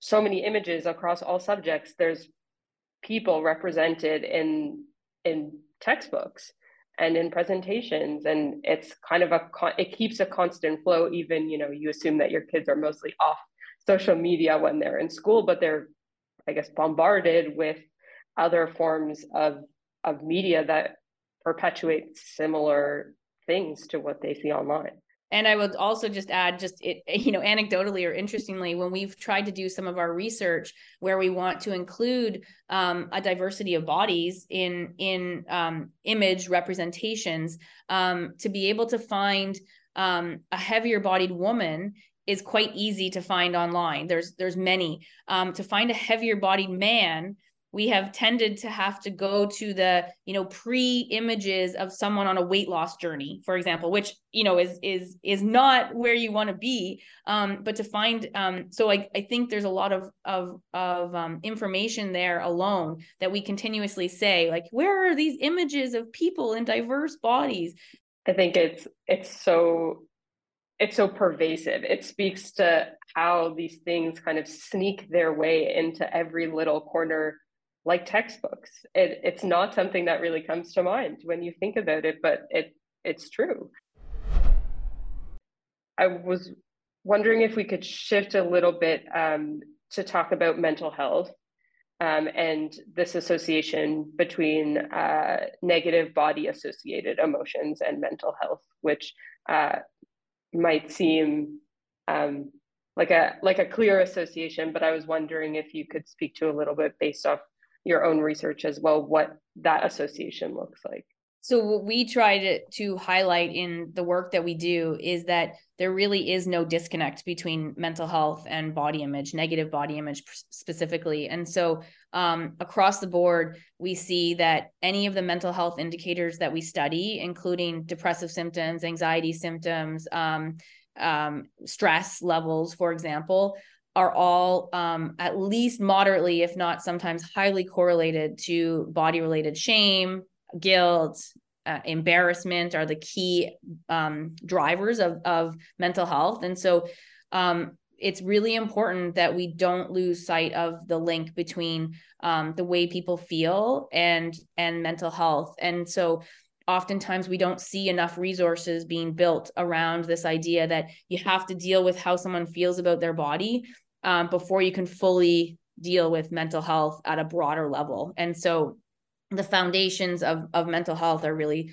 so 0.00 0.20
many 0.20 0.44
images 0.44 0.86
across 0.86 1.22
all 1.22 1.38
subjects. 1.38 1.94
There's 1.96 2.26
people 3.02 3.42
represented 3.42 4.24
in 4.24 4.84
in 5.24 5.52
textbooks 5.80 6.52
and 6.98 7.16
in 7.16 7.30
presentations 7.30 8.26
and 8.26 8.60
it's 8.62 8.94
kind 9.06 9.22
of 9.22 9.32
a 9.32 9.48
it 9.78 9.96
keeps 9.96 10.20
a 10.20 10.26
constant 10.26 10.82
flow 10.82 11.10
even 11.10 11.48
you 11.48 11.56
know 11.56 11.70
you 11.70 11.88
assume 11.88 12.18
that 12.18 12.30
your 12.30 12.42
kids 12.42 12.68
are 12.68 12.76
mostly 12.76 13.14
off 13.20 13.38
social 13.86 14.14
media 14.14 14.58
when 14.58 14.78
they're 14.78 14.98
in 14.98 15.08
school 15.08 15.42
but 15.42 15.60
they're 15.60 15.88
i 16.46 16.52
guess 16.52 16.68
bombarded 16.76 17.56
with 17.56 17.78
other 18.36 18.72
forms 18.76 19.24
of 19.34 19.58
of 20.04 20.22
media 20.22 20.64
that 20.64 20.96
perpetuate 21.42 22.16
similar 22.16 23.14
things 23.50 23.88
to 23.88 23.98
what 23.98 24.22
they 24.22 24.34
see 24.34 24.52
online. 24.52 24.96
And 25.32 25.46
I 25.46 25.54
would 25.54 25.76
also 25.76 26.08
just 26.08 26.30
add, 26.30 26.58
just 26.58 26.76
it, 26.80 27.02
you 27.24 27.32
know, 27.32 27.40
anecdotally 27.40 28.06
or 28.08 28.12
interestingly, 28.12 28.74
when 28.74 28.90
we've 28.90 29.18
tried 29.18 29.46
to 29.46 29.52
do 29.52 29.68
some 29.68 29.86
of 29.86 29.98
our 29.98 30.12
research 30.12 30.72
where 31.00 31.18
we 31.18 31.30
want 31.30 31.60
to 31.62 31.74
include 31.74 32.44
um, 32.68 33.08
a 33.12 33.20
diversity 33.20 33.74
of 33.74 33.86
bodies 33.86 34.46
in 34.50 34.94
in 34.98 35.44
um, 35.48 35.90
image 36.04 36.48
representations, 36.48 37.58
um, 37.88 38.34
to 38.38 38.48
be 38.48 38.68
able 38.68 38.86
to 38.86 38.98
find 38.98 39.58
um, 39.96 40.40
a 40.52 40.56
heavier 40.56 41.00
bodied 41.00 41.32
woman 41.32 41.94
is 42.26 42.42
quite 42.42 42.70
easy 42.74 43.10
to 43.10 43.20
find 43.20 43.56
online. 43.56 44.06
There's 44.06 44.34
there's 44.38 44.56
many. 44.56 45.06
Um, 45.26 45.52
to 45.54 45.64
find 45.64 45.90
a 45.90 46.00
heavier 46.08 46.36
bodied 46.36 46.70
man 46.70 47.36
we 47.72 47.88
have 47.88 48.12
tended 48.12 48.58
to 48.58 48.70
have 48.70 49.00
to 49.00 49.10
go 49.10 49.46
to 49.46 49.72
the 49.72 50.06
you 50.26 50.34
know 50.34 50.44
pre 50.44 51.00
images 51.10 51.74
of 51.74 51.92
someone 51.92 52.26
on 52.26 52.36
a 52.36 52.42
weight 52.42 52.68
loss 52.68 52.96
journey 52.96 53.40
for 53.44 53.56
example 53.56 53.90
which 53.90 54.14
you 54.32 54.44
know 54.44 54.58
is 54.58 54.78
is 54.82 55.16
is 55.22 55.42
not 55.42 55.94
where 55.94 56.14
you 56.14 56.32
want 56.32 56.48
to 56.48 56.56
be. 56.56 57.02
Um 57.26 57.62
but 57.62 57.76
to 57.76 57.84
find 57.84 58.28
um 58.34 58.66
so 58.70 58.90
i 58.90 59.08
i 59.14 59.22
think 59.22 59.50
there's 59.50 59.64
a 59.64 59.68
lot 59.68 59.92
of 59.92 60.10
of 60.24 60.60
of 60.74 61.14
um, 61.14 61.40
information 61.42 62.12
there 62.12 62.40
alone 62.40 62.98
that 63.20 63.32
we 63.32 63.40
continuously 63.40 64.08
say 64.08 64.50
like 64.50 64.66
where 64.70 65.10
are 65.10 65.16
these 65.16 65.38
images 65.40 65.94
of 65.94 66.12
people 66.12 66.54
in 66.54 66.64
diverse 66.64 67.16
bodies? 67.16 67.74
I 68.26 68.32
think 68.32 68.56
it's 68.56 68.86
it's 69.06 69.40
so 69.40 70.02
it's 70.78 70.96
so 70.96 71.08
pervasive. 71.08 71.84
It 71.84 72.04
speaks 72.04 72.52
to 72.52 72.88
how 73.14 73.54
these 73.54 73.78
things 73.84 74.18
kind 74.18 74.38
of 74.38 74.48
sneak 74.48 75.10
their 75.10 75.32
way 75.32 75.74
into 75.76 76.16
every 76.16 76.50
little 76.50 76.80
corner 76.80 77.36
like 77.84 78.06
textbooks. 78.06 78.70
It, 78.94 79.20
it's 79.24 79.44
not 79.44 79.74
something 79.74 80.04
that 80.06 80.20
really 80.20 80.42
comes 80.42 80.74
to 80.74 80.82
mind 80.82 81.18
when 81.24 81.42
you 81.42 81.52
think 81.58 81.76
about 81.76 82.04
it, 82.04 82.18
but 82.22 82.46
it 82.50 82.74
it's 83.04 83.30
true. 83.30 83.70
I 85.98 86.06
was 86.06 86.50
wondering 87.04 87.42
if 87.42 87.56
we 87.56 87.64
could 87.64 87.84
shift 87.84 88.34
a 88.34 88.42
little 88.42 88.72
bit 88.72 89.04
um, 89.14 89.60
to 89.92 90.04
talk 90.04 90.32
about 90.32 90.58
mental 90.58 90.90
health 90.90 91.30
um, 92.00 92.28
and 92.34 92.74
this 92.94 93.14
association 93.14 94.10
between 94.16 94.78
uh, 94.78 95.46
negative 95.62 96.14
body 96.14 96.48
associated 96.48 97.18
emotions 97.18 97.80
and 97.86 98.00
mental 98.00 98.34
health, 98.40 98.62
which 98.80 99.12
uh, 99.48 99.76
might 100.52 100.90
seem 100.90 101.60
um, 102.08 102.50
like 102.96 103.10
a 103.10 103.36
like 103.42 103.58
a 103.58 103.66
clear 103.66 104.00
association, 104.00 104.72
but 104.72 104.82
I 104.82 104.90
was 104.90 105.06
wondering 105.06 105.54
if 105.54 105.74
you 105.74 105.86
could 105.86 106.08
speak 106.08 106.34
to 106.36 106.50
a 106.50 106.56
little 106.56 106.74
bit 106.74 106.94
based 106.98 107.26
off 107.26 107.40
your 107.84 108.04
own 108.04 108.18
research 108.18 108.64
as 108.64 108.78
well 108.80 109.02
what 109.02 109.36
that 109.56 109.84
association 109.84 110.54
looks 110.54 110.80
like. 110.84 111.06
So 111.42 111.64
what 111.64 111.84
we 111.84 112.04
try 112.04 112.38
to, 112.38 112.64
to 112.72 112.96
highlight 112.98 113.54
in 113.54 113.92
the 113.94 114.04
work 114.04 114.32
that 114.32 114.44
we 114.44 114.54
do 114.54 114.98
is 115.00 115.24
that 115.24 115.54
there 115.78 115.92
really 115.92 116.32
is 116.32 116.46
no 116.46 116.66
disconnect 116.66 117.24
between 117.24 117.72
mental 117.78 118.06
health 118.06 118.44
and 118.46 118.74
body 118.74 119.02
image 119.02 119.32
negative 119.32 119.70
body 119.70 119.96
image 119.96 120.22
specifically. 120.50 121.28
And 121.30 121.48
so 121.48 121.82
um, 122.12 122.54
across 122.60 122.98
the 122.98 123.06
board 123.06 123.58
we 123.78 123.94
see 123.94 124.34
that 124.34 124.72
any 124.82 125.06
of 125.06 125.14
the 125.14 125.22
mental 125.22 125.52
health 125.52 125.78
indicators 125.78 126.38
that 126.38 126.52
we 126.52 126.60
study 126.60 127.20
including 127.20 127.84
depressive 127.84 128.30
symptoms 128.30 128.84
anxiety 128.84 129.32
symptoms 129.32 130.08
um, 130.10 130.56
um, 130.98 131.44
stress 131.64 132.20
levels 132.20 132.74
for 132.74 132.92
example 132.92 133.56
are 133.96 134.12
all 134.12 134.68
um, 134.72 135.16
at 135.18 135.38
least 135.38 135.80
moderately, 135.80 136.42
if 136.42 136.56
not 136.56 136.82
sometimes 136.82 137.22
highly 137.34 137.64
correlated 137.64 138.38
to 138.38 138.86
body 138.90 139.20
related 139.20 139.56
shame, 139.56 140.22
guilt, 140.58 141.20
uh, 141.66 141.80
embarrassment 141.84 142.74
are 142.74 142.86
the 142.86 142.96
key 142.96 143.56
um, 143.88 144.34
drivers 144.44 144.98
of, 144.98 145.18
of 145.24 145.56
mental 145.78 146.06
health. 146.06 146.42
And 146.42 146.58
so 146.58 146.88
um, 147.32 147.76
it's 147.98 148.22
really 148.22 148.54
important 148.54 149.16
that 149.16 149.34
we 149.34 149.52
don't 149.52 149.90
lose 149.90 150.24
sight 150.24 150.52
of 150.54 150.86
the 150.88 150.98
link 150.98 151.34
between 151.34 151.94
um, 152.22 152.54
the 152.56 152.64
way 152.64 152.86
people 152.86 153.16
feel 153.16 153.88
and 153.92 154.34
and 154.56 154.82
mental 154.82 155.10
health. 155.10 155.54
And 155.58 155.88
so 155.88 156.22
oftentimes 156.66 157.28
we 157.28 157.38
don't 157.38 157.60
see 157.60 157.88
enough 157.88 158.18
resources 158.18 158.84
being 158.84 159.12
built 159.12 159.50
around 159.56 160.04
this 160.04 160.24
idea 160.24 160.66
that 160.66 160.90
you 161.08 161.18
have 161.18 161.46
to 161.46 161.54
deal 161.54 161.82
with 161.84 161.98
how 161.98 162.16
someone 162.16 162.46
feels 162.46 162.78
about 162.78 163.00
their 163.00 163.12
body 163.12 163.62
um, 164.04 164.28
before 164.28 164.62
you 164.62 164.72
can 164.72 164.86
fully 164.86 165.58
deal 165.80 166.10
with 166.10 166.32
mental 166.32 166.62
health 166.62 167.00
at 167.04 167.18
a 167.18 167.24
broader 167.24 167.68
level. 167.68 168.12
And 168.16 168.36
so 168.36 168.76
the 169.30 169.44
foundations 169.44 170.22
of 170.22 170.46
of 170.52 170.66
mental 170.66 170.94
health 170.94 171.24
are 171.24 171.34
really 171.34 171.72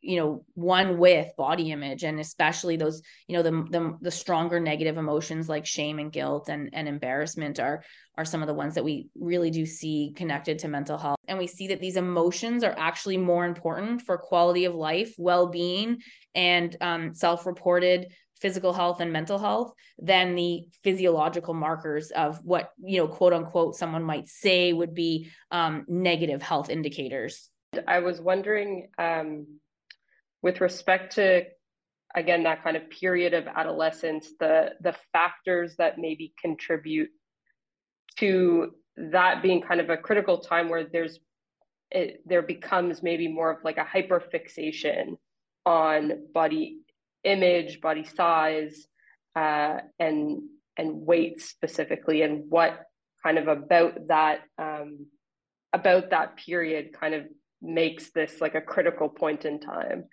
you 0.00 0.16
know 0.16 0.44
one 0.54 0.98
with 0.98 1.28
body 1.36 1.72
image 1.72 2.04
and 2.04 2.20
especially 2.20 2.76
those 2.76 3.02
you 3.26 3.36
know 3.36 3.42
the, 3.42 3.50
the 3.70 3.96
the 4.00 4.10
stronger 4.10 4.60
negative 4.60 4.96
emotions 4.96 5.48
like 5.48 5.66
shame 5.66 5.98
and 5.98 6.12
guilt 6.12 6.48
and 6.48 6.70
and 6.72 6.86
embarrassment 6.86 7.58
are 7.58 7.82
are 8.18 8.24
some 8.24 8.42
of 8.42 8.48
the 8.48 8.54
ones 8.54 8.74
that 8.74 8.84
we 8.84 9.08
really 9.14 9.50
do 9.50 9.64
see 9.64 10.12
connected 10.16 10.58
to 10.58 10.68
mental 10.68 10.98
health. 10.98 11.16
And 11.28 11.38
we 11.38 11.46
see 11.46 11.68
that 11.68 11.80
these 11.80 11.96
emotions 11.96 12.64
are 12.64 12.74
actually 12.76 13.16
more 13.16 13.46
important 13.46 14.02
for 14.02 14.18
quality 14.18 14.64
of 14.64 14.74
life 14.74 15.14
well-being 15.18 15.98
and 16.34 16.76
um, 16.80 17.14
self-reported 17.14 18.08
physical 18.40 18.72
health 18.72 19.00
and 19.00 19.12
mental 19.12 19.38
health 19.38 19.72
than 19.98 20.34
the 20.34 20.64
physiological 20.82 21.54
markers 21.54 22.10
of 22.10 22.44
what 22.44 22.70
you 22.82 22.98
know 22.98 23.08
quote 23.08 23.32
unquote 23.32 23.76
someone 23.76 24.02
might 24.02 24.28
say 24.28 24.72
would 24.72 24.94
be 24.94 25.30
um, 25.52 25.84
negative 25.88 26.42
health 26.42 26.70
indicators. 26.70 27.50
I 27.86 28.00
was 28.00 28.20
wondering 28.20 28.88
um, 28.98 29.60
with 30.42 30.60
respect 30.60 31.14
to 31.16 31.42
again 32.16 32.42
that 32.44 32.62
kind 32.64 32.76
of 32.76 32.88
period 32.90 33.34
of 33.34 33.46
adolescence 33.46 34.30
the 34.40 34.70
the 34.80 34.94
factors 35.12 35.76
that 35.76 35.98
maybe 35.98 36.32
contribute 36.40 37.10
to 38.16 38.72
that 38.96 39.42
being 39.42 39.62
kind 39.62 39.80
of 39.80 39.90
a 39.90 39.96
critical 39.96 40.38
time 40.38 40.68
where 40.68 40.84
there's 40.84 41.18
it, 41.90 42.20
there 42.26 42.42
becomes 42.42 43.02
maybe 43.02 43.28
more 43.28 43.50
of 43.50 43.64
like 43.64 43.78
a 43.78 43.84
hyperfixation 43.84 45.16
on 45.64 46.26
body 46.34 46.78
image, 47.24 47.80
body 47.80 48.04
size, 48.04 48.86
uh, 49.36 49.78
and 49.98 50.42
and 50.76 51.06
weight 51.06 51.40
specifically, 51.40 52.22
and 52.22 52.50
what 52.50 52.80
kind 53.22 53.38
of 53.38 53.48
about 53.48 54.08
that 54.08 54.40
um, 54.58 55.06
about 55.72 56.10
that 56.10 56.36
period 56.36 56.92
kind 56.92 57.14
of 57.14 57.24
makes 57.60 58.10
this 58.10 58.40
like 58.40 58.54
a 58.54 58.60
critical 58.60 59.08
point 59.08 59.44
in 59.44 59.58
time 59.58 60.04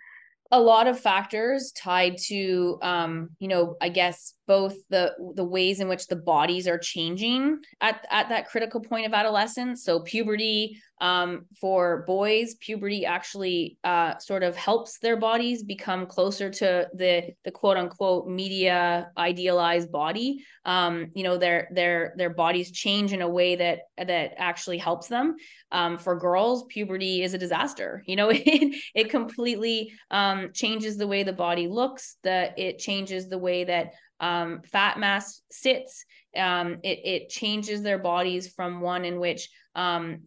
a 0.52 0.60
lot 0.60 0.88
of 0.88 1.00
factors 1.00 1.72
tied 1.72 2.18
to 2.18 2.78
um 2.82 3.30
you 3.39 3.48
know 3.48 3.76
i 3.82 3.89
guess 3.89 4.36
both 4.48 4.76
the 4.89 5.12
the 5.36 5.43
ways 5.43 5.80
in 5.80 5.88
which 5.88 6.08
the 6.08 6.16
bodies 6.16 6.68
are 6.68 6.78
changing 6.78 7.60
at 7.82 8.06
at 8.12 8.30
that 8.30 8.48
critical 8.48 8.80
point 8.80 9.06
of 9.06 9.14
adolescence. 9.14 9.84
So 9.84 10.02
puberty 10.02 10.80
um 11.02 11.46
for 11.60 12.04
boys 12.08 12.56
puberty 12.56 13.06
actually 13.06 13.78
uh 13.84 14.18
sort 14.18 14.43
of 14.43 14.56
helps 14.56 15.00
their 15.00 15.18
bodies 15.18 15.62
become 15.64 16.06
closer 16.06 16.50
to 16.50 16.88
the 16.93 17.34
the 17.43 17.52
quote 17.52 17.76
unquote 17.76 18.28
media 18.28 19.10
idealized 19.18 19.91
body. 19.91 20.43
Um 20.64 21.12
you 21.14 21.24
know 21.24 21.38
their 21.38 21.68
their 21.74 22.14
their 22.18 22.30
bodies 22.30 22.72
change 22.72 23.12
in 23.12 23.22
a 23.22 23.30
way 23.30 23.56
that 23.58 23.80
that 23.98 24.34
actually 24.38 24.78
helps 24.78 25.08
them. 25.08 25.36
Um 25.72 25.98
for 25.98 26.18
girls 26.18 26.66
puberty 26.70 27.24
is 27.24 27.34
a 27.34 27.38
disaster. 27.38 28.04
You 28.16 28.16
know 28.16 28.30
it 28.30 28.76
it 28.93 29.10
completely 29.10 29.91
um 30.12 30.52
changes 30.54 30.96
the 30.96 31.08
way 31.08 31.24
the 31.24 31.34
body 31.34 31.68
looks 31.68 32.16
that 32.24 32.58
it 32.58 32.80
changes 32.80 33.28
the 33.28 33.38
way 33.38 33.66
that 33.66 33.91
um, 34.20 34.62
fat 34.64 34.98
mass 35.00 35.41
sits. 35.52 36.06
Um, 36.36 36.78
it, 36.84 37.00
it 37.04 37.30
changes 37.30 37.82
their 37.82 38.00
bodies 38.00 38.54
from 38.54 38.82
one 38.82 39.06
in 39.06 39.20
which 39.20 39.50
um, 39.76 40.24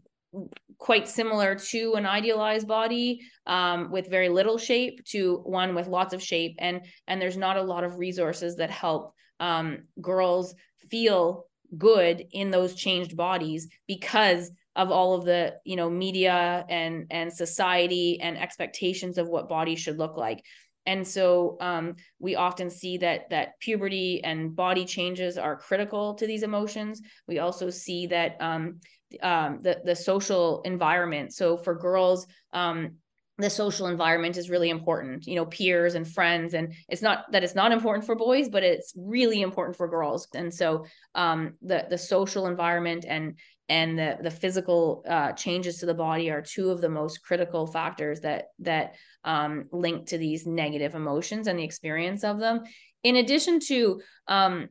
quite 0.79 1.09
similar 1.09 1.55
to 1.55 1.95
an 1.95 2.07
idealized 2.07 2.68
body 2.68 3.20
um, 3.47 3.91
with 3.91 4.11
very 4.11 4.29
little 4.29 4.59
shape 4.59 5.05
to 5.05 5.37
one 5.45 5.74
with 5.74 5.89
lots 5.89 6.14
of 6.14 6.22
shape. 6.22 6.57
And 6.59 6.83
and 7.07 7.20
there's 7.20 7.37
not 7.37 7.57
a 7.57 7.62
lot 7.62 7.85
of 7.85 7.99
resources 7.99 8.57
that 8.57 8.70
help 8.70 9.14
um, 9.41 9.79
girls 10.01 10.55
feel 10.91 11.45
good 11.76 12.24
in 12.33 12.51
those 12.51 12.74
changed 12.74 13.16
bodies 13.16 13.68
because 13.87 14.51
of 14.76 14.91
all 14.91 15.14
of 15.14 15.24
the 15.24 15.55
you 15.64 15.76
know 15.76 15.91
media 15.91 16.64
and 16.68 17.07
and 17.11 17.33
society 17.33 18.20
and 18.20 18.39
expectations 18.39 19.18
of 19.18 19.29
what 19.29 19.49
bodies 19.49 19.81
should 19.81 19.99
look 19.99 20.16
like. 20.16 20.43
And 20.87 21.07
so 21.07 21.59
um, 21.61 21.97
we 22.18 22.35
often 22.35 22.70
see 22.70 22.97
that 22.99 23.29
that 23.29 23.61
puberty 23.61 24.24
and 24.24 24.57
body 24.57 24.87
changes 24.87 25.37
are 25.37 25.55
critical 25.55 26.14
to 26.14 26.26
these 26.26 26.43
emotions. 26.43 27.03
We 27.26 27.41
also 27.41 27.68
see 27.68 28.07
that 28.07 28.37
um, 28.41 28.81
um, 29.22 29.61
the 29.61 29.80
the 29.84 29.96
social 29.96 30.62
environment. 30.62 31.32
So 31.32 31.56
for 31.56 31.74
girls 31.74 32.26
um, 32.52 32.96
the 33.40 33.48
social 33.48 33.86
environment 33.86 34.36
is 34.36 34.50
really 34.50 34.68
important. 34.68 35.26
You 35.26 35.36
know 35.36 35.46
peers 35.46 35.94
and 35.94 36.06
friends 36.06 36.54
and 36.54 36.74
it's 36.88 37.02
not 37.02 37.30
that 37.32 37.44
it's 37.44 37.54
not 37.54 37.72
important 37.72 38.04
for 38.04 38.16
boys 38.16 38.48
but 38.48 38.62
it's 38.62 38.92
really 38.96 39.42
important 39.42 39.76
for 39.76 39.88
girls. 39.88 40.28
And 40.34 40.52
so 40.52 40.86
um, 41.14 41.54
the 41.62 41.86
the 41.88 41.98
social 41.98 42.46
environment 42.46 43.04
and 43.09 43.38
and 43.68 43.98
the 43.98 44.18
the 44.22 44.30
physical 44.30 45.04
uh, 45.09 45.32
changes 45.32 45.78
to 45.78 45.86
the 45.86 45.94
body 45.94 46.30
are 46.30 46.42
two 46.42 46.70
of 46.70 46.80
the 46.80 46.88
most 46.88 47.22
critical 47.22 47.66
factors 47.66 48.20
that 48.20 48.46
that 48.61 48.94
um, 49.24 49.66
link 49.72 50.09
to 50.09 50.18
these 50.18 50.46
negative 50.46 50.94
emotions 50.94 51.46
and 51.46 51.59
the 51.59 51.64
experience 51.64 52.24
of 52.24 52.38
them. 52.38 52.62
In 53.04 53.16
addition 53.16 53.61
to 53.61 54.00
um, 54.26 54.68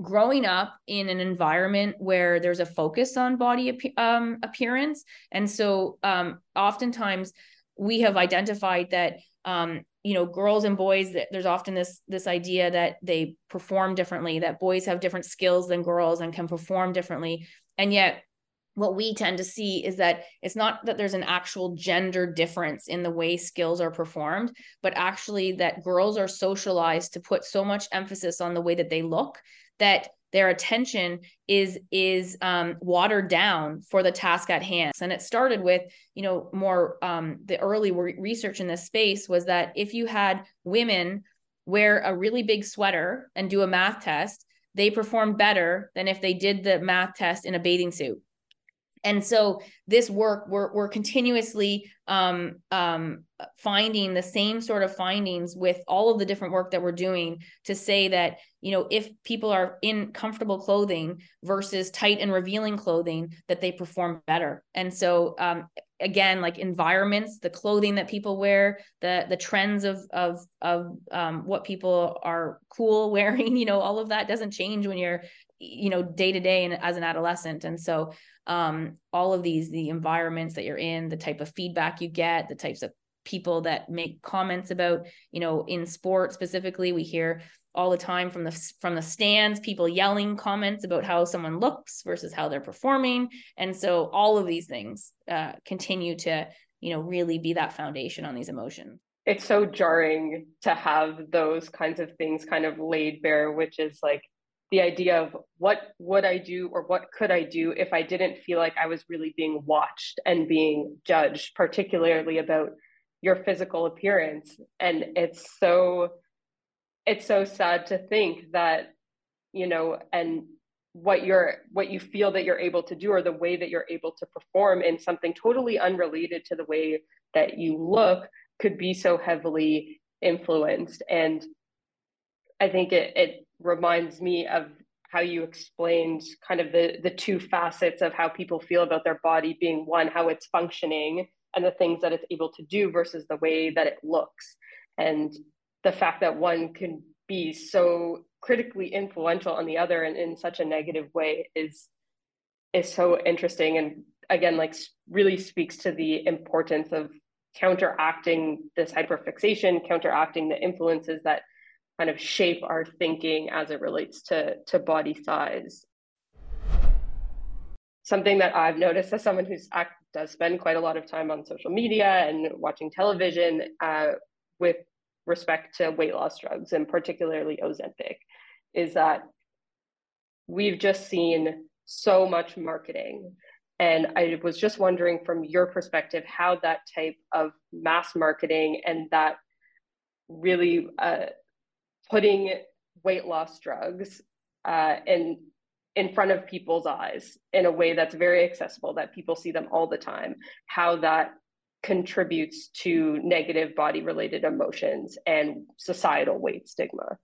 growing 0.00 0.46
up 0.46 0.74
in 0.86 1.08
an 1.08 1.20
environment 1.20 1.96
where 1.98 2.40
there's 2.40 2.60
a 2.60 2.66
focus 2.66 3.16
on 3.16 3.36
body 3.36 3.92
um, 3.96 4.38
appearance, 4.42 5.04
and 5.30 5.50
so 5.50 5.98
um, 6.02 6.38
oftentimes 6.54 7.32
we 7.78 8.00
have 8.00 8.16
identified 8.16 8.90
that 8.90 9.14
um, 9.44 9.80
you 10.02 10.14
know 10.14 10.26
girls 10.26 10.64
and 10.64 10.76
boys 10.76 11.12
that 11.12 11.28
there's 11.30 11.46
often 11.46 11.74
this 11.74 12.00
this 12.08 12.26
idea 12.26 12.70
that 12.70 12.96
they 13.02 13.36
perform 13.48 13.94
differently 13.94 14.40
that 14.40 14.60
boys 14.60 14.86
have 14.86 15.00
different 15.00 15.24
skills 15.24 15.68
than 15.68 15.82
girls 15.82 16.20
and 16.20 16.32
can 16.32 16.48
perform 16.48 16.92
differently. 16.92 17.46
And 17.78 17.92
yet 17.92 18.22
what 18.74 18.96
we 18.96 19.14
tend 19.14 19.38
to 19.38 19.44
see 19.44 19.84
is 19.84 19.96
that 19.96 20.24
it's 20.40 20.56
not 20.56 20.84
that 20.86 20.96
there's 20.96 21.14
an 21.14 21.22
actual 21.22 21.74
gender 21.74 22.26
difference 22.26 22.88
in 22.88 23.02
the 23.02 23.10
way 23.10 23.36
skills 23.36 23.80
are 23.80 23.90
performed, 23.90 24.56
but 24.82 24.94
actually 24.96 25.52
that 25.52 25.84
girls 25.84 26.16
are 26.16 26.28
socialized 26.28 27.12
to 27.12 27.20
put 27.20 27.44
so 27.44 27.64
much 27.64 27.86
emphasis 27.92 28.40
on 28.40 28.54
the 28.54 28.60
way 28.60 28.74
that 28.74 28.90
they 28.90 29.02
look 29.02 29.38
that 29.78 30.08
their 30.32 30.48
attention 30.48 31.20
is 31.46 31.78
is 31.90 32.38
um, 32.40 32.76
watered 32.80 33.28
down 33.28 33.82
for 33.82 34.02
the 34.02 34.12
task 34.12 34.48
at 34.48 34.62
hand. 34.62 34.92
And 35.00 35.12
it 35.12 35.20
started 35.20 35.60
with 35.60 35.82
you 36.14 36.22
know 36.22 36.48
more 36.54 36.96
um, 37.02 37.40
the 37.44 37.58
early 37.58 37.90
research 37.90 38.60
in 38.60 38.66
this 38.66 38.86
space 38.86 39.28
was 39.28 39.46
that 39.46 39.72
if 39.76 39.92
you 39.92 40.06
had 40.06 40.44
women 40.64 41.24
wear 41.66 42.00
a 42.00 42.16
really 42.16 42.42
big 42.42 42.64
sweater 42.64 43.30
and 43.36 43.50
do 43.50 43.62
a 43.62 43.66
math 43.66 44.02
test 44.02 44.46
they 44.74 44.90
performed 44.90 45.36
better 45.36 45.90
than 45.94 46.08
if 46.08 46.20
they 46.20 46.34
did 46.34 46.64
the 46.64 46.80
math 46.80 47.14
test 47.14 47.44
in 47.46 47.54
a 47.54 47.60
bathing 47.60 47.92
suit 47.92 48.20
and 49.04 49.24
so 49.24 49.60
this 49.86 50.08
work 50.08 50.46
we're, 50.48 50.72
we're 50.72 50.88
continuously 50.88 51.90
um, 52.08 52.56
um, 52.70 53.24
finding 53.56 54.14
the 54.14 54.22
same 54.22 54.60
sort 54.60 54.82
of 54.82 54.94
findings 54.94 55.56
with 55.56 55.80
all 55.88 56.12
of 56.12 56.18
the 56.18 56.26
different 56.26 56.52
work 56.52 56.70
that 56.70 56.82
we're 56.82 56.92
doing 56.92 57.38
to 57.64 57.74
say 57.74 58.08
that 58.08 58.38
you 58.60 58.72
know 58.72 58.86
if 58.90 59.08
people 59.24 59.50
are 59.50 59.78
in 59.82 60.12
comfortable 60.12 60.58
clothing 60.60 61.20
versus 61.42 61.90
tight 61.90 62.18
and 62.20 62.32
revealing 62.32 62.76
clothing 62.76 63.32
that 63.48 63.60
they 63.60 63.72
perform 63.72 64.22
better. 64.26 64.62
And 64.74 64.92
so 64.92 65.34
um, 65.38 65.68
again 66.00 66.40
like 66.40 66.58
environments 66.58 67.38
the 67.38 67.50
clothing 67.50 67.94
that 67.94 68.08
people 68.08 68.36
wear 68.36 68.80
the 69.00 69.24
the 69.28 69.36
trends 69.36 69.84
of 69.84 69.98
of 70.12 70.44
of 70.60 70.96
um, 71.12 71.46
what 71.46 71.64
people 71.64 72.18
are 72.22 72.58
cool 72.68 73.10
wearing 73.12 73.56
you 73.56 73.64
know 73.64 73.80
all 73.80 73.98
of 73.98 74.08
that 74.08 74.28
doesn't 74.28 74.50
change 74.50 74.86
when 74.86 74.98
you're 74.98 75.22
you 75.62 75.90
know 75.90 76.02
day 76.02 76.32
to 76.32 76.40
day 76.40 76.64
and 76.64 76.74
as 76.74 76.96
an 76.96 77.04
adolescent. 77.04 77.64
And 77.64 77.80
so 77.80 78.12
um, 78.46 78.96
all 79.12 79.32
of 79.32 79.42
these 79.42 79.70
the 79.70 79.88
environments 79.88 80.54
that 80.54 80.64
you're 80.64 80.76
in 80.76 81.08
the 81.08 81.16
type 81.16 81.40
of 81.40 81.52
feedback 81.54 82.00
you 82.00 82.08
get 82.08 82.48
the 82.48 82.54
types 82.54 82.82
of 82.82 82.92
people 83.24 83.60
that 83.60 83.88
make 83.88 84.20
comments 84.22 84.70
about 84.70 85.06
you 85.30 85.40
know 85.40 85.64
in 85.68 85.86
sport 85.86 86.32
specifically 86.32 86.92
we 86.92 87.04
hear 87.04 87.40
all 87.74 87.90
the 87.90 87.96
time 87.96 88.30
from 88.30 88.44
the 88.44 88.72
from 88.80 88.94
the 88.94 89.02
stands 89.02 89.60
people 89.60 89.88
yelling 89.88 90.36
comments 90.36 90.84
about 90.84 91.04
how 91.04 91.24
someone 91.24 91.58
looks 91.58 92.02
versus 92.02 92.32
how 92.32 92.48
they're 92.48 92.60
performing. 92.60 93.28
And 93.56 93.74
so 93.74 94.10
all 94.12 94.38
of 94.38 94.46
these 94.46 94.66
things 94.66 95.12
uh, 95.28 95.52
continue 95.64 96.16
to 96.18 96.48
you 96.80 96.92
know 96.92 97.00
really 97.00 97.38
be 97.38 97.54
that 97.54 97.72
foundation 97.72 98.24
on 98.24 98.34
these 98.34 98.48
emotions. 98.48 99.00
It's 99.24 99.44
so 99.44 99.64
jarring 99.64 100.46
to 100.62 100.74
have 100.74 101.30
those 101.30 101.68
kinds 101.68 102.00
of 102.00 102.10
things 102.16 102.44
kind 102.44 102.64
of 102.64 102.78
laid 102.78 103.22
bare 103.22 103.52
which 103.52 103.78
is 103.78 104.00
like 104.02 104.22
the 104.72 104.80
idea 104.80 105.20
of 105.20 105.36
what 105.58 105.92
would 105.98 106.24
I 106.24 106.38
do 106.38 106.70
or 106.72 106.82
what 106.86 107.12
could 107.16 107.30
I 107.30 107.42
do 107.42 107.72
if 107.76 107.92
I 107.92 108.00
didn't 108.00 108.38
feel 108.38 108.58
like 108.58 108.74
I 108.82 108.86
was 108.86 109.04
really 109.06 109.34
being 109.36 109.62
watched 109.66 110.18
and 110.24 110.48
being 110.48 110.96
judged, 111.04 111.54
particularly 111.54 112.38
about 112.38 112.70
your 113.20 113.44
physical 113.44 113.84
appearance. 113.84 114.58
And 114.80 115.04
it's 115.14 115.46
so 115.60 116.08
it's 117.04 117.26
so 117.26 117.44
sad 117.44 117.86
to 117.86 117.98
think 117.98 118.52
that, 118.52 118.94
you 119.52 119.66
know, 119.66 119.98
and 120.10 120.44
what 120.94 121.24
you're 121.24 121.56
what 121.70 121.90
you 121.90 122.00
feel 122.00 122.32
that 122.32 122.44
you're 122.44 122.58
able 122.58 122.82
to 122.84 122.94
do 122.94 123.10
or 123.10 123.22
the 123.22 123.30
way 123.30 123.56
that 123.56 123.68
you're 123.68 123.86
able 123.90 124.12
to 124.12 124.26
perform 124.26 124.80
in 124.80 124.98
something 124.98 125.34
totally 125.34 125.78
unrelated 125.78 126.46
to 126.46 126.54
the 126.54 126.64
way 126.64 127.02
that 127.34 127.58
you 127.58 127.76
look 127.76 128.26
could 128.60 128.78
be 128.78 128.92
so 128.92 129.16
heavily 129.16 130.00
influenced 130.20 131.02
and 131.08 131.46
i 132.60 132.68
think 132.68 132.92
it, 132.92 133.16
it 133.16 133.41
reminds 133.64 134.20
me 134.20 134.46
of 134.46 134.66
how 135.10 135.20
you 135.20 135.42
explained 135.42 136.22
kind 136.46 136.60
of 136.60 136.72
the 136.72 136.96
the 137.02 137.10
two 137.10 137.38
facets 137.38 138.00
of 138.00 138.12
how 138.14 138.28
people 138.28 138.60
feel 138.60 138.82
about 138.82 139.04
their 139.04 139.20
body 139.22 139.56
being 139.60 139.84
one 139.84 140.08
how 140.08 140.28
it's 140.28 140.46
functioning 140.46 141.28
and 141.54 141.64
the 141.64 141.70
things 141.72 142.00
that 142.00 142.12
it's 142.12 142.24
able 142.30 142.50
to 142.50 142.62
do 142.62 142.90
versus 142.90 143.26
the 143.28 143.36
way 143.36 143.70
that 143.70 143.86
it 143.86 143.98
looks. 144.02 144.56
And 144.96 145.32
the 145.84 145.92
fact 145.92 146.22
that 146.22 146.38
one 146.38 146.72
can 146.72 147.02
be 147.28 147.52
so 147.52 148.24
critically 148.40 148.88
influential 148.88 149.52
on 149.52 149.66
the 149.66 149.78
other 149.78 150.02
and 150.02 150.16
in 150.16 150.36
such 150.36 150.60
a 150.60 150.64
negative 150.64 151.08
way 151.14 151.50
is 151.54 151.88
is 152.72 152.92
so 152.92 153.18
interesting. 153.24 153.78
And 153.78 154.04
again 154.30 154.56
like 154.56 154.74
really 155.10 155.36
speaks 155.36 155.76
to 155.78 155.92
the 155.92 156.26
importance 156.26 156.88
of 156.92 157.10
counteracting 157.54 158.70
this 158.76 158.92
hyperfixation 158.92 159.86
counteracting 159.86 160.48
the 160.48 160.58
influences 160.58 161.20
that 161.24 161.42
kind 162.02 162.10
of 162.10 162.20
shape 162.20 162.64
our 162.64 162.84
thinking 162.98 163.48
as 163.50 163.70
it 163.70 163.80
relates 163.80 164.22
to 164.22 164.56
to 164.66 164.76
body 164.80 165.14
size. 165.22 165.86
Something 168.02 168.38
that 168.38 168.56
i've 168.56 168.76
noticed 168.76 169.12
as 169.12 169.22
someone 169.22 169.44
who's 169.44 169.68
act, 169.72 169.92
does 170.12 170.32
spend 170.32 170.58
quite 170.58 170.76
a 170.76 170.80
lot 170.80 170.96
of 170.96 171.06
time 171.06 171.30
on 171.30 171.46
social 171.46 171.70
media 171.70 172.26
and 172.28 172.48
watching 172.56 172.90
television 172.90 173.62
uh, 173.80 174.08
with 174.58 174.78
respect 175.26 175.76
to 175.76 175.90
weight 175.90 176.12
loss 176.12 176.40
drugs 176.40 176.72
and 176.72 176.88
particularly 176.88 177.56
ozempic 177.62 178.16
is 178.74 178.94
that 178.94 179.22
we've 180.48 180.80
just 180.80 181.08
seen 181.08 181.66
so 181.84 182.28
much 182.28 182.56
marketing. 182.56 183.32
And 183.78 184.08
i 184.16 184.40
was 184.42 184.58
just 184.58 184.80
wondering 184.80 185.20
from 185.24 185.44
your 185.44 185.66
perspective 185.66 186.24
how 186.26 186.58
that 186.64 186.80
type 186.92 187.18
of 187.32 187.52
mass 187.72 188.08
marketing 188.16 188.80
and 188.84 189.08
that 189.12 189.36
really 190.28 190.88
uh, 190.98 191.26
putting 192.12 192.52
weight 193.02 193.24
loss 193.24 193.58
drugs 193.58 194.20
uh, 194.66 194.96
in 195.06 195.38
in 195.96 196.14
front 196.14 196.30
of 196.30 196.46
people's 196.46 196.86
eyes 196.86 197.36
in 197.52 197.66
a 197.66 197.70
way 197.70 197.94
that's 197.94 198.14
very 198.14 198.44
accessible 198.44 198.94
that 198.94 199.14
people 199.14 199.34
see 199.34 199.50
them 199.50 199.66
all 199.72 199.86
the 199.86 199.98
time 199.98 200.36
how 200.66 200.96
that 200.96 201.32
contributes 201.82 202.68
to 202.68 203.18
negative 203.24 203.74
body 203.74 204.02
related 204.02 204.44
emotions 204.44 205.18
and 205.26 205.66
societal 205.78 206.38
weight 206.38 206.68
stigma. 206.68 207.18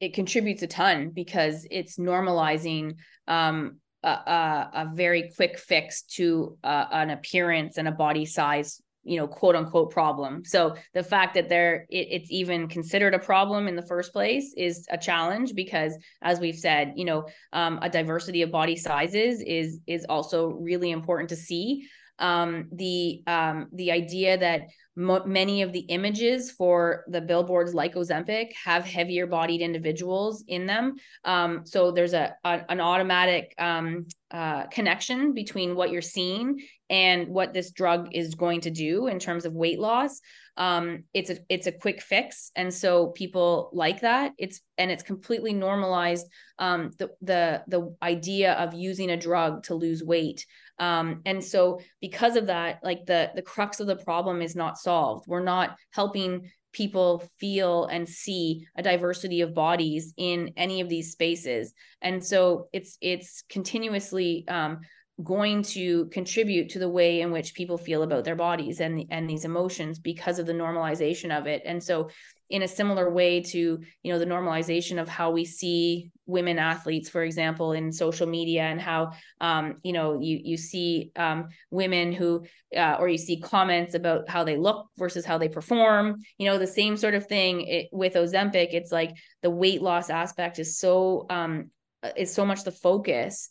It 0.00 0.14
contributes 0.14 0.62
a 0.62 0.66
ton 0.66 1.10
because 1.10 1.66
it's 1.70 1.96
normalizing 1.96 2.96
um, 3.26 3.78
a, 4.02 4.08
a, 4.08 4.70
a, 4.74 4.90
very 4.94 5.32
quick 5.34 5.58
fix 5.58 6.02
to 6.02 6.56
uh, 6.62 6.84
an 6.92 7.10
appearance 7.10 7.78
and 7.78 7.88
a 7.88 7.92
body 7.92 8.26
size 8.26 8.80
you 9.08 9.18
know 9.18 9.26
quote 9.26 9.56
unquote 9.56 9.90
problem 9.90 10.44
so 10.44 10.74
the 10.94 11.02
fact 11.02 11.34
that 11.34 11.48
there 11.48 11.86
it, 11.88 12.08
it's 12.10 12.30
even 12.30 12.68
considered 12.68 13.14
a 13.14 13.18
problem 13.18 13.68
in 13.68 13.76
the 13.76 13.86
first 13.86 14.12
place 14.12 14.52
is 14.56 14.86
a 14.90 14.98
challenge 14.98 15.54
because 15.54 15.96
as 16.22 16.40
we've 16.40 16.58
said 16.58 16.92
you 16.96 17.04
know 17.04 17.26
um, 17.52 17.78
a 17.82 17.88
diversity 17.88 18.42
of 18.42 18.50
body 18.50 18.76
sizes 18.76 19.42
is 19.42 19.80
is 19.86 20.04
also 20.08 20.48
really 20.48 20.90
important 20.90 21.28
to 21.28 21.36
see 21.36 21.88
um, 22.18 22.68
the 22.72 23.22
um, 23.26 23.68
the 23.72 23.92
idea 23.92 24.36
that 24.38 24.62
mo- 24.96 25.24
many 25.24 25.62
of 25.62 25.72
the 25.72 25.80
images 25.80 26.50
for 26.50 27.04
the 27.08 27.20
billboards 27.20 27.74
like 27.74 27.94
Ozempic 27.94 28.52
have 28.64 28.84
heavier 28.84 29.26
bodied 29.26 29.60
individuals 29.60 30.44
in 30.48 30.66
them. 30.66 30.96
Um, 31.24 31.62
so 31.64 31.92
there's 31.92 32.14
a, 32.14 32.34
a 32.44 32.60
an 32.68 32.80
automatic 32.80 33.54
um, 33.58 34.06
uh, 34.30 34.66
connection 34.66 35.32
between 35.32 35.74
what 35.74 35.90
you're 35.90 36.02
seeing 36.02 36.60
and 36.90 37.28
what 37.28 37.52
this 37.52 37.70
drug 37.70 38.08
is 38.12 38.34
going 38.34 38.62
to 38.62 38.70
do 38.70 39.06
in 39.06 39.18
terms 39.18 39.44
of 39.44 39.52
weight 39.52 39.78
loss. 39.78 40.20
Um, 40.56 41.04
it's 41.14 41.30
a 41.30 41.38
it's 41.48 41.66
a 41.66 41.72
quick 41.72 42.00
fix, 42.00 42.50
and 42.56 42.72
so 42.72 43.08
people 43.08 43.70
like 43.72 44.00
that. 44.00 44.32
It's 44.38 44.60
and 44.76 44.90
it's 44.90 45.02
completely 45.02 45.52
normalized 45.52 46.26
um, 46.58 46.90
the 46.98 47.10
the 47.20 47.62
the 47.68 47.94
idea 48.02 48.54
of 48.54 48.74
using 48.74 49.10
a 49.10 49.16
drug 49.16 49.64
to 49.64 49.74
lose 49.74 50.02
weight. 50.02 50.46
Um, 50.78 51.22
and 51.26 51.44
so 51.44 51.80
because 52.00 52.36
of 52.36 52.46
that, 52.46 52.80
like 52.82 53.06
the 53.06 53.30
the 53.34 53.42
crux 53.42 53.80
of 53.80 53.86
the 53.86 53.96
problem 53.96 54.42
is 54.42 54.56
not 54.56 54.78
solved. 54.78 55.26
We're 55.28 55.40
not 55.40 55.76
helping 55.90 56.50
people 56.72 57.24
feel 57.38 57.86
and 57.86 58.08
see 58.08 58.66
a 58.76 58.82
diversity 58.82 59.40
of 59.40 59.54
bodies 59.54 60.12
in 60.16 60.52
any 60.56 60.82
of 60.82 60.88
these 60.88 61.12
spaces 61.12 61.72
and 62.02 62.24
so 62.24 62.68
it's 62.74 62.98
it's 63.00 63.42
continuously 63.48 64.46
um, 64.48 64.80
going 65.22 65.62
to 65.62 66.06
contribute 66.06 66.68
to 66.70 66.78
the 66.78 66.88
way 66.88 67.20
in 67.20 67.32
which 67.32 67.54
people 67.54 67.76
feel 67.76 68.02
about 68.02 68.24
their 68.24 68.36
bodies 68.36 68.80
and 68.80 69.04
and 69.10 69.28
these 69.28 69.44
emotions 69.44 69.98
because 69.98 70.38
of 70.38 70.46
the 70.46 70.52
normalization 70.52 71.36
of 71.36 71.46
it. 71.46 71.62
And 71.64 71.82
so 71.82 72.08
in 72.50 72.62
a 72.62 72.68
similar 72.68 73.10
way 73.10 73.40
to 73.42 73.78
you 74.02 74.12
know 74.12 74.18
the 74.18 74.24
normalization 74.24 75.00
of 75.00 75.08
how 75.08 75.30
we 75.30 75.44
see 75.44 76.10
women 76.26 76.58
athletes 76.58 77.08
for 77.08 77.22
example 77.22 77.72
in 77.72 77.92
social 77.92 78.26
media 78.26 78.62
and 78.62 78.80
how 78.80 79.10
um, 79.40 79.74
you 79.82 79.92
know 79.92 80.18
you 80.20 80.40
you 80.42 80.56
see 80.56 81.10
um, 81.16 81.48
women 81.70 82.12
who 82.12 82.44
uh, 82.76 82.96
or 82.98 83.08
you 83.08 83.18
see 83.18 83.40
comments 83.40 83.94
about 83.94 84.28
how 84.28 84.44
they 84.44 84.56
look 84.56 84.86
versus 84.96 85.24
how 85.24 85.36
they 85.36 85.48
perform 85.48 86.16
you 86.38 86.46
know 86.46 86.58
the 86.58 86.66
same 86.66 86.96
sort 86.96 87.14
of 87.14 87.26
thing 87.26 87.62
it, 87.62 87.88
with 87.92 88.14
ozempic. 88.14 88.68
It's 88.72 88.92
like 88.92 89.14
the 89.42 89.50
weight 89.50 89.82
loss 89.82 90.10
aspect 90.10 90.58
is 90.58 90.78
so 90.78 91.26
um, 91.28 91.70
is 92.16 92.32
so 92.32 92.46
much 92.46 92.64
the 92.64 92.72
focus 92.72 93.50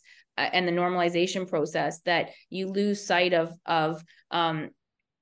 and 0.52 0.66
the 0.66 0.72
normalization 0.72 1.48
process 1.48 2.00
that 2.00 2.30
you 2.50 2.68
lose 2.68 3.04
sight 3.04 3.34
of 3.34 3.52
of 3.66 4.02
um, 4.30 4.70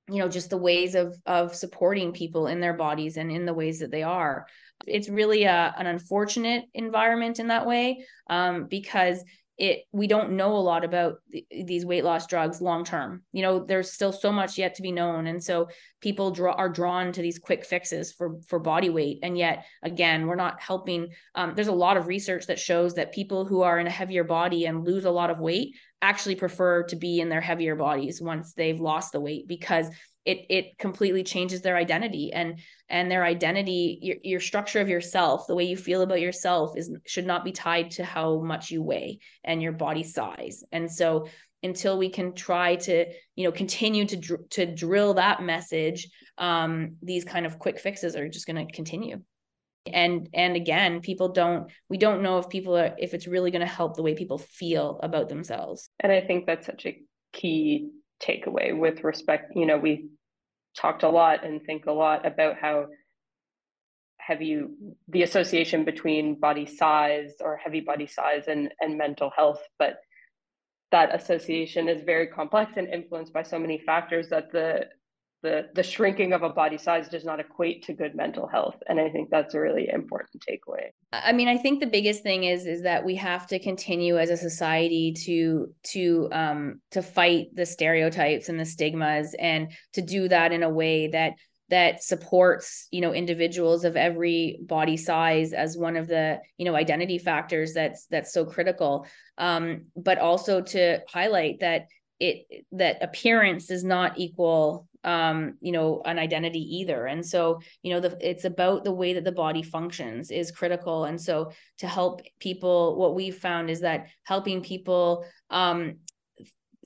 you 0.09 0.19
know 0.19 0.29
just 0.29 0.51
the 0.51 0.57
ways 0.57 0.95
of 0.95 1.17
of 1.27 1.55
supporting 1.55 2.13
people 2.13 2.47
in 2.47 2.61
their 2.61 2.75
bodies 2.75 3.17
and 3.17 3.31
in 3.31 3.47
the 3.47 3.55
ways 3.55 3.81
that 3.81 3.91
they 3.91 4.03
are. 4.03 4.47
It's 4.87 5.09
really 5.09 5.45
a, 5.45 5.75
an 5.77 5.87
unfortunate 5.87 6.65
environment 6.75 7.39
in 7.39 7.49
that 7.49 7.67
way 7.67 8.05
um, 8.29 8.67
because 8.69 9.25
it 9.59 9.85
we 9.91 10.07
don't 10.07 10.33
know 10.33 10.55
a 10.57 10.59
lot 10.59 10.85
about 10.85 11.17
th- 11.33 11.47
these 11.65 11.87
weight 11.87 12.05
loss 12.05 12.27
drugs 12.27 12.61
long 12.61 12.85
term. 12.85 13.23
You 13.33 13.43
know 13.43 13.65
there's 13.65 13.93
still 13.93 14.13
so 14.13 14.31
much 14.31 14.59
yet 14.59 14.75
to 14.75 14.83
be 14.83 14.93
known. 14.93 15.27
And 15.27 15.43
so 15.43 15.69
people 16.01 16.31
draw 16.31 16.53
are 16.53 16.69
drawn 16.69 17.13
to 17.13 17.23
these 17.23 17.39
quick 17.39 17.65
fixes 17.65 18.13
for 18.13 18.39
for 18.49 18.59
body 18.59 18.91
weight. 18.91 19.21
And 19.23 19.37
yet 19.39 19.65
again 19.83 20.27
we're 20.27 20.37
not 20.37 20.61
helping 20.61 21.09
um, 21.35 21.55
there's 21.55 21.69
a 21.69 21.73
lot 21.73 21.97
of 21.97 22.07
research 22.07 22.47
that 22.47 22.59
shows 22.59 22.95
that 22.95 23.13
people 23.13 23.47
who 23.47 23.63
are 23.63 23.79
in 23.79 23.87
a 23.87 23.91
heavier 23.91 24.25
body 24.25 24.67
and 24.67 24.85
lose 24.85 25.05
a 25.05 25.11
lot 25.11 25.31
of 25.31 25.41
weight 25.41 25.75
actually 26.03 26.37
prefer 26.37 26.83
to 26.85 26.97
be 26.97 27.21
in 27.21 27.29
their 27.29 27.41
heavier 27.41 27.75
bodies 27.75 28.21
once 28.21 28.53
they've 28.53 28.81
lost 28.81 29.13
the 29.13 29.21
weight 29.21 29.49
because 29.49 29.89
it 30.27 30.45
it 30.51 30.79
completely 30.79 31.23
changes 31.23 31.63
their 31.63 31.77
identity 31.77 32.33
and 32.33 32.59
and 32.89 33.11
their 33.11 33.25
identity 33.25 33.99
your, 34.03 34.17
your 34.23 34.41
structure 34.41 34.81
of 34.81 34.89
yourself 34.89 35.47
the 35.47 35.55
way 35.55 35.65
you 35.65 35.77
feel 35.77 36.03
about 36.03 36.21
yourself 36.21 36.77
is 36.77 36.91
should 37.07 37.27
not 37.27 37.45
be 37.45 37.53
tied 37.53 37.93
to 37.93 38.05
how 38.05 38.41
much 38.41 38.71
you 38.71 38.83
weigh 38.83 39.21
and 39.45 39.63
your 39.63 39.73
body 39.73 40.03
size. 40.03 40.65
And 40.73 40.91
so 40.91 41.29
until 41.63 41.97
we 41.97 42.11
can 42.11 42.35
try 42.35 42.77
to 42.77 43.07
you 43.37 43.45
know 43.45 43.53
continue 43.53 44.05
to 44.05 44.17
dr- 44.17 44.49
to 44.51 44.67
drill 44.67 45.15
that 45.15 45.43
message 45.43 46.09
um 46.37 46.97
these 47.03 47.25
kind 47.25 47.47
of 47.47 47.59
quick 47.59 47.79
fixes 47.79 48.15
are 48.17 48.29
just 48.29 48.47
going 48.47 48.67
to 48.67 48.73
continue. 48.73 49.23
And 49.87 50.29
and 50.35 50.57
again 50.57 51.01
people 51.01 51.29
don't 51.29 51.71
we 51.89 51.99
don't 51.99 52.23
know 52.23 52.39
if 52.39 52.49
people 52.49 52.77
are 52.77 52.97
if 52.99 53.15
it's 53.15 53.29
really 53.29 53.53
going 53.53 53.67
to 53.67 53.67
help 53.67 53.95
the 53.95 54.03
way 54.03 54.15
people 54.15 54.39
feel 54.39 54.99
about 55.03 55.29
themselves. 55.29 55.89
And 56.01 56.11
i 56.11 56.21
think 56.21 56.47
that's 56.47 56.67
such 56.67 56.85
a 56.87 57.01
key 57.33 57.91
takeaway 58.23 58.77
with 58.77 59.05
respect 59.05 59.53
you 59.55 59.67
know 59.67 59.77
we 59.77 60.09
talked 60.77 61.03
a 61.03 61.09
lot 61.09 61.45
and 61.45 61.63
think 61.63 61.87
a 61.87 61.93
lot 61.93 62.27
about 62.27 62.57
how 62.57 62.87
heavy 64.19 64.63
the 65.09 65.23
association 65.23 65.85
between 65.85 66.39
body 66.41 66.67
size 66.67 67.35
or 67.41 67.57
heavy 67.57 67.81
body 67.81 68.07
size 68.07 68.45
and, 68.49 68.73
and 68.81 68.99
mental 68.99 69.31
health 69.37 69.61
but 69.79 69.99
that 70.93 71.15
association 71.15 71.89
is 71.89 72.03
very 72.03 72.27
complex 72.27 72.73
and 72.77 72.89
influenced 72.89 73.33
by 73.33 73.43
so 73.43 73.59
many 73.59 73.79
factors 73.79 74.29
that 74.29 74.51
the 74.53 74.87
the 75.47 75.69
the 75.75 75.83
shrinking 75.83 76.33
of 76.33 76.43
a 76.43 76.49
body 76.49 76.77
size 76.77 77.09
does 77.09 77.25
not 77.25 77.39
equate 77.39 77.85
to 77.85 77.93
good 77.93 78.15
mental 78.17 78.49
health. 78.49 78.77
And 78.89 78.99
i 79.01 79.09
think 79.09 79.31
that's 79.31 79.55
a 79.55 79.61
really 79.61 79.89
important 79.89 80.45
takeaway. 80.49 80.87
I 81.13 81.33
mean 81.33 81.49
i 81.49 81.57
think 81.57 81.81
the 81.81 81.87
biggest 81.87 82.23
thing 82.23 82.45
is 82.45 82.67
is 82.67 82.83
that 82.83 83.05
we 83.05 83.15
have 83.17 83.47
to 83.49 83.59
continue 83.59 84.19
as 84.19 84.31
a 84.31 84.37
society 84.37 85.13
to 85.27 85.73
to 85.95 86.29
um 86.33 86.81
to 86.91 87.03
fight 87.03 87.47
the 87.55 87.67
stereotypes 87.67 88.49
and 88.49 88.59
the 88.59 88.67
stigmas 88.67 89.35
and 89.39 89.71
to 89.93 90.03
do 90.03 90.29
that 90.29 90.53
in 90.53 90.63
a 90.65 90.71
way 90.83 91.09
that 91.09 91.35
that 91.69 92.03
supports 92.03 92.89
you 92.91 93.01
know 93.01 93.13
individuals 93.13 93.85
of 93.85 93.97
every 93.97 94.59
body 94.63 94.97
size 94.97 95.53
as 95.53 95.77
one 95.77 95.97
of 95.97 96.09
the 96.09 96.41
you 96.59 96.65
know 96.65 96.75
identity 96.75 97.19
factors 97.19 97.73
that's 97.73 98.07
that's 98.07 98.33
so 98.33 98.45
critical. 98.45 99.07
Um 99.39 99.87
but 99.95 100.19
also 100.19 100.61
to 100.75 101.01
highlight 101.09 101.61
that 101.61 101.87
it 102.19 102.65
that 102.73 103.03
appearance 103.03 103.67
does 103.67 103.85
not 103.85 104.19
equal 104.19 104.89
um 105.07 105.55
you 105.61 105.73
know 105.73 106.03
an 106.05 106.19
identity 106.19 106.61
either. 106.79 107.07
And 107.07 107.25
so 107.25 107.61
you 107.83 107.95
know 107.95 108.01
the 108.01 108.17
it's 108.21 108.45
about 108.45 108.85
the 108.85 108.93
way 108.93 109.15
that 109.15 109.25
the 109.25 109.33
body 109.33 109.63
functions 109.63 110.31
is 110.31 110.51
critical. 110.51 111.05
And 111.05 111.21
so 111.21 111.53
to 111.79 111.87
help 111.87 112.21
people 112.41 112.97
what 112.97 113.15
we've 113.15 113.37
found 113.37 113.71
is 113.71 113.81
that 113.81 114.09
helping 114.25 114.63
people 114.63 115.25
um 115.51 115.97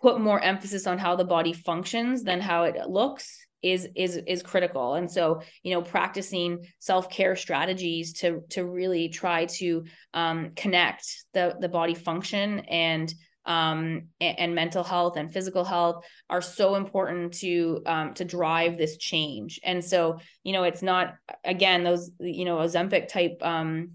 put 0.01 0.21
more 0.21 0.41
emphasis 0.41 0.87
on 0.87 0.99
how 0.99 1.17
the 1.17 1.25
body 1.25 1.53
functions 1.53 2.23
than 2.23 2.41
how 2.41 2.65
it 2.65 2.77
looks 2.89 3.47
is 3.63 3.89
is 3.95 4.19
is 4.27 4.43
critical. 4.43 4.95
And 4.95 5.11
so 5.11 5.43
you 5.63 5.75
know 5.75 5.83
practicing 5.83 6.67
self-care 6.79 7.37
strategies 7.37 8.13
to 8.15 8.43
to 8.51 8.65
really 8.65 9.09
try 9.09 9.47
to 9.47 9.85
um, 10.15 10.53
connect 10.57 11.05
the 11.35 11.57
the 11.61 11.69
body 11.69 11.95
function 11.95 12.61
and 12.61 13.13
um, 13.47 14.09
and, 14.21 14.39
and, 14.39 14.55
mental 14.55 14.85
health 14.85 15.17
and 15.17 15.33
physical 15.33 15.65
health 15.65 16.05
are 16.29 16.43
so 16.43 16.75
important 16.75 17.33
to 17.35 17.83
um, 17.87 18.15
to 18.15 18.25
drive 18.25 18.77
this 18.77 18.99
change. 18.99 19.59
And 19.65 19.85
so, 19.85 20.19
you 20.45 20.53
know, 20.53 20.65
it's 20.65 20.83
not 20.83 21.15
again 21.45 21.83
those 21.83 22.11
you 22.21 22.45
know 22.45 22.59
Ozempic 22.59 23.09
type 23.09 23.39
um, 23.43 23.93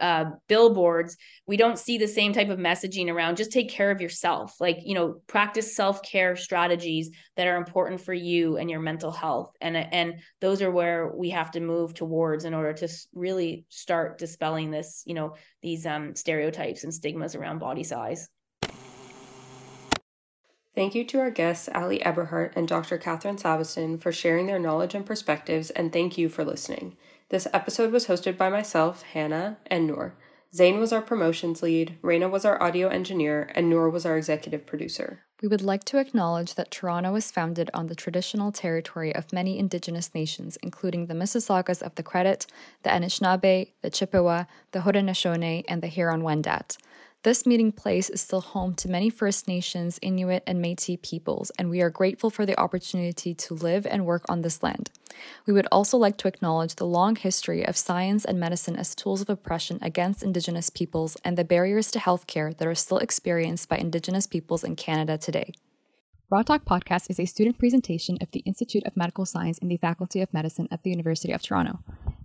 uh, 0.00 0.24
billboards. 0.48 1.16
We 1.46 1.56
don't 1.56 1.78
see 1.78 1.98
the 1.98 2.08
same 2.08 2.32
type 2.32 2.48
of 2.48 2.58
messaging 2.58 3.08
around. 3.08 3.36
Just 3.36 3.52
take 3.52 3.70
care 3.70 3.90
of 3.90 4.00
yourself. 4.00 4.60
Like 4.60 4.78
you 4.82 4.94
know, 4.94 5.20
practice 5.26 5.74
self 5.74 6.02
care 6.02 6.36
strategies 6.36 7.10
that 7.36 7.46
are 7.46 7.56
important 7.56 8.00
for 8.00 8.14
you 8.14 8.56
and 8.56 8.70
your 8.70 8.80
mental 8.80 9.10
health. 9.10 9.54
And 9.60 9.76
and 9.76 10.20
those 10.40 10.62
are 10.62 10.70
where 10.70 11.12
we 11.14 11.30
have 11.30 11.50
to 11.52 11.60
move 11.60 11.94
towards 11.94 12.44
in 12.44 12.54
order 12.54 12.72
to 12.74 12.88
really 13.14 13.64
start 13.68 14.18
dispelling 14.18 14.70
this. 14.70 15.02
You 15.06 15.14
know, 15.14 15.36
these 15.62 15.86
um, 15.86 16.14
stereotypes 16.14 16.84
and 16.84 16.94
stigmas 16.94 17.34
around 17.34 17.58
body 17.58 17.84
size. 17.84 18.28
Thank 20.74 20.94
you 20.94 21.04
to 21.06 21.18
our 21.18 21.30
guests, 21.30 21.68
Ali 21.74 22.00
Eberhardt 22.02 22.52
and 22.54 22.68
Dr. 22.68 22.96
Catherine 22.96 23.36
Sabiston, 23.36 24.00
for 24.00 24.12
sharing 24.12 24.46
their 24.46 24.60
knowledge 24.60 24.94
and 24.94 25.04
perspectives, 25.04 25.70
and 25.70 25.92
thank 25.92 26.16
you 26.16 26.28
for 26.28 26.44
listening. 26.44 26.96
This 27.30 27.46
episode 27.52 27.92
was 27.92 28.08
hosted 28.08 28.36
by 28.36 28.48
myself, 28.48 29.02
Hannah, 29.02 29.58
and 29.68 29.86
Noor. 29.86 30.16
Zane 30.52 30.80
was 30.80 30.92
our 30.92 31.00
promotions 31.00 31.62
lead, 31.62 31.96
Raina 32.02 32.28
was 32.28 32.44
our 32.44 32.60
audio 32.60 32.88
engineer, 32.88 33.52
and 33.54 33.70
Noor 33.70 33.88
was 33.88 34.04
our 34.04 34.16
executive 34.16 34.66
producer. 34.66 35.20
We 35.40 35.46
would 35.46 35.62
like 35.62 35.84
to 35.84 35.98
acknowledge 35.98 36.56
that 36.56 36.72
Toronto 36.72 37.12
was 37.12 37.30
founded 37.30 37.70
on 37.72 37.86
the 37.86 37.94
traditional 37.94 38.50
territory 38.50 39.14
of 39.14 39.32
many 39.32 39.60
Indigenous 39.60 40.12
nations, 40.12 40.58
including 40.60 41.06
the 41.06 41.14
Mississaugas 41.14 41.82
of 41.82 41.94
the 41.94 42.02
Credit, 42.02 42.48
the 42.82 42.90
Anishinaabe, 42.90 43.74
the 43.80 43.90
Chippewa, 43.90 44.46
the 44.72 44.80
Haudenosaunee, 44.80 45.64
and 45.68 45.82
the 45.82 45.86
Huron-Wendat. 45.86 46.78
This 47.22 47.44
meeting 47.44 47.70
place 47.70 48.08
is 48.08 48.22
still 48.22 48.40
home 48.40 48.74
to 48.76 48.88
many 48.88 49.10
First 49.10 49.46
Nations, 49.46 49.98
Inuit, 50.00 50.42
and 50.46 50.58
Metis 50.58 50.96
peoples, 51.02 51.50
and 51.58 51.68
we 51.68 51.82
are 51.82 51.90
grateful 51.90 52.30
for 52.30 52.46
the 52.46 52.58
opportunity 52.58 53.34
to 53.34 53.52
live 53.52 53.86
and 53.86 54.06
work 54.06 54.24
on 54.30 54.40
this 54.40 54.62
land. 54.62 54.90
We 55.46 55.52
would 55.52 55.68
also 55.70 55.98
like 55.98 56.16
to 56.16 56.28
acknowledge 56.28 56.76
the 56.76 56.86
long 56.86 57.16
history 57.16 57.62
of 57.62 57.76
science 57.76 58.24
and 58.24 58.40
medicine 58.40 58.74
as 58.74 58.94
tools 58.94 59.20
of 59.20 59.28
oppression 59.28 59.78
against 59.82 60.22
Indigenous 60.22 60.70
peoples 60.70 61.18
and 61.22 61.36
the 61.36 61.44
barriers 61.44 61.90
to 61.90 61.98
healthcare 61.98 62.56
that 62.56 62.66
are 62.66 62.74
still 62.74 62.96
experienced 62.96 63.68
by 63.68 63.76
Indigenous 63.76 64.26
peoples 64.26 64.64
in 64.64 64.74
Canada 64.74 65.18
today. 65.18 65.52
Raw 66.30 66.40
Talk 66.40 66.64
Podcast 66.64 67.10
is 67.10 67.20
a 67.20 67.26
student 67.26 67.58
presentation 67.58 68.16
of 68.22 68.30
the 68.30 68.40
Institute 68.46 68.84
of 68.86 68.96
Medical 68.96 69.26
Science 69.26 69.58
in 69.58 69.68
the 69.68 69.76
Faculty 69.76 70.22
of 70.22 70.32
Medicine 70.32 70.68
at 70.70 70.84
the 70.84 70.90
University 70.90 71.34
of 71.34 71.42
Toronto. 71.42 71.80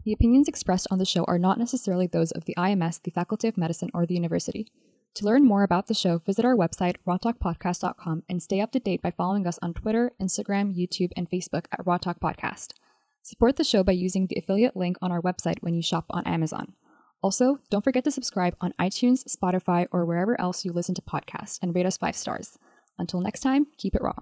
The 0.06 0.14
opinions 0.14 0.48
expressed 0.48 0.88
on 0.90 1.00
the 1.00 1.06
show 1.06 1.26
are 1.26 1.40
not 1.40 1.60
necessarily 1.60 2.08
those 2.08 2.32
of 2.32 2.46
the 2.46 2.54
IMS, 2.56 3.02
the 3.02 3.12
Faculty 3.12 3.50
of 3.50 3.58
Medicine, 3.58 3.90
or 3.94 4.06
the 4.06 4.14
university. 4.14 4.68
To 5.16 5.26
learn 5.26 5.46
more 5.46 5.64
about 5.64 5.88
the 5.88 5.94
show, 5.94 6.18
visit 6.18 6.44
our 6.44 6.58
website, 6.58 6.98
rawtalkpodcast.com, 7.08 8.24
and 8.28 8.44
stay 8.44 8.60
up 8.60 8.74
to 8.74 8.80
date 8.80 9.02
by 9.02 9.12
following 9.12 9.48
us 9.48 9.58
on 9.62 9.74
Twitter, 9.74 10.12
Instagram, 10.22 10.76
YouTube, 10.76 11.12
and 11.16 11.30
Facebook 11.30 11.68
at 11.72 11.86
Raw 11.86 11.98
Talk 11.98 12.20
Podcast. 12.20 12.74
Support 13.22 13.56
the 13.56 13.64
show 13.64 13.82
by 13.82 13.94
using 13.94 14.28
the 14.28 14.36
affiliate 14.36 14.76
link 14.76 14.98
on 15.02 15.14
our 15.14 15.22
website 15.22 15.62
when 15.62 15.74
you 15.74 15.82
shop 15.82 16.06
on 16.10 16.28
Amazon. 16.28 16.74
Also, 17.24 17.60
don't 17.70 17.84
forget 17.84 18.04
to 18.04 18.12
subscribe 18.12 18.58
on 18.60 18.74
iTunes, 18.78 19.24
Spotify, 19.24 19.88
or 19.90 20.06
wherever 20.06 20.40
else 20.40 20.66
you 20.66 20.74
listen 20.74 20.96
to 20.96 21.02
podcasts 21.02 21.60
and 21.62 21.74
rate 21.74 21.86
us 21.86 21.98
five 21.98 22.18
stars. 22.18 22.60
Until 23.00 23.22
next 23.22 23.40
time, 23.40 23.68
keep 23.78 23.96
it 23.96 24.02
raw. 24.02 24.16